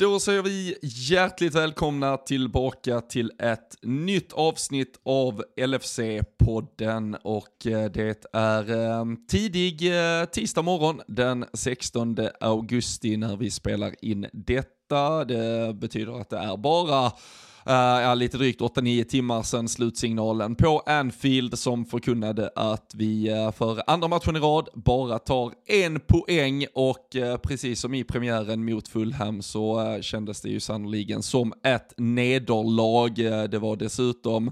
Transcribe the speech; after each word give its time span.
Då 0.00 0.20
säger 0.20 0.42
vi 0.42 0.78
hjärtligt 0.82 1.54
välkomna 1.54 2.16
tillbaka 2.16 3.00
till 3.00 3.32
ett 3.38 3.76
nytt 3.82 4.32
avsnitt 4.32 5.00
av 5.04 5.42
LFC-podden 5.56 7.16
och 7.22 7.66
eh, 7.66 7.90
det 7.90 8.24
är 8.32 8.70
eh, 8.70 9.04
tidig 9.28 9.96
eh, 9.96 10.24
tisdag 10.24 10.62
morgon 10.62 11.00
den 11.08 11.44
16 11.52 12.16
augusti 12.40 13.16
när 13.16 13.36
vi 13.36 13.50
spelar 13.50 14.04
in 14.04 14.26
detta. 14.32 15.24
Det 15.24 15.74
betyder 15.74 16.20
att 16.20 16.30
det 16.30 16.38
är 16.38 16.56
bara 16.56 17.12
Eh, 17.68 17.74
ja, 17.74 18.14
lite 18.14 18.38
drygt 18.38 18.60
8-9 18.60 19.04
timmar 19.04 19.42
sedan 19.42 19.68
slutsignalen 19.68 20.54
på 20.54 20.82
Anfield 20.86 21.58
som 21.58 21.84
förkunnade 21.84 22.50
att 22.56 22.92
vi 22.94 23.32
uh, 23.32 23.52
för 23.52 23.82
andra 23.86 24.08
matchen 24.08 24.36
i 24.36 24.38
rad 24.38 24.68
bara 24.74 25.18
tar 25.18 25.52
en 25.66 26.00
poäng 26.00 26.66
och 26.74 27.16
uh, 27.16 27.36
precis 27.36 27.80
som 27.80 27.94
i 27.94 28.04
premiären 28.04 28.64
mot 28.64 28.88
Fulham 28.88 29.42
så 29.42 29.98
kändes 30.00 30.40
det 30.40 30.48
ju 30.48 30.60
sannoliken 30.60 31.22
som 31.22 31.52
ett 31.64 31.94
nederlag. 31.96 33.48
det 33.50 33.58
var 33.58 33.76
dessutom 33.76 34.50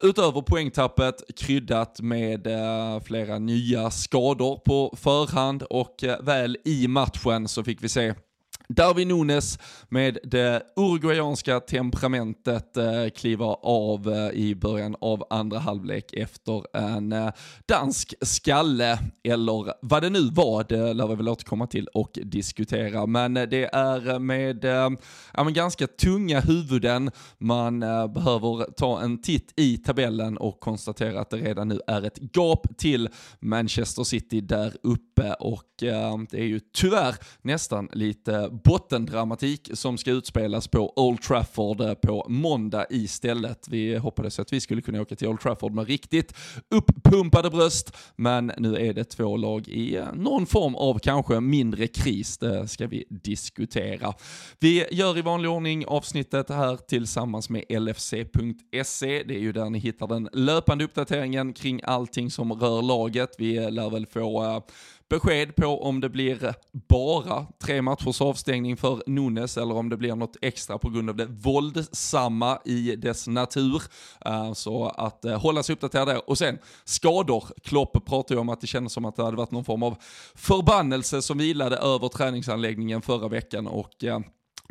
utöver 0.00 0.40
poängtappet 0.40 1.14
kryddat 1.36 2.00
med 2.00 2.48
flera 3.04 3.38
nya 3.38 3.90
skador 3.90 4.60
på 4.64 4.96
förhand 4.96 5.62
och 5.62 6.04
väl 6.20 6.56
i 6.64 6.88
matchen 6.88 7.48
så 7.48 7.64
fick 7.64 7.84
vi 7.84 7.88
se 7.88 8.14
Darwin 8.68 9.08
Nunes 9.08 9.58
med 9.88 10.18
det 10.22 10.62
uruguayanska 10.76 11.60
temperamentet 11.60 12.76
eh, 12.76 13.08
kliva 13.16 13.46
av 13.62 14.08
eh, 14.08 14.30
i 14.30 14.54
början 14.54 14.96
av 15.00 15.24
andra 15.30 15.58
halvlek 15.58 16.12
efter 16.12 16.76
en 16.76 17.12
eh, 17.12 17.30
dansk 17.66 18.14
skalle, 18.20 18.98
eller 19.24 19.86
vad 19.86 20.02
det 20.02 20.10
nu 20.10 20.30
var, 20.30 20.64
det 20.68 20.94
lär 20.94 21.06
vi 21.06 21.14
väl 21.14 21.28
återkomma 21.28 21.66
till 21.66 21.86
och 21.86 22.18
diskutera. 22.22 23.06
Men 23.06 23.36
eh, 23.36 23.42
det 23.42 23.64
är 23.64 24.10
eh, 24.10 24.18
med 24.18 24.64
eh, 24.64 24.90
ja, 25.34 25.44
men 25.44 25.52
ganska 25.52 25.86
tunga 25.86 26.40
huvuden 26.40 27.10
man 27.38 27.82
eh, 27.82 28.06
behöver 28.06 28.72
ta 28.72 29.00
en 29.00 29.22
titt 29.22 29.52
i 29.56 29.76
tabellen 29.76 30.38
och 30.38 30.60
konstatera 30.60 31.20
att 31.20 31.30
det 31.30 31.36
redan 31.36 31.68
nu 31.68 31.80
är 31.86 32.02
ett 32.02 32.18
gap 32.36 32.78
till 32.78 33.08
Manchester 33.40 34.04
City 34.04 34.40
där 34.40 34.76
uppe 34.82 35.32
och 35.32 35.82
eh, 35.82 36.18
det 36.30 36.38
är 36.38 36.46
ju 36.46 36.60
tyvärr 36.60 37.14
nästan 37.42 37.88
lite 37.92 38.57
bottendramatik 38.64 39.70
som 39.72 39.98
ska 39.98 40.10
utspelas 40.10 40.68
på 40.68 40.92
Old 40.96 41.22
Trafford 41.22 41.80
eh, 41.80 41.94
på 41.94 42.26
måndag 42.28 42.86
istället. 42.90 43.68
Vi 43.68 43.96
hoppades 43.96 44.38
att 44.38 44.52
vi 44.52 44.60
skulle 44.60 44.82
kunna 44.82 45.00
åka 45.00 45.16
till 45.16 45.28
Old 45.28 45.40
Trafford 45.40 45.72
med 45.72 45.86
riktigt 45.86 46.34
uppumpade 46.70 47.50
bröst, 47.50 47.96
men 48.16 48.52
nu 48.58 48.76
är 48.76 48.94
det 48.94 49.04
två 49.04 49.36
lag 49.36 49.68
i 49.68 49.96
eh, 49.96 50.12
någon 50.14 50.46
form 50.46 50.74
av 50.74 50.98
kanske 50.98 51.40
mindre 51.40 51.86
kris, 51.86 52.38
det 52.38 52.68
ska 52.68 52.86
vi 52.86 53.04
diskutera. 53.10 54.14
Vi 54.58 54.86
gör 54.90 55.18
i 55.18 55.22
vanlig 55.22 55.50
ordning 55.50 55.86
avsnittet 55.86 56.50
här 56.50 56.76
tillsammans 56.76 57.50
med 57.50 57.64
LFC.se. 57.68 59.22
Det 59.22 59.34
är 59.34 59.40
ju 59.40 59.52
där 59.52 59.70
ni 59.70 59.78
hittar 59.78 60.06
den 60.06 60.28
löpande 60.32 60.84
uppdateringen 60.84 61.52
kring 61.52 61.80
allting 61.84 62.30
som 62.30 62.52
rör 62.52 62.82
laget. 62.82 63.30
Vi 63.38 63.70
lär 63.70 63.90
väl 63.90 64.06
få 64.06 64.44
uh, 64.44 64.62
besked 65.08 65.56
på 65.56 65.82
om 65.82 66.00
det 66.00 66.08
blir 66.08 66.54
bara 66.88 67.46
tre 67.62 67.82
matchers 67.82 68.20
avstängning 68.20 68.76
för 68.76 69.02
Nunes 69.06 69.56
eller 69.56 69.76
om 69.76 69.88
det 69.88 69.96
blir 69.96 70.14
något 70.14 70.36
extra 70.42 70.78
på 70.78 70.90
grund 70.90 71.10
av 71.10 71.16
det 71.16 71.26
våldsamma 71.26 72.58
i 72.64 72.96
dess 72.96 73.26
natur. 73.26 73.82
Eh, 74.24 74.52
så 74.52 74.86
att 74.86 75.24
eh, 75.24 75.40
hålla 75.40 75.62
sig 75.62 75.72
uppdaterad 75.72 76.08
där. 76.08 76.30
Och 76.30 76.38
sen 76.38 76.58
skador. 76.84 77.44
Klopp 77.62 78.06
pratar 78.06 78.34
ju 78.34 78.40
om 78.40 78.48
att 78.48 78.60
det 78.60 78.66
kändes 78.66 78.92
som 78.92 79.04
att 79.04 79.16
det 79.16 79.24
hade 79.24 79.36
varit 79.36 79.50
någon 79.50 79.64
form 79.64 79.82
av 79.82 79.96
förbannelse 80.34 81.22
som 81.22 81.38
vilade 81.38 81.76
över 81.76 82.08
träningsanläggningen 82.08 83.02
förra 83.02 83.28
veckan 83.28 83.66
och 83.66 84.04
eh, 84.04 84.20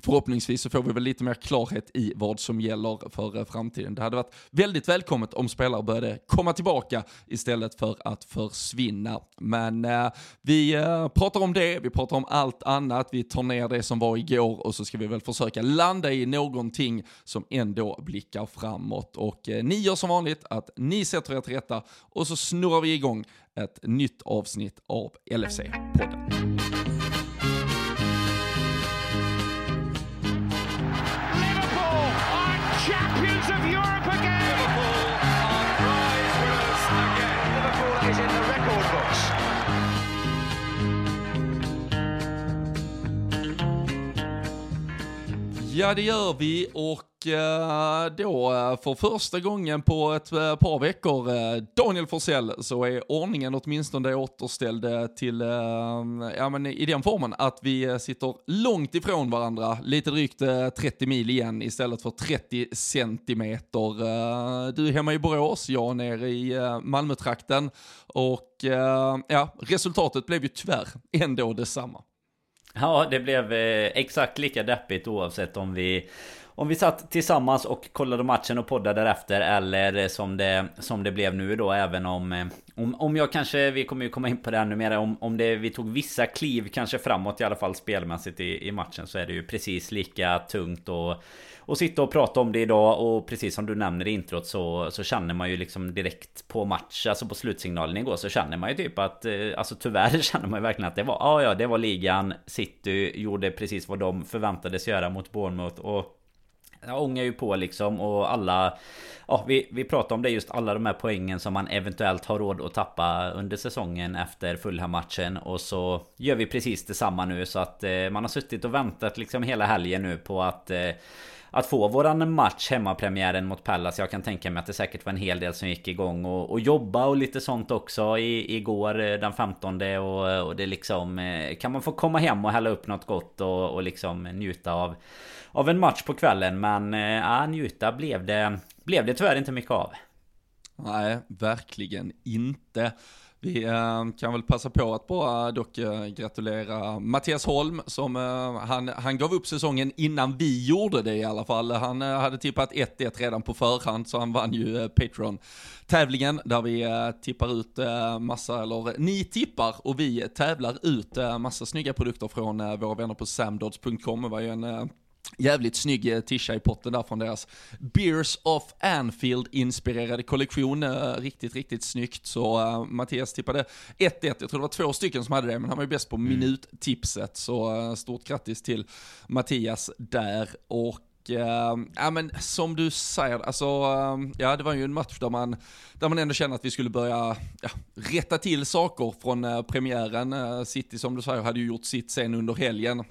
Förhoppningsvis 0.04 0.62
så 0.62 0.70
får 0.70 0.84
vi 0.84 0.92
väl 0.94 1.04
lite 1.04 1.24
mer 1.24 1.34
klarhet 1.34 1.92
i 1.94 2.14
vad 2.16 2.40
som 2.40 2.62
gäller 2.62 3.10
för 3.10 3.38
eh, 3.38 3.46
framtiden. 3.46 3.96
Det 3.96 4.02
hade 4.02 4.16
varit 4.16 4.34
väldigt 4.52 4.90
välkommet 4.90 5.34
om 5.34 5.50
spelare 5.50 5.84
började 5.84 6.20
komma 6.28 6.54
tillbaka 6.54 7.04
istället 7.28 7.76
för 7.76 7.98
att 8.00 8.24
försvinna. 8.24 9.20
Men 9.38 9.86
eh, 9.86 10.12
vi 10.42 10.74
eh, 10.74 11.08
pratar 11.08 11.40
om 11.40 11.54
det, 11.54 11.80
vi 11.80 11.90
pratar 11.90 12.18
om 12.18 12.26
allt 12.28 12.64
annat, 12.64 13.10
vi 13.12 13.24
tar 13.24 13.44
ner 13.44 13.68
det 13.68 13.84
som 13.84 14.00
var 14.00 14.18
igår 14.18 14.66
och 14.66 14.76
så 14.76 14.86
ska 14.86 14.98
vi 14.98 15.08
väl 15.08 15.22
försöka 15.22 15.62
landa 15.62 16.14
i 16.14 16.26
någonting 16.26 17.04
som 17.24 17.46
ändå 17.50 18.04
blickar 18.06 18.46
framåt. 18.46 19.18
Och 19.18 19.50
eh, 19.50 19.64
ni 19.64 19.76
gör 19.76 19.96
som 19.96 20.10
vanligt 20.10 20.46
att 20.50 20.70
ni 20.76 21.06
sätter 21.06 21.36
er 21.36 21.42
till 21.42 21.54
rätta 21.54 21.84
och 21.90 22.28
så 22.28 22.36
snurrar 22.36 22.82
vi 22.82 22.94
igång 22.94 23.26
ett 23.56 23.80
nytt 23.84 24.22
avsnitt 24.22 24.80
av 24.88 25.12
LFC-podden. 25.32 26.77
Ja, 45.80 45.94
det 45.94 46.02
gör 46.02 46.36
vi 46.40 46.68
och 46.74 47.28
eh, 47.28 48.06
då 48.18 48.54
eh, 48.54 48.78
för 48.82 48.96
första 48.96 49.40
gången 49.40 49.82
på 49.82 50.12
ett 50.12 50.32
eh, 50.32 50.56
par 50.56 50.80
veckor, 50.80 51.28
Daniel 51.76 52.08
Forsell, 52.08 52.54
så 52.60 52.84
är 52.84 53.12
ordningen 53.12 53.56
åtminstone 53.56 54.14
återställd 54.14 55.16
till, 55.16 55.40
ja 56.38 56.50
men 56.50 56.66
i 56.66 56.86
den 56.86 57.04
formen 57.04 57.34
att 57.38 57.60
vi 57.62 58.00
sitter 58.00 58.36
långt 58.48 58.96
ifrån 58.96 59.30
varandra, 59.30 59.78
lite 59.84 60.10
drygt 60.10 60.40
30 60.78 61.06
mil 61.06 61.30
igen 61.30 61.62
istället 61.62 62.02
för 62.02 62.10
30 62.10 62.68
centimeter. 62.76 64.72
Du 64.72 64.88
är 64.88 64.92
hemma 64.92 65.14
i 65.14 65.20
Borås, 65.20 65.70
jag 65.70 65.96
nere 65.96 66.30
i 66.30 66.60
Malmötrakten 66.84 67.72
och 68.08 68.56
ja, 69.28 69.56
resultatet 69.60 70.26
blev 70.26 70.44
ju 70.44 70.50
tyvärr 70.50 70.88
ändå 71.12 71.54
detsamma. 71.54 72.04
Ja, 72.74 73.08
det 73.12 73.20
blev 73.20 73.54
eh, 73.54 73.92
exakt 73.96 74.38
lika 74.38 74.64
deppigt 74.64 75.08
oavsett 75.08 75.58
om 75.58 75.74
vi 75.74 76.10
om 76.60 76.68
vi 76.68 76.76
satt 76.76 77.12
tillsammans 77.12 77.66
och 77.66 77.94
kollade 77.94 78.24
matchen 78.24 78.58
och 78.58 78.68
poddade 78.68 79.02
därefter 79.02 79.42
eller 79.42 80.08
som 80.08 80.38
det, 80.38 80.68
som 80.80 81.04
det 81.04 81.12
blev 81.12 81.36
nu 81.36 81.56
då 81.56 81.72
även 81.72 82.06
om, 82.06 82.32
eh, 82.34 82.48
om 82.76 82.96
Om 82.96 83.16
jag 83.16 83.32
kanske, 83.32 83.72
vi 83.72 83.86
kommer 83.86 84.06
ju 84.06 84.12
komma 84.12 84.30
in 84.30 84.38
på 84.38 84.52
det 84.52 84.58
ännu 84.58 84.76
mer 84.76 84.98
om, 84.98 85.18
om 85.20 85.38
det, 85.38 85.56
vi 85.56 85.70
tog 85.70 85.90
vissa 85.90 86.26
kliv 86.26 86.70
kanske 86.74 87.00
framåt 87.00 87.42
i 87.42 87.44
alla 87.44 87.56
fall 87.56 87.76
spelmässigt 87.76 88.40
i, 88.40 88.68
i 88.68 88.72
matchen 88.72 89.08
så 89.08 89.20
är 89.20 89.26
det 89.26 89.34
ju 89.34 89.44
precis 89.44 89.92
lika 89.92 90.40
tungt 90.40 90.90
och 90.90 91.24
och 91.68 91.78
sitta 91.78 92.02
och 92.02 92.12
prata 92.12 92.40
om 92.40 92.52
det 92.52 92.60
idag 92.60 93.00
och 93.00 93.28
precis 93.28 93.56
som 93.56 93.66
du 93.66 93.76
nämner 93.76 94.08
i 94.08 94.12
introt 94.12 94.46
så, 94.46 94.92
så 94.92 95.04
känner 95.04 95.34
man 95.34 95.50
ju 95.50 95.58
liksom 95.58 95.94
direkt 95.94 96.48
på 96.48 96.66
match, 96.66 97.08
alltså 97.08 97.26
på 97.26 97.36
slutsignalen 97.36 97.98
igår 97.98 98.16
så 98.16 98.30
känner 98.30 98.58
man 98.58 98.70
ju 98.70 98.76
typ 98.76 99.00
att 99.00 99.26
eh, 99.26 99.34
Alltså 99.58 99.76
tyvärr 99.76 100.22
känner 100.22 100.48
man 100.48 100.60
ju 100.60 100.64
verkligen 100.64 100.88
att 100.88 100.96
det 100.96 101.04
var, 101.04 101.18
ja 101.20 101.42
ja 101.42 101.56
det 101.56 101.68
var 101.68 101.78
ligan 101.78 102.34
City 102.46 103.22
gjorde 103.22 103.52
precis 103.52 103.88
vad 103.88 104.00
de 104.00 104.26
förväntades 104.26 104.88
göra 104.88 105.10
mot 105.10 105.32
Bournemouth 105.32 105.82
och 105.82 106.14
jag 106.86 107.02
ångar 107.02 107.24
ju 107.24 107.34
på 107.34 107.56
liksom 107.56 108.02
och 108.02 108.32
alla 108.32 108.78
Ja 109.28 109.44
vi, 109.48 109.68
vi 109.72 109.84
pratar 109.84 110.16
om 110.16 110.22
det 110.22 110.30
just 110.30 110.52
alla 110.52 110.74
de 110.74 110.86
här 110.86 110.94
poängen 110.94 111.40
som 111.40 111.54
man 111.54 111.68
eventuellt 111.68 112.26
har 112.26 112.40
råd 112.40 112.62
att 112.62 112.74
tappa 112.74 113.30
under 113.30 113.58
säsongen 113.58 114.16
efter 114.16 114.56
Fulham-matchen 114.56 115.38
Och 115.38 115.62
så 115.62 116.02
gör 116.18 116.36
vi 116.36 116.46
precis 116.46 116.86
detsamma 116.86 117.26
nu 117.26 117.46
så 117.46 117.60
att 117.60 117.84
eh, 117.84 118.10
man 118.12 118.24
har 118.24 118.30
suttit 118.30 118.66
och 118.66 118.74
väntat 118.74 119.18
liksom 119.18 119.44
hela 119.44 119.66
helgen 119.66 120.02
nu 120.02 120.18
på 120.18 120.44
att 120.44 120.72
eh, 120.72 120.90
att 121.52 121.66
få 121.66 121.88
våran 121.88 122.32
match 122.32 122.72
hemmapremiären 122.72 123.46
mot 123.46 123.64
Pallas. 123.64 124.00
Jag 124.00 124.12
kan 124.12 124.22
tänka 124.22 124.52
mig 124.52 124.60
att 124.60 124.66
det 124.66 124.74
säkert 124.74 125.06
var 125.06 125.14
en 125.14 125.18
hel 125.18 125.40
del 125.40 125.54
som 125.54 125.70
gick 125.70 125.88
igång 125.88 126.26
och, 126.26 126.52
och 126.52 126.60
jobba 126.60 127.06
och 127.06 127.18
lite 127.18 127.42
sånt 127.42 127.72
också 127.72 128.18
i, 128.18 128.56
igår 128.56 129.00
eh, 129.00 129.20
den 129.20 129.34
15 129.34 129.82
och, 129.82 130.48
och 130.48 130.56
det 130.56 130.66
liksom 130.66 131.20
eh, 131.20 131.56
Kan 131.56 131.72
man 131.72 131.82
få 131.82 131.92
komma 131.92 132.20
hem 132.20 132.46
och 132.46 132.52
hälla 132.52 132.70
upp 132.70 132.88
något 132.88 133.06
gott 133.06 133.42
och, 133.42 133.70
och 133.70 133.84
liksom 133.84 134.24
njuta 134.24 134.74
av 134.74 134.96
Av 135.52 135.70
en 135.70 135.80
match 135.80 136.04
på 136.04 136.14
kvällen 136.14 136.60
men 136.60 136.94
eh, 136.94 137.00
ja, 137.00 137.46
njuta 137.46 137.92
blev 137.92 138.26
det 138.26 138.60
Blev 138.84 139.06
det 139.06 139.14
tyvärr 139.14 139.36
inte 139.36 139.52
mycket 139.52 139.72
av. 139.72 139.92
Nej, 140.76 141.18
verkligen 141.28 142.12
inte. 142.24 142.92
Vi 143.40 143.64
eh, 143.64 144.06
kan 144.18 144.32
väl 144.32 144.44
passa 144.44 144.70
på 144.70 144.94
att 144.94 145.08
bara 145.08 145.52
dock 145.52 145.78
eh, 145.78 146.06
gratulera 146.06 147.00
Mattias 147.00 147.46
Holm 147.46 147.82
som 147.86 148.16
eh, 148.16 148.60
han, 148.60 148.88
han 148.88 149.18
gav 149.18 149.34
upp 149.34 149.48
säsongen 149.48 149.92
innan 149.96 150.38
vi 150.38 150.68
gjorde 150.68 151.02
det 151.02 151.16
i 151.16 151.24
alla 151.24 151.46
fall. 151.46 151.72
Han 151.72 152.02
hade 152.02 152.38
tippat 152.38 152.72
1-1 152.72 153.12
redan 153.20 153.42
på 153.42 153.54
förhand 153.54 154.08
så 154.08 154.20
han 154.20 154.34
vann 154.34 154.54
ju 154.54 154.90
Patreon-tävlingen 154.90 156.42
där 156.46 156.62
vi 156.62 156.86
tippar 157.22 157.60
ut 157.60 157.78
massa, 158.20 158.64
eller 158.64 159.00
ni 159.00 159.24
tippar 159.24 159.76
och 159.88 160.00
vi 160.00 160.30
tävlar 160.36 160.78
ut 160.82 161.18
massa 161.40 161.66
snygga 161.66 161.94
produkter 161.94 162.28
från 162.28 162.80
våra 162.80 162.96
vänner 162.96 163.14
på 163.14 163.26
samdods.com. 163.26 164.22
Det 164.22 164.30
var 164.30 164.40
ju 164.40 164.50
en 164.50 164.90
Jävligt 165.38 165.76
snygg 165.76 166.08
eh, 166.08 166.20
tisha 166.20 166.56
i 166.56 166.60
potten 166.60 166.94
där 166.94 167.04
från 167.04 167.20
deras 167.20 167.48
Beers 167.80 168.40
of 168.44 168.64
Anfield-inspirerade 168.80 170.24
kollektion. 170.24 170.84
Eh, 170.84 171.14
riktigt, 171.18 171.56
riktigt 171.56 171.84
snyggt. 171.84 172.26
Så 172.26 172.60
uh, 172.62 172.86
Mattias 172.86 173.34
tippade 173.34 173.66
1-1. 173.98 174.22
Jag 174.22 174.38
tror 174.38 174.50
det 174.50 174.58
var 174.58 174.68
två 174.68 174.94
stycken 174.94 175.24
som 175.24 175.34
hade 175.34 175.48
det, 175.48 175.60
men 175.60 175.70
han 175.70 175.78
var 175.78 175.84
ju 175.84 175.90
bäst 175.90 176.10
på 176.10 176.16
mm. 176.16 176.30
minuttipset. 176.30 177.38
Så 177.38 177.76
uh, 177.76 177.96
stort 177.96 178.24
grattis 178.24 178.62
till 178.62 178.88
Mattias 179.28 179.92
där. 179.98 180.50
Och 180.68 181.00
ja 181.96 182.10
men 182.12 182.32
som 182.40 182.76
du 182.76 182.92
säger, 182.92 183.40
alltså, 183.40 183.66
uh, 183.66 184.32
ja 184.38 184.58
det 184.58 184.64
var 184.64 184.74
ju 184.74 184.84
en 184.84 184.94
match 184.94 185.20
där 185.20 185.30
man, 185.30 185.56
där 185.94 186.10
man 186.10 186.20
ändå 186.20 186.34
kände 186.34 186.56
att 186.56 186.66
vi 186.66 186.72
skulle 186.72 186.90
börja 186.90 187.36
ja, 187.62 187.70
rätta 187.96 188.38
till 188.38 188.66
saker 188.66 189.14
från 189.22 189.46
uh, 189.46 189.62
premiären. 189.62 190.66
City 190.66 191.00
som 191.00 191.16
du 191.16 191.22
säger 191.22 191.42
hade 191.42 191.60
ju 191.60 191.66
gjort 191.66 191.86
sitt 191.86 192.12
sen 192.12 192.34
under 192.34 192.54
helgen. 192.54 193.04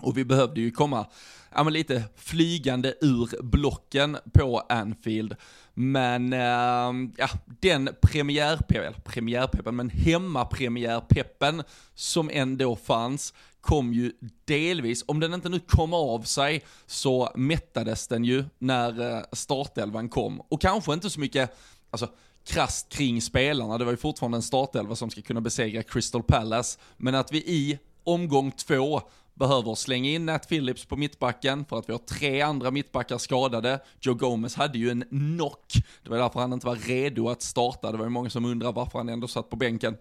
Och 0.00 0.18
vi 0.18 0.24
behövde 0.24 0.60
ju 0.60 0.70
komma 0.70 1.06
ja, 1.54 1.64
men 1.64 1.72
lite 1.72 2.04
flygande 2.16 2.94
ur 3.00 3.42
blocken 3.42 4.16
på 4.32 4.58
Anfield. 4.68 5.34
Men 5.74 6.32
eh, 6.32 7.10
ja, 7.16 7.28
den 7.60 7.90
premiärpeppen, 8.02 8.94
premiärpeppen, 9.04 9.76
men 9.76 9.90
hemmapremiärpeppen 9.90 11.62
som 11.94 12.30
ändå 12.32 12.76
fanns 12.76 13.34
kom 13.60 13.92
ju 13.92 14.12
delvis, 14.44 15.04
om 15.06 15.20
den 15.20 15.34
inte 15.34 15.48
nu 15.48 15.60
kom 15.60 15.94
av 15.94 16.22
sig, 16.22 16.62
så 16.86 17.32
mättades 17.34 18.08
den 18.08 18.24
ju 18.24 18.44
när 18.58 19.16
eh, 19.16 19.22
startelvan 19.32 20.08
kom. 20.08 20.40
Och 20.40 20.60
kanske 20.60 20.92
inte 20.92 21.10
så 21.10 21.20
mycket, 21.20 21.56
alltså 21.90 22.08
krasst 22.44 22.88
kring 22.88 23.22
spelarna, 23.22 23.78
det 23.78 23.84
var 23.84 23.92
ju 23.92 23.96
fortfarande 23.96 24.38
en 24.38 24.42
startelva 24.42 24.96
som 24.96 25.10
ska 25.10 25.22
kunna 25.22 25.40
besegra 25.40 25.82
Crystal 25.82 26.22
Palace, 26.22 26.78
men 26.96 27.14
att 27.14 27.32
vi 27.32 27.38
i 27.38 27.78
omgång 28.04 28.50
två 28.50 29.02
behöver 29.42 29.74
slänga 29.74 30.10
in 30.10 30.26
Nat 30.26 30.48
Phillips 30.48 30.84
på 30.84 30.96
mittbacken 30.96 31.64
för 31.64 31.78
att 31.78 31.88
vi 31.88 31.92
har 31.92 31.98
tre 31.98 32.40
andra 32.40 32.70
mittbackar 32.70 33.18
skadade. 33.18 33.80
Joe 34.00 34.14
Gomez 34.14 34.54
hade 34.54 34.78
ju 34.78 34.90
en 34.90 35.04
knock, 35.10 35.72
det 36.02 36.10
var 36.10 36.18
därför 36.18 36.40
han 36.40 36.52
inte 36.52 36.66
var 36.66 36.76
redo 36.76 37.28
att 37.28 37.42
starta. 37.42 37.92
Det 37.92 37.98
var 37.98 38.04
ju 38.04 38.10
många 38.10 38.30
som 38.30 38.44
undrar 38.44 38.72
varför 38.72 38.98
han 38.98 39.08
ändå 39.08 39.28
satt 39.28 39.50
på 39.50 39.56
bänken. 39.56 39.96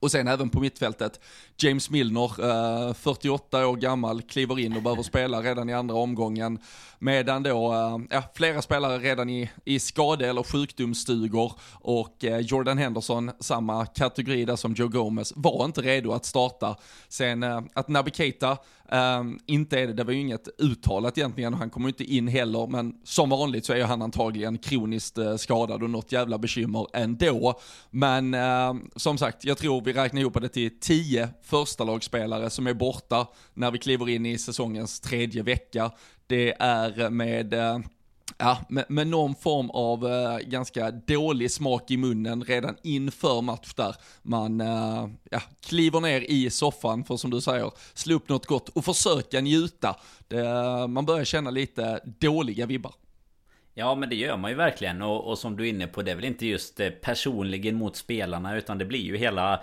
Och 0.00 0.10
sen 0.10 0.28
även 0.28 0.50
på 0.50 0.60
mittfältet, 0.60 1.20
James 1.56 1.90
Milner, 1.90 2.88
eh, 2.88 2.94
48 2.94 3.66
år 3.66 3.76
gammal, 3.76 4.22
kliver 4.22 4.58
in 4.58 4.76
och 4.76 4.82
behöver 4.82 5.02
spela 5.02 5.42
redan 5.42 5.68
i 5.68 5.74
andra 5.74 5.94
omgången. 5.94 6.58
Medan 6.98 7.42
då, 7.42 7.72
eh, 7.72 7.98
ja, 8.10 8.22
flera 8.34 8.62
spelare 8.62 8.98
redan 8.98 9.30
i, 9.30 9.50
i 9.64 9.78
skade 9.78 10.28
eller 10.28 10.42
sjukdomsstugor 10.42 11.52
och 11.72 12.24
eh, 12.24 12.38
Jordan 12.38 12.78
Henderson, 12.78 13.30
samma 13.40 13.86
kategori 13.86 14.44
där 14.44 14.56
som 14.56 14.74
Joe 14.74 14.88
Gomez, 14.88 15.32
var 15.36 15.64
inte 15.64 15.80
redo 15.80 16.12
att 16.12 16.24
starta. 16.24 16.76
Sen 17.08 17.42
att 17.74 17.88
Naby 17.88 18.10
Keita 18.10 18.58
Um, 18.92 19.38
inte 19.46 19.80
är 19.80 19.86
det, 19.86 19.92
det 19.92 20.04
var 20.04 20.12
ju 20.12 20.20
inget 20.20 20.48
uttalat 20.58 21.18
egentligen 21.18 21.52
och 21.52 21.58
han 21.58 21.70
kommer 21.70 21.86
ju 21.86 21.90
inte 21.90 22.04
in 22.04 22.28
heller, 22.28 22.66
men 22.66 22.94
som 23.04 23.30
vanligt 23.30 23.64
så 23.64 23.72
är 23.72 23.84
han 23.84 24.02
antagligen 24.02 24.58
kroniskt 24.58 25.18
uh, 25.18 25.36
skadad 25.36 25.82
och 25.82 25.90
något 25.90 26.12
jävla 26.12 26.38
bekymmer 26.38 26.86
ändå. 26.92 27.60
Men 27.90 28.34
uh, 28.34 28.74
som 28.96 29.18
sagt, 29.18 29.44
jag 29.44 29.58
tror 29.58 29.80
vi 29.80 29.92
räknar 29.92 30.20
ihop 30.20 30.40
det 30.40 30.48
till 30.48 30.80
tio 30.80 31.28
första 31.42 31.84
lagspelare 31.84 32.50
som 32.50 32.66
är 32.66 32.74
borta 32.74 33.26
när 33.54 33.70
vi 33.70 33.78
kliver 33.78 34.08
in 34.08 34.26
i 34.26 34.38
säsongens 34.38 35.00
tredje 35.00 35.42
vecka. 35.42 35.90
Det 36.26 36.54
är 36.58 37.00
eh, 37.00 37.10
med 37.10 37.54
uh, 37.54 37.78
ja, 38.38 38.58
med, 38.68 38.84
med 38.88 39.06
någon 39.06 39.34
form 39.34 39.70
av 39.70 40.06
eh, 40.06 40.38
ganska 40.38 40.90
dålig 40.90 41.50
smak 41.50 41.90
i 41.90 41.96
munnen 41.96 42.44
redan 42.44 42.76
inför 42.82 43.42
match 43.42 43.74
där. 43.74 43.96
Man 44.22 44.60
eh, 44.60 45.08
ja, 45.30 45.40
kliver 45.66 46.00
ner 46.00 46.20
i 46.20 46.50
soffan 46.50 47.04
för 47.04 47.16
som 47.16 47.30
du 47.30 47.40
säger, 47.40 47.70
slå 47.94 48.14
upp 48.14 48.28
något 48.28 48.46
gott 48.46 48.68
och 48.68 48.84
försöka 48.84 49.40
njuta. 49.40 49.96
Det, 50.28 50.40
eh, 50.40 50.86
man 50.86 51.06
börjar 51.06 51.24
känna 51.24 51.50
lite 51.50 52.00
dåliga 52.04 52.66
vibbar. 52.66 52.92
Ja 53.78 53.94
men 53.94 54.08
det 54.08 54.16
gör 54.16 54.36
man 54.36 54.50
ju 54.50 54.56
verkligen 54.56 55.02
och, 55.02 55.30
och 55.30 55.38
som 55.38 55.56
du 55.56 55.64
är 55.64 55.68
inne 55.68 55.86
på 55.86 56.02
det 56.02 56.10
är 56.10 56.16
väl 56.16 56.24
inte 56.24 56.46
just 56.46 56.80
eh, 56.80 56.90
personligen 56.90 57.76
mot 57.76 57.96
spelarna 57.96 58.56
utan 58.56 58.78
det 58.78 58.84
blir 58.84 59.00
ju 59.00 59.16
hela 59.16 59.60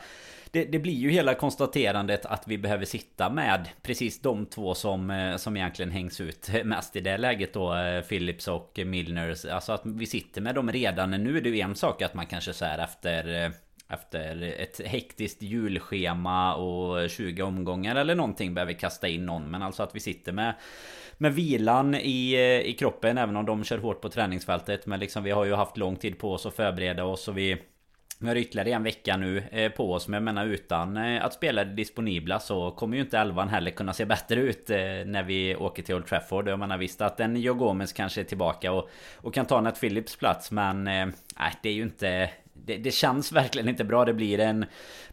det, 0.54 0.66
det, 0.66 0.80
blir 0.80 0.94
ju 0.94 1.10
hela 1.10 1.34
konstaterandet 1.34 2.26
att 2.26 2.48
vi 2.48 2.58
behöver 2.58 2.86
sitta 2.86 3.30
med 3.30 3.70
precis 3.82 4.22
de 4.22 4.46
två 4.46 4.76
som, 4.76 5.10
eh, 5.10 5.36
som 5.36 5.58
egentligen 5.58 5.92
hängs 5.92 6.22
ut 6.22 6.50
mest 6.64 6.96
i 6.96 7.02
det 7.02 7.18
läget 7.18 7.54
då. 7.54 7.76
Eh, 7.76 8.02
Philips 8.02 8.48
och 8.48 8.80
Milners. 8.86 9.46
Alltså 9.46 9.72
att 9.72 9.82
vi 9.86 10.06
sitter 10.06 10.42
med 10.42 10.56
dem 10.56 10.72
redan. 10.72 11.12
Nu 11.12 11.38
är 11.38 11.42
det 11.42 11.50
ju 11.50 11.60
en 11.60 11.76
sak 11.76 12.02
att 12.02 12.14
man 12.14 12.26
kanske 12.26 12.54
så 12.54 12.66
här 12.66 12.80
efter 12.80 13.46
eh, 13.46 13.52
efter 13.90 14.42
ett 14.42 14.82
hektiskt 14.86 15.42
julschema 15.42 16.56
och 16.56 17.10
20 17.10 17.42
omgångar 17.42 17.96
eller 17.96 18.16
någonting 18.16 18.54
behöver 18.54 18.74
kasta 18.74 19.08
in 19.08 19.26
någon. 19.26 19.52
Men 19.52 19.62
alltså 19.62 19.84
att 19.84 19.96
vi 19.96 20.00
sitter 20.00 20.32
med 20.32 20.54
med 21.18 21.34
vilan 21.34 21.96
i, 21.96 22.38
i 22.66 22.74
kroppen 22.74 23.18
även 23.18 23.36
om 23.36 23.46
de 23.46 23.64
kör 23.64 23.78
hårt 23.78 24.02
på 24.02 24.10
träningsfältet. 24.10 24.86
Men 24.86 25.00
liksom 25.00 25.24
vi 25.24 25.32
har 25.32 25.46
ju 25.46 25.54
haft 25.54 25.78
lång 25.78 25.96
tid 25.96 26.20
på 26.20 26.34
oss 26.34 26.46
att 26.46 26.56
förbereda 26.56 27.04
oss 27.04 27.28
och 27.28 27.38
vi 27.38 27.58
vi 28.24 28.30
har 28.30 28.36
ytterligare 28.36 28.70
en 28.70 28.84
vecka 28.84 29.18
nu 29.18 29.44
eh, 29.52 29.72
på 29.72 29.94
oss 29.94 30.08
Men 30.08 30.14
jag 30.14 30.24
menar 30.24 30.46
utan 30.46 30.98
eh, 30.98 31.25
att 31.25 31.34
spela 31.34 31.64
disponibla 31.64 32.40
så 32.40 32.72
kommer 32.72 32.98
ju 32.98 33.04
inte 33.04 33.18
elvan 33.18 33.50
heller 33.50 33.72
kunna 33.72 33.94
se 33.94 34.06
bättre 34.06 34.42
ut 34.42 34.70
eh, 34.70 34.78
När 35.06 35.24
vi 35.24 35.56
åker 35.56 35.84
till 35.84 35.96
Old 35.96 36.06
Trafford 36.06 36.48
Jag 36.48 36.60
menar 36.60 36.78
visst 36.78 37.02
att 37.02 37.20
en 37.20 37.36
Joe 37.36 37.54
Gomez 37.54 37.94
kanske 37.94 38.22
är 38.22 38.25
tillbaka 38.25 38.72
och, 38.72 38.90
och 39.16 39.34
kan 39.34 39.46
ta 39.46 39.62
Nat 39.62 39.80
Phillips 39.80 40.16
plats 40.16 40.52
Men 40.52 40.88
Äh 40.88 41.08
det 41.62 41.70
är 41.70 41.74
ju 41.74 41.84
inte 41.84 42.30
det, 42.54 42.78
det, 42.78 42.92
känns 42.92 43.31
verkligen 43.31 43.70
inte 43.70 43.84
bra. 43.84 44.06
Det 44.06 44.14
blir 44.14 44.40
en 44.40 44.66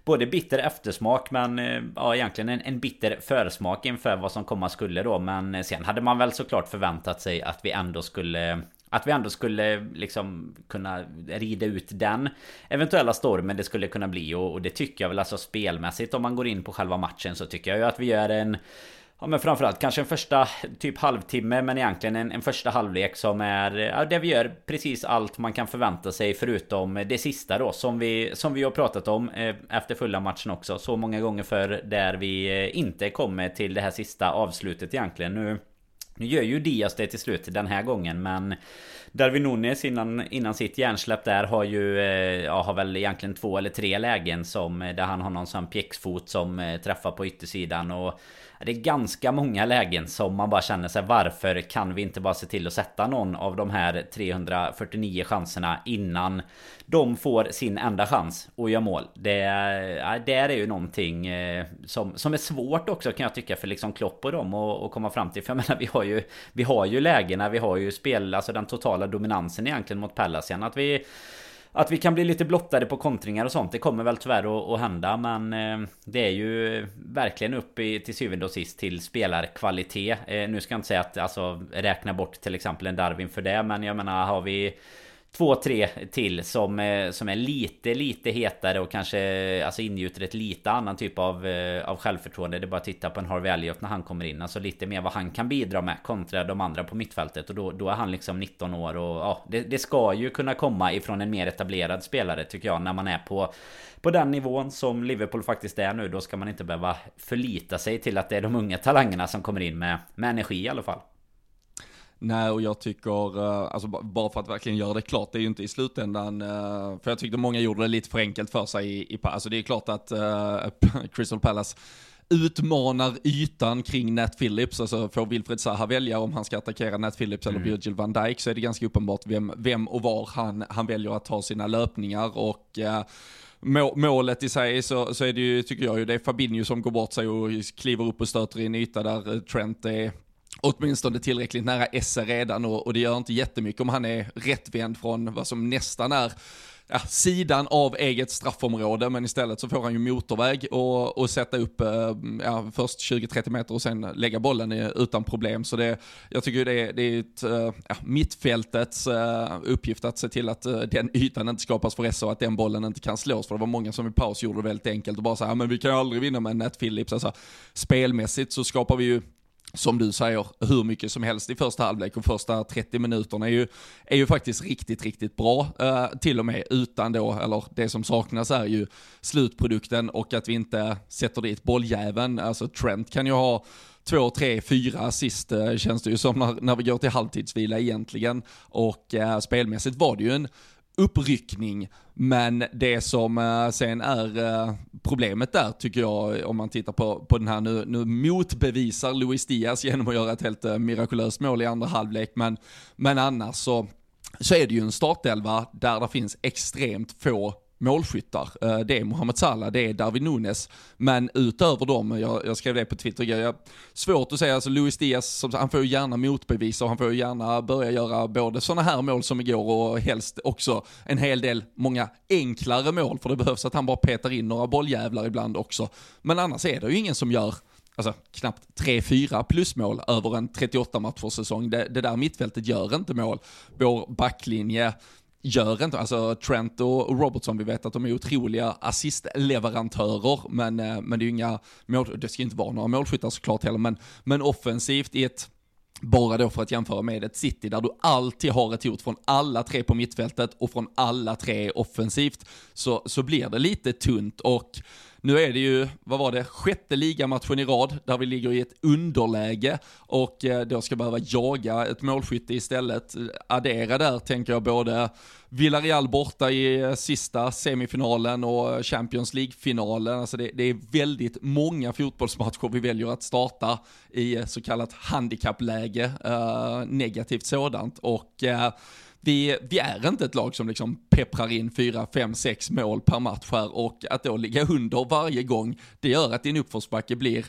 både 0.05 0.27
bitter 0.27 0.59
eftersmak 0.59 1.31
men 1.31 1.59
ja 1.97 2.15
egentligen 2.15 2.49
en, 2.49 2.61
en 2.61 2.81
bitter 2.81 3.19
försmak 3.21 3.87
inför 3.87 4.17
vad 4.17 4.33
som 4.33 4.45
komma 4.45 4.69
skulle 4.69 5.03
då. 5.03 5.19
Men 5.19 5.65
sen 5.65 5.85
hade 5.85 6.01
man 6.01 6.19
väl 6.19 6.33
såklart 6.33 6.69
förväntat 6.69 7.21
sig 7.21 7.43
att 7.43 7.61
vi 7.63 7.71
ändå 7.71 8.03
skulle 8.03 8.63
att 8.91 9.07
vi 9.07 9.11
ändå 9.11 9.31
skulle 9.31 9.87
liksom 9.95 10.55
kunna 10.69 11.05
rida 11.29 11.67
ut 11.67 11.89
den 11.91 12.29
eventuella 12.69 13.13
stormen 13.13 13.57
det 13.57 13.65
skulle 13.65 13.89
kunna 13.89 14.09
bli. 14.09 14.35
Och, 14.35 14.53
och 14.53 14.63
det 14.63 14.71
tycker 14.71 15.05
jag 15.05 15.09
väl 15.09 15.19
alltså 15.19 15.39
spelmässigt 15.39 16.15
om 16.15 16.23
man 16.23 16.37
går 16.37 16.47
in 16.47 16.65
på 16.65 16.73
själva 16.73 16.97
matchen 16.97 17.37
så 17.37 17.47
tycker 17.47 17.71
jag 17.71 17.79
ju 17.79 17.85
att 17.85 18.01
vi 18.01 18.07
gör 18.07 18.29
en 18.29 18.57
Ja 19.23 19.27
men 19.27 19.41
framförallt 19.41 19.79
kanske 19.79 20.01
en 20.01 20.07
första 20.07 20.49
typ 20.79 20.99
halvtimme 20.99 21.63
men 21.63 21.79
egentligen 21.79 22.17
en, 22.17 22.33
en 22.33 22.43
första 22.43 22.71
halvlek 22.71 23.17
som 23.17 23.41
är 23.41 23.77
ja, 23.77 24.05
där 24.05 24.19
vi 24.19 24.29
gör 24.29 24.55
precis 24.67 25.05
allt 25.05 25.39
man 25.39 25.53
kan 25.53 25.67
förvänta 25.67 26.13
sig 26.13 26.35
förutom 26.35 27.05
det 27.09 27.19
sista 27.19 27.59
då 27.59 27.73
som 27.73 27.99
vi 27.99 28.31
som 28.35 28.55
vi 28.55 28.63
har 28.63 28.71
pratat 28.71 29.09
om 29.09 29.29
eh, 29.29 29.57
efter 29.69 29.95
fulla 29.95 30.21
matchen 30.21 30.51
också 30.51 30.79
så 30.79 30.97
många 30.97 31.21
gånger 31.21 31.43
för 31.43 31.69
där 31.85 32.15
vi 32.15 32.65
eh, 32.65 32.79
inte 32.79 33.11
kommer 33.11 33.49
till 33.49 33.75
det 33.75 33.81
här 33.81 33.91
sista 33.91 34.31
avslutet 34.31 34.95
egentligen. 34.95 35.35
Nu 35.35 35.59
nu 36.21 36.27
gör 36.27 36.43
ju 36.43 36.61
Diaz 36.61 36.95
det 36.95 37.07
till 37.07 37.19
slut 37.19 37.49
den 37.55 37.67
här 37.67 37.83
gången 37.83 38.23
men 38.23 38.55
Darwin 39.13 39.43
Nunes 39.43 39.85
innan, 39.85 40.23
innan 40.31 40.55
sitt 40.55 40.79
hjärnsläpp 40.79 41.25
där 41.25 41.45
har 41.45 41.65
ju 41.65 41.99
eh, 41.99 42.45
Ja 42.45 42.63
har 42.63 42.75
väl 42.75 42.97
egentligen 42.97 43.35
två 43.35 43.59
eller 43.59 43.71
tre 43.71 43.99
lägen 43.99 44.45
som 44.45 44.83
eh, 44.83 44.95
Där 44.95 45.03
han 45.03 45.21
har 45.21 45.31
någon 45.31 45.47
sån 45.47 45.67
pjäxfot 45.67 46.29
som 46.29 46.59
eh, 46.59 46.81
träffar 46.81 47.11
på 47.11 47.27
yttersidan 47.27 47.91
och 47.91 48.21
det 48.65 48.73
är 48.73 48.81
ganska 48.81 49.33
många 49.33 49.65
lägen 49.65 50.09
som 50.09 50.37
man 50.37 50.51
bara 50.51 50.63
känner 50.63 50.89
sig 50.89 51.03
Varför 51.03 51.61
kan 51.61 51.95
vi 51.95 52.03
inte 52.03 52.21
bara 52.21 52.35
se 52.35 52.47
till 52.47 52.67
att 52.67 52.73
sätta 52.73 53.07
någon 53.07 53.37
av 53.37 53.57
de 53.57 53.71
här 53.71 54.07
349 54.15 55.25
chanserna 55.25 55.81
innan 55.85 56.43
de 56.87 57.17
får 57.17 57.49
sin 57.51 57.79
enda 57.79 58.07
chans 58.07 58.49
och 58.55 58.71
gör 58.71 58.81
mål. 58.81 59.05
Det, 59.15 59.33
det 60.27 60.35
är 60.35 60.49
ju 60.49 60.67
någonting 60.67 61.27
eh, 61.27 61.67
som, 61.87 62.17
som 62.17 62.33
är 62.33 62.39
svårt 62.39 62.89
också 62.89 63.13
kan 63.13 63.25
jag 63.25 63.35
tycka 63.35 63.57
för 63.57 63.67
liksom 63.67 63.93
Klopp 63.93 64.25
och 64.25 64.33
dem 64.33 64.55
att 64.55 64.91
komma 64.91 65.11
fram 65.11 65.31
till. 65.31 65.43
För 65.43 65.51
jag 65.51 65.57
menar 65.57 65.81
vi 65.81 65.87
har 65.87 66.03
ju 66.03 66.23
Vi 66.53 66.63
har 66.63 66.87
ju 66.87 67.01
lägena, 67.01 67.49
vi 67.49 67.59
har 67.59 67.77
ju 67.77 67.93
spel, 67.93 68.35
alltså 68.35 68.53
den 68.53 68.67
totala 68.67 69.07
dominansen 69.07 69.67
egentligen 69.67 70.01
mot 70.01 70.15
Palace 70.15 70.57
Att 70.57 70.77
vi 70.77 71.05
att 71.73 71.91
vi 71.91 71.97
kan 71.97 72.15
bli 72.15 72.25
lite 72.25 72.45
blottade 72.45 72.87
på 72.87 72.97
kontringar 72.97 73.45
och 73.45 73.53
sånt 73.53 73.73
Det 73.73 73.79
kommer 73.79 74.05
väl 74.05 74.17
tyvärr 74.17 74.59
att, 74.59 74.69
att 74.69 74.81
hända 74.81 75.17
Men 75.17 75.53
eh, 75.53 75.89
det 76.05 76.27
är 76.27 76.31
ju 76.31 76.87
verkligen 77.15 77.55
upp 77.55 77.79
i, 77.79 78.01
till 78.01 78.15
syvende 78.15 78.45
och 78.45 78.51
sist 78.51 78.79
till 78.79 79.01
spelarkvalitet. 79.01 80.19
Eh, 80.27 80.49
Nu 80.49 80.61
ska 80.61 80.75
jag 80.75 80.79
inte 80.79 80.89
säga 80.89 81.01
att 81.01 81.17
alltså 81.17 81.63
räkna 81.73 82.15
bort 82.15 82.41
till 82.41 82.55
exempel 82.55 82.87
en 82.87 82.97
Darwin 82.97 83.29
för 83.29 83.43
det 83.43 83.63
Men 83.63 83.83
jag 83.83 83.97
menar 83.97 84.27
har 84.27 84.41
vi 84.41 84.75
två, 85.33 85.55
tre 85.55 85.87
till 85.87 86.45
som, 86.45 86.79
eh, 86.81 87.11
som 87.11 87.29
är 87.29 87.37
lite, 87.37 87.95
lite 87.95 88.31
hetare 88.31 88.81
och 88.81 88.91
kanske 88.91 89.65
alltså 89.67 89.83
ingjuter 89.83 90.23
ett 90.23 90.35
lite 90.35 90.71
annan 90.71 90.97
typ 90.97 91.19
av, 91.19 91.47
eh, 91.47 91.89
av 91.89 91.97
självförtroende. 91.97 92.59
Det 92.59 92.65
är 92.65 92.69
bara 92.69 92.77
att 92.77 92.85
titta 92.85 93.11
på 93.11 93.21
en 93.21 93.27
Harvey 93.27 93.53
Elliot 93.53 93.81
när 93.81 93.89
han 93.89 94.03
kommer 94.03 94.25
in. 94.25 94.43
Alltså 94.43 94.59
lite 94.59 94.87
mer 94.87 95.01
vad 95.01 95.13
han 95.13 95.31
kan 95.31 95.49
bidra 95.49 95.83
med 95.83 95.97
kontra 96.03 96.45
de 96.45 96.61
andra 96.61 96.85
på 96.85 96.97
mittfältet. 96.97 97.49
Och 97.49 97.55
då, 97.55 97.71
då 97.71 97.89
är 97.89 97.95
han 97.95 98.11
liksom 98.11 98.41
19 98.41 98.75
år 98.75 98.97
och 98.97 99.17
ja, 99.17 99.45
det, 99.49 99.61
det 99.61 99.79
ska 99.79 100.15
ju 100.15 100.31
kunna 100.31 100.55
komma 100.55 100.93
ifrån 100.93 101.21
en 101.21 101.31
mer 101.31 101.47
etablerad 101.47 102.03
spelare 102.03 102.45
tycker 102.45 102.69
jag 102.69 102.83
när 102.83 102.93
man 102.93 103.09
är 103.09 103.19
på 103.19 103.53
på 104.01 104.11
den 104.11 104.31
nivån 104.31 104.71
som 104.71 105.05
Liverpool 105.05 105.43
faktiskt 105.43 105.79
är 105.79 105.95
nu 105.95 106.09
Då 106.09 106.21
ska 106.21 106.37
man 106.37 106.49
inte 106.49 106.65
behöva 106.65 106.97
förlita 107.17 107.79
sig 107.79 107.99
till 107.99 108.19
att 108.19 108.29
det 108.29 108.37
är 108.37 108.41
de 108.41 108.57
unga 108.57 108.79
talangerna 108.79 109.27
som 109.27 109.43
kommer 109.43 109.61
in 109.61 109.79
med, 109.79 109.99
med 110.15 110.31
energi 110.31 110.65
i 110.65 110.69
alla 110.69 110.83
fall 110.83 111.01
Nej, 112.23 112.51
och 112.51 112.63
jag 112.63 112.81
tycker, 112.81 113.39
eh, 113.39 113.75
alltså 113.75 113.89
bara 113.89 114.31
för 114.31 114.41
att 114.41 114.49
verkligen 114.49 114.79
göra 114.79 114.95
det 114.95 115.03
klart, 115.03 115.33
det 115.33 115.39
är 115.39 115.41
ju 115.41 115.47
inte 115.47 115.63
i 115.63 115.69
slutändan, 115.69 116.43
eh, 116.43 116.99
för 117.03 117.11
jag 117.11 117.19
tyckte 117.19 117.39
många 117.39 117.61
gjorde 117.61 117.83
det 117.83 117.89
lite 117.89 118.11
för 118.11 118.19
enkelt 118.19 118.51
för 118.51 118.67
sig 118.67 118.87
i, 118.87 119.15
i 119.15 119.19
alltså 119.23 119.49
det 119.49 119.59
är 119.59 119.63
klart 119.63 119.89
att 119.89 120.13
uh, 120.13 120.59
Crystal 121.13 121.41
Palace 121.41 121.77
utmanar 122.31 123.17
ytan 123.25 123.83
kring 123.83 124.15
Nat 124.15 124.39
Phillips, 124.39 124.81
alltså 124.81 125.09
får 125.09 125.27
Wilfred 125.27 125.61
Zaha 125.61 125.87
välja 125.87 126.19
om 126.19 126.33
han 126.33 126.45
ska 126.45 126.59
attackera 126.59 126.99
Nat 126.99 127.19
Phillips 127.19 127.47
eller 127.47 127.59
mm. 127.59 127.71
Virgil 127.71 127.95
van 127.95 128.13
Dijk 128.13 128.41
så 128.41 128.51
är 128.51 128.55
det 128.55 128.61
ganska 128.61 128.87
uppenbart 128.87 129.21
vem, 129.27 129.53
vem 129.57 129.89
och 129.89 130.03
var 130.03 130.29
han, 130.33 130.65
han 130.69 130.87
väljer 130.87 131.17
att 131.17 131.25
ta 131.25 131.43
sina 131.43 131.67
löpningar 131.67 132.39
och 132.39 132.79
eh, 132.79 133.03
målet 133.95 134.43
i 134.43 134.49
sig 134.49 134.83
så, 134.83 135.15
så 135.15 135.25
är 135.25 135.33
det 135.33 135.41
ju, 135.41 135.63
tycker 135.63 135.85
jag 135.85 135.99
ju, 135.99 136.05
det 136.05 136.15
är 136.15 136.19
Fabinho 136.19 136.65
som 136.65 136.83
går 136.83 136.91
bort 136.91 137.13
sig 137.13 137.29
och 137.29 137.51
kliver 137.77 138.05
upp 138.05 138.21
och 138.21 138.29
stöter 138.29 138.61
i 138.61 138.67
en 138.67 138.75
yta 138.75 139.03
där 139.03 139.41
Trent 139.41 139.85
är 139.85 140.13
åtminstone 140.63 141.19
tillräckligt 141.19 141.65
nära 141.65 141.87
Esse 141.87 142.25
redan 142.25 142.65
och, 142.65 142.87
och 142.87 142.93
det 142.93 143.01
gör 143.01 143.17
inte 143.17 143.33
jättemycket 143.33 143.81
om 143.81 143.89
han 143.89 144.05
är 144.05 144.31
rättvänd 144.35 144.99
från 144.99 145.35
vad 145.35 145.47
som 145.47 145.71
nästan 145.71 146.13
är 146.13 146.33
ja, 146.91 146.99
sidan 146.99 147.67
av 147.71 147.97
eget 147.97 148.31
straffområde, 148.31 149.11
men 149.11 149.25
istället 149.25 149.61
så 149.61 149.69
får 149.69 149.83
han 149.83 149.93
ju 149.93 149.99
motorväg 149.99 150.67
och, 150.71 151.19
och 151.19 151.31
sätta 151.31 151.57
upp 151.57 151.81
eh, 151.81 152.17
ja, 152.45 152.71
först 152.75 152.99
20-30 152.99 153.51
meter 153.51 153.75
och 153.75 153.83
sen 153.83 154.01
lägga 154.15 154.41
bollen 154.41 154.73
utan 154.73 155.25
problem. 155.25 155.65
Så 155.65 155.77
det, 155.77 155.99
jag 156.31 156.45
tycker 156.45 156.65
det, 156.65 156.93
det 156.93 157.03
är 157.03 157.21
ett, 157.21 157.43
eh, 157.43 157.73
ja, 157.89 157.97
mittfältets 158.05 159.07
eh, 159.07 159.61
uppgift 159.65 160.05
att 160.05 160.19
se 160.19 160.29
till 160.29 160.49
att 160.49 160.63
den 160.91 161.11
ytan 161.15 161.49
inte 161.49 161.63
skapas 161.63 161.95
för 161.95 162.05
Esse 162.05 162.27
och 162.27 162.33
att 162.33 162.41
den 162.41 162.57
bollen 162.57 162.85
inte 162.85 163.01
kan 163.01 163.17
slås. 163.17 163.49
För 163.49 163.55
det 163.55 163.61
var 163.61 163.67
många 163.67 163.93
som 163.93 164.07
i 164.07 164.13
paus 164.13 164.43
gjorde 164.43 164.59
det 164.59 164.69
väldigt 164.69 164.87
enkelt 164.87 165.19
och 165.19 165.25
bara 165.25 165.37
så 165.37 165.45
här, 165.45 165.55
men 165.55 165.69
vi 165.69 165.79
kan 165.79 165.91
ju 165.91 165.97
aldrig 165.97 166.23
vinna 166.23 166.41
med 166.41 166.57
Nat 166.57 166.79
Phillips. 166.79 167.13
Alltså, 167.13 167.33
spelmässigt 167.73 168.53
så 168.53 168.65
skapar 168.65 168.97
vi 168.97 169.05
ju 169.05 169.23
som 169.75 169.99
du 169.99 170.13
säger, 170.13 170.47
hur 170.61 170.85
mycket 170.85 171.13
som 171.13 171.23
helst 171.23 171.51
i 171.51 171.57
första 171.57 171.85
halvlek 171.85 172.17
och 172.17 172.25
första 172.25 172.65
30 172.65 172.99
minuterna 172.99 173.47
är 173.47 173.51
ju, 173.51 173.67
är 174.05 174.17
ju 174.17 174.27
faktiskt 174.27 174.65
riktigt, 174.65 175.03
riktigt 175.03 175.37
bra. 175.37 175.67
Uh, 175.83 176.19
till 176.19 176.39
och 176.39 176.47
med 176.47 176.65
utan 176.71 177.13
då, 177.13 177.33
eller 177.33 177.65
det 177.75 177.89
som 177.89 178.05
saknas 178.05 178.51
är 178.51 178.65
ju 178.65 178.87
slutprodukten 179.21 180.11
och 180.11 180.35
att 180.35 180.49
vi 180.49 180.53
inte 180.53 180.97
sätter 181.09 181.43
dit 181.43 181.63
bolljäveln. 181.63 182.39
Alltså 182.39 182.69
Trent 182.69 183.11
kan 183.11 183.27
ju 183.27 183.33
ha 183.33 183.65
två, 184.05 184.31
tre, 184.31 184.61
fyra 184.61 184.99
assist 184.99 185.53
uh, 185.53 185.77
känns 185.77 186.03
det 186.03 186.11
ju 186.11 186.17
som 186.17 186.39
när, 186.39 186.61
när 186.61 186.77
vi 186.77 186.83
går 186.83 186.99
till 186.99 187.11
halvtidsvila 187.11 187.79
egentligen. 187.79 188.43
Och 188.59 189.15
uh, 189.15 189.39
spelmässigt 189.39 189.97
var 189.97 190.17
det 190.17 190.23
ju 190.23 190.33
en 190.33 190.49
uppryckning. 191.01 191.89
Men 192.15 192.65
det 192.73 193.01
som 193.01 193.39
eh, 193.39 193.71
sen 193.71 194.01
är 194.01 194.39
eh, 194.39 194.75
problemet 195.03 195.53
där 195.53 195.73
tycker 195.73 196.01
jag, 196.01 196.47
om 196.47 196.57
man 196.57 196.69
tittar 196.69 196.93
på, 196.93 197.25
på 197.29 197.39
den 197.39 197.49
här 197.49 197.61
nu, 197.61 197.85
nu 197.87 198.05
motbevisar 198.05 199.13
Luis 199.13 199.47
Diaz 199.47 199.85
genom 199.85 200.09
att 200.09 200.15
göra 200.15 200.33
ett 200.33 200.43
helt 200.43 200.65
eh, 200.65 200.79
mirakulöst 200.79 201.41
mål 201.41 201.63
i 201.63 201.67
andra 201.67 201.87
halvlek. 201.89 202.33
Men, 202.35 202.57
men 202.97 203.19
annars 203.19 203.57
så, 203.57 203.87
så 204.41 204.55
är 204.55 204.67
det 204.67 204.75
ju 204.75 204.81
en 204.81 204.93
startelva 204.93 205.67
där 205.73 206.01
det 206.01 206.09
finns 206.09 206.37
extremt 206.43 207.23
få 207.23 207.55
målskyttar. 207.81 208.51
Eh, 208.61 208.79
det 208.79 208.99
är 208.99 209.05
Mohamed 209.05 209.39
Salah, 209.39 209.73
det 209.73 209.81
är 209.87 209.93
Darwin 209.93 210.25
Nunes, 210.25 210.69
men 210.97 211.31
utöver 211.35 211.87
dem, 211.87 212.21
jag, 212.21 212.47
jag 212.47 212.57
skrev 212.57 212.75
det 212.75 212.85
på 212.85 212.97
Twitter, 212.97 213.25
jag, 213.25 213.55
svårt 213.93 214.33
att 214.33 214.39
säga, 214.39 214.55
alltså 214.55 214.71
Luis 214.71 214.99
Diaz, 214.99 215.45
han 215.53 215.71
får 215.71 215.81
ju 215.81 215.87
gärna 215.87 216.17
motbevisa 216.17 216.85
och 216.85 216.89
han 216.89 216.99
får 216.99 217.13
ju 217.13 217.19
gärna 217.19 217.63
börja 217.63 217.91
göra 217.91 218.29
både 218.29 218.61
sådana 218.61 218.83
här 218.83 219.03
mål 219.03 219.23
som 219.23 219.41
igår 219.41 219.91
och 219.91 220.01
helst 220.01 220.39
också 220.45 220.85
en 221.05 221.19
hel 221.19 221.41
del, 221.41 221.65
många 221.75 222.09
enklare 222.31 222.93
mål, 222.93 223.19
för 223.19 223.29
det 223.29 223.37
behövs 223.37 223.65
att 223.65 223.75
han 223.75 223.87
bara 223.87 223.97
petar 223.97 224.33
in 224.33 224.49
några 224.49 224.67
bolljävlar 224.67 225.27
ibland 225.27 225.57
också. 225.57 225.89
Men 226.23 226.39
annars 226.39 226.65
är 226.65 226.81
det 226.81 226.91
ju 226.91 226.99
ingen 226.99 227.15
som 227.15 227.33
gör 227.33 227.55
alltså, 227.95 228.13
knappt 228.33 228.81
3-4 228.81 229.43
plusmål 229.43 230.01
över 230.09 230.37
en 230.37 230.49
38 230.49 231.01
matchers 231.01 231.33
säsong. 231.33 231.71
Det, 231.71 231.89
det 231.91 232.01
där 232.01 232.17
mittfältet 232.17 232.67
gör 232.67 232.95
inte 232.95 233.15
mål. 233.15 233.39
Vår 233.79 234.07
backlinje 234.09 234.93
gör 235.43 235.85
inte, 235.85 235.99
alltså 235.99 236.35
Trent 236.35 236.81
och 236.81 237.21
Robertson, 237.21 237.59
vi 237.59 237.65
vet 237.65 237.87
att 237.87 237.93
de 237.93 238.05
är 238.05 238.13
otroliga 238.13 238.77
assistleverantörer, 238.81 240.41
men, 240.49 240.81
eh, 240.81 241.01
men 241.01 241.19
det 241.19 241.23
är 241.23 241.27
ju 241.27 241.31
inga 241.31 241.59
mål, 241.87 242.21
det 242.21 242.29
ska 242.29 242.43
ju 242.43 242.45
inte 242.45 242.57
vara 242.57 242.73
några 242.73 242.89
målskyttar 242.89 243.31
såklart 243.31 243.65
heller, 243.65 243.79
men, 243.79 243.97
men 244.25 244.43
offensivt 244.43 245.15
i 245.15 245.25
ett 245.25 245.51
bara 246.01 246.39
då 246.39 246.51
för 246.51 246.63
att 246.63 246.71
jämföra 246.71 247.03
med 247.03 247.25
ett 247.25 247.37
City 247.37 247.69
där 247.69 247.81
du 247.81 247.91
alltid 248.01 248.51
har 248.51 248.75
ett 248.75 248.85
hot 248.85 249.03
från 249.03 249.17
alla 249.25 249.63
tre 249.63 249.83
på 249.83 249.95
mittfältet 249.95 250.51
och 250.59 250.71
från 250.71 250.89
alla 250.95 251.37
tre 251.37 251.71
offensivt, 251.71 252.45
så, 252.75 253.03
så 253.07 253.23
blir 253.23 253.49
det 253.49 253.59
lite 253.59 253.93
tunt. 253.93 254.41
Och 254.41 254.71
nu 255.21 255.41
är 255.41 255.53
det 255.53 255.59
ju, 255.59 255.89
vad 256.05 256.19
var 256.19 256.33
det, 256.33 256.45
sjätte 256.45 256.97
ligamatchen 256.97 257.59
i 257.59 257.65
rad 257.65 257.99
där 258.05 258.19
vi 258.19 258.27
ligger 258.27 258.53
i 258.53 258.61
ett 258.61 258.75
underläge 258.83 259.79
och 259.99 260.45
eh, 260.45 260.67
då 260.67 260.83
ska 260.83 260.97
behöva 260.97 261.19
jaga 261.19 261.87
ett 261.87 262.03
målskytte 262.03 262.55
istället. 262.55 263.15
Addera 263.47 263.99
där 263.99 264.19
tänker 264.19 264.53
jag 264.53 264.63
både 264.63 265.11
Villarreal 265.49 266.09
borta 266.09 266.51
i 266.51 266.81
eh, 266.81 266.95
sista 266.95 267.53
semifinalen 267.53 268.45
och 268.45 268.75
eh, 268.75 268.83
Champions 268.83 269.35
League-finalen. 269.35 270.21
Alltså 270.21 270.37
det, 270.37 270.51
det, 270.55 270.65
är 270.65 270.77
väldigt 270.93 271.37
många 271.41 271.93
fotbollsmatcher 271.93 272.69
vi 272.73 272.81
väljer 272.81 273.13
att 273.13 273.23
starta 273.23 273.79
i 274.13 274.39
så 274.47 274.63
kallat 274.63 274.93
handikappläge, 274.93 276.13
uh, 276.27 276.85
negativt 276.87 277.47
sådant. 277.47 277.99
Och 277.99 278.43
uh, 278.45 278.69
vi, 279.21 279.59
vi 279.71 279.79
är 279.79 280.09
inte 280.09 280.25
ett 280.25 280.35
lag 280.35 280.55
som 280.55 280.69
liksom 280.69 281.01
pepprar 281.11 281.53
in 281.53 281.71
4, 281.71 282.07
5, 282.15 282.35
6 282.35 282.71
mål 282.71 283.01
per 283.01 283.21
match 283.21 283.49
här 283.51 283.77
och 283.77 284.05
att 284.11 284.23
då 284.23 284.37
ligga 284.37 284.63
under 284.63 285.09
varje 285.09 285.43
gång, 285.43 285.81
det 286.01 286.09
gör 286.09 286.35
att 286.35 286.43
din 286.43 286.57
uppförsbacke 286.57 287.17
blir 287.17 287.47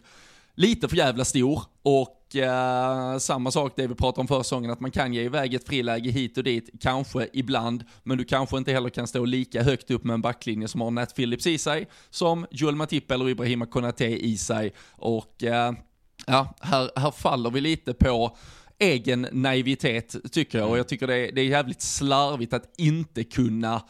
lite 0.55 0.87
för 0.87 0.97
jävla 0.97 1.25
stor. 1.25 1.63
Och 1.81 2.35
eh, 2.35 3.17
samma 3.17 3.51
sak 3.51 3.73
det 3.75 3.87
vi 3.87 3.95
pratade 3.95 4.21
om 4.21 4.27
förra 4.27 4.43
säsongen, 4.43 4.71
att 4.71 4.79
man 4.79 4.91
kan 4.91 5.13
ge 5.13 5.21
iväg 5.23 5.53
ett 5.53 5.67
friläge 5.67 6.09
hit 6.09 6.37
och 6.37 6.43
dit, 6.43 6.69
kanske 6.81 7.27
ibland, 7.33 7.83
men 8.03 8.17
du 8.17 8.23
kanske 8.23 8.57
inte 8.57 8.71
heller 8.71 8.89
kan 8.89 9.07
stå 9.07 9.25
lika 9.25 9.63
högt 9.63 9.91
upp 9.91 10.03
med 10.03 10.13
en 10.13 10.21
backlinje 10.21 10.67
som 10.67 10.81
har 10.81 10.91
Nat 10.91 11.15
Phillips 11.15 11.47
i 11.47 11.57
sig, 11.57 11.87
som 12.09 12.45
Joel 12.51 12.75
Matip 12.75 13.11
eller 13.11 13.29
Ibrahima 13.29 13.65
Konate 13.65 14.05
i 14.05 14.37
sig. 14.37 14.73
Och 14.91 15.43
eh, 15.43 15.73
ja, 16.25 16.55
här, 16.59 16.91
här 16.95 17.11
faller 17.11 17.49
vi 17.51 17.61
lite 17.61 17.93
på 17.93 18.37
egen 18.81 19.27
naivitet 19.31 20.15
tycker 20.31 20.57
jag 20.57 20.69
och 20.69 20.77
jag 20.77 20.87
tycker 20.87 21.07
det 21.07 21.27
är, 21.27 21.31
det 21.31 21.41
är 21.41 21.45
jävligt 21.45 21.81
slarvigt 21.81 22.53
att 22.53 22.73
inte 22.77 23.23
kunna 23.23 23.81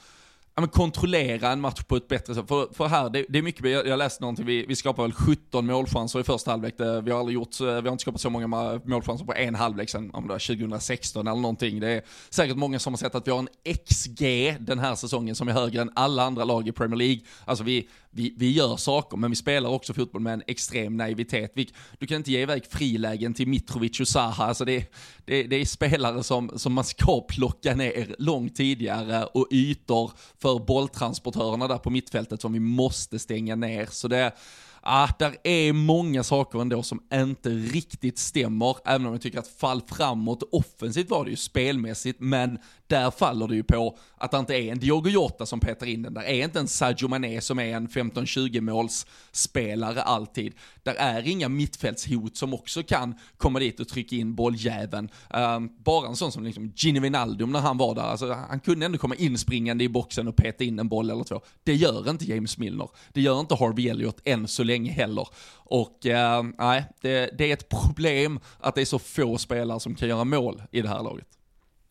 ja, 0.55 0.61
men 0.61 0.69
kontrollera 0.69 1.51
en 1.51 1.61
match 1.61 1.83
på 1.83 1.95
ett 1.95 2.07
bättre 2.07 2.35
sätt. 2.35 2.47
För, 2.47 2.73
för 2.73 2.87
här, 2.87 3.09
det, 3.09 3.25
det 3.29 3.37
är 3.37 3.43
mycket, 3.43 3.69
jag, 3.69 3.87
jag 3.87 3.97
läste 3.97 4.23
någonting, 4.23 4.45
vi, 4.45 4.65
vi 4.65 4.75
skapar 4.75 5.03
väl 5.03 5.13
17 5.13 5.65
målchanser 5.65 6.19
i 6.19 6.23
första 6.23 6.51
halvlek. 6.51 6.77
Det, 6.77 7.01
vi 7.01 7.11
har 7.11 7.19
aldrig 7.19 7.35
gjort, 7.35 7.61
eh, 7.61 7.65
vi 7.65 7.71
har 7.71 7.91
inte 7.91 8.01
skapat 8.01 8.21
så 8.21 8.29
många 8.29 8.47
målchanser 8.85 9.25
på 9.25 9.33
en 9.33 9.55
halvlek 9.55 9.89
sedan 9.89 10.11
om 10.13 10.23
det 10.23 10.33
var 10.33 10.39
2016 10.39 11.27
eller 11.27 11.41
någonting. 11.41 11.79
Det 11.79 11.87
är 11.87 12.01
säkert 12.29 12.57
många 12.57 12.79
som 12.79 12.93
har 12.93 12.97
sett 12.97 13.15
att 13.15 13.27
vi 13.27 13.31
har 13.31 13.39
en 13.39 13.75
XG 13.85 14.23
den 14.59 14.79
här 14.79 14.95
säsongen 14.95 15.35
som 15.35 15.47
är 15.47 15.53
högre 15.53 15.81
än 15.81 15.91
alla 15.95 16.23
andra 16.23 16.43
lag 16.43 16.67
i 16.67 16.71
Premier 16.71 16.97
League. 16.97 17.19
Alltså 17.45 17.63
vi, 17.63 17.87
vi, 18.11 18.33
vi 18.37 18.51
gör 18.51 18.77
saker, 18.77 19.17
men 19.17 19.29
vi 19.29 19.35
spelar 19.35 19.69
också 19.69 19.93
fotboll 19.93 20.21
med 20.21 20.33
en 20.33 20.43
extrem 20.47 20.97
naivitet. 20.97 21.51
Vi, 21.55 21.69
du 21.99 22.07
kan 22.07 22.17
inte 22.17 22.31
ge 22.31 22.41
iväg 22.41 22.65
frilägen 22.65 23.33
till 23.33 23.47
Mitrovic 23.47 23.99
och 23.99 24.07
Zaha. 24.07 24.45
Alltså 24.45 24.65
det, 24.65 24.93
det, 25.25 25.43
det 25.43 25.55
är 25.55 25.65
spelare 25.65 26.23
som, 26.23 26.51
som 26.55 26.73
man 26.73 26.83
ska 26.83 27.21
plocka 27.21 27.75
ner 27.75 28.15
långt 28.19 28.55
tidigare 28.55 29.25
och 29.25 29.47
ytor 29.51 30.11
för 30.41 30.59
bolltransportörerna 30.59 31.67
där 31.67 31.77
på 31.77 31.89
mittfältet 31.89 32.41
som 32.41 32.53
vi 32.53 32.59
måste 32.59 33.19
stänga 33.19 33.55
ner. 33.55 33.87
Så 33.91 34.07
det 34.07 34.31
ah, 34.81 35.09
där 35.19 35.35
är 35.43 35.73
många 35.73 36.23
saker 36.23 36.61
ändå 36.61 36.83
som 36.83 37.01
inte 37.13 37.49
riktigt 37.49 38.19
stämmer, 38.19 38.77
även 38.85 39.05
om 39.07 39.13
jag 39.13 39.21
tycker 39.21 39.39
att 39.39 39.47
fall 39.47 39.81
framåt 39.81 40.43
offensivt 40.51 41.09
var 41.09 41.25
det 41.25 41.31
ju 41.31 41.37
spelmässigt, 41.37 42.19
men 42.19 42.59
där 42.87 43.11
faller 43.11 43.47
det 43.47 43.55
ju 43.55 43.63
på 43.63 43.97
att 44.17 44.31
det 44.31 44.37
inte 44.37 44.55
är 44.55 44.71
en 44.71 44.79
Diogo 44.79 45.09
Jota 45.09 45.45
som 45.45 45.59
petar 45.59 45.87
in 45.87 46.01
den. 46.01 46.13
Där 46.13 46.23
är 46.23 46.43
inte 46.43 46.59
en 46.59 46.67
Sadio 46.67 47.07
Mané 47.07 47.41
som 47.41 47.59
är 47.59 47.75
en 47.75 47.87
15-20 47.87 48.61
måls 48.61 49.05
spelare 49.31 50.01
alltid. 50.01 50.53
Där 50.83 50.93
är 50.93 51.27
inga 51.27 51.49
mittfältshot 51.49 52.37
som 52.37 52.53
också 52.53 52.83
kan 52.83 53.15
komma 53.37 53.59
dit 53.59 53.79
och 53.79 53.87
trycka 53.87 54.15
in 54.15 54.35
bolljäveln. 54.35 55.09
Um, 55.29 55.69
bara 55.83 56.07
en 56.07 56.15
sån 56.15 56.31
som 56.31 56.43
liksom 56.43 56.73
Gini 56.75 56.99
Wijnaldum 56.99 57.51
när 57.51 57.59
han 57.59 57.77
var 57.77 57.95
där, 57.95 58.01
alltså, 58.01 58.33
han 58.49 58.59
kunde 58.59 58.85
ändå 58.85 58.97
komma 58.97 59.15
inspringande 59.15 59.83
i 59.83 59.89
boxen 59.89 60.27
och 60.27 60.35
peta 60.35 60.63
in 60.63 60.79
en 60.79 60.87
boll 60.87 61.09
eller 61.09 61.23
två. 61.23 61.41
Det 61.63 61.75
gör 61.75 62.09
inte 62.09 62.25
James 62.25 62.57
Milner. 62.57 62.89
Det 63.13 63.21
gör 63.21 63.39
inte 63.39 63.55
Harvey 63.55 63.89
Elliott 63.89 64.21
än 64.25 64.47
så 64.47 64.63
länge 64.63 64.70
länge 64.71 64.91
heller. 64.91 65.27
Och 65.55 66.05
uh, 66.05 66.51
nej, 66.57 66.85
det, 67.01 67.29
det 67.37 67.49
är 67.49 67.53
ett 67.53 67.69
problem 67.69 68.39
att 68.59 68.75
det 68.75 68.81
är 68.81 68.85
så 68.85 68.99
få 68.99 69.37
spelare 69.37 69.79
som 69.79 69.95
kan 69.95 70.09
göra 70.09 70.23
mål 70.23 70.61
i 70.71 70.81
det 70.81 70.89
här 70.89 71.03
laget. 71.03 71.27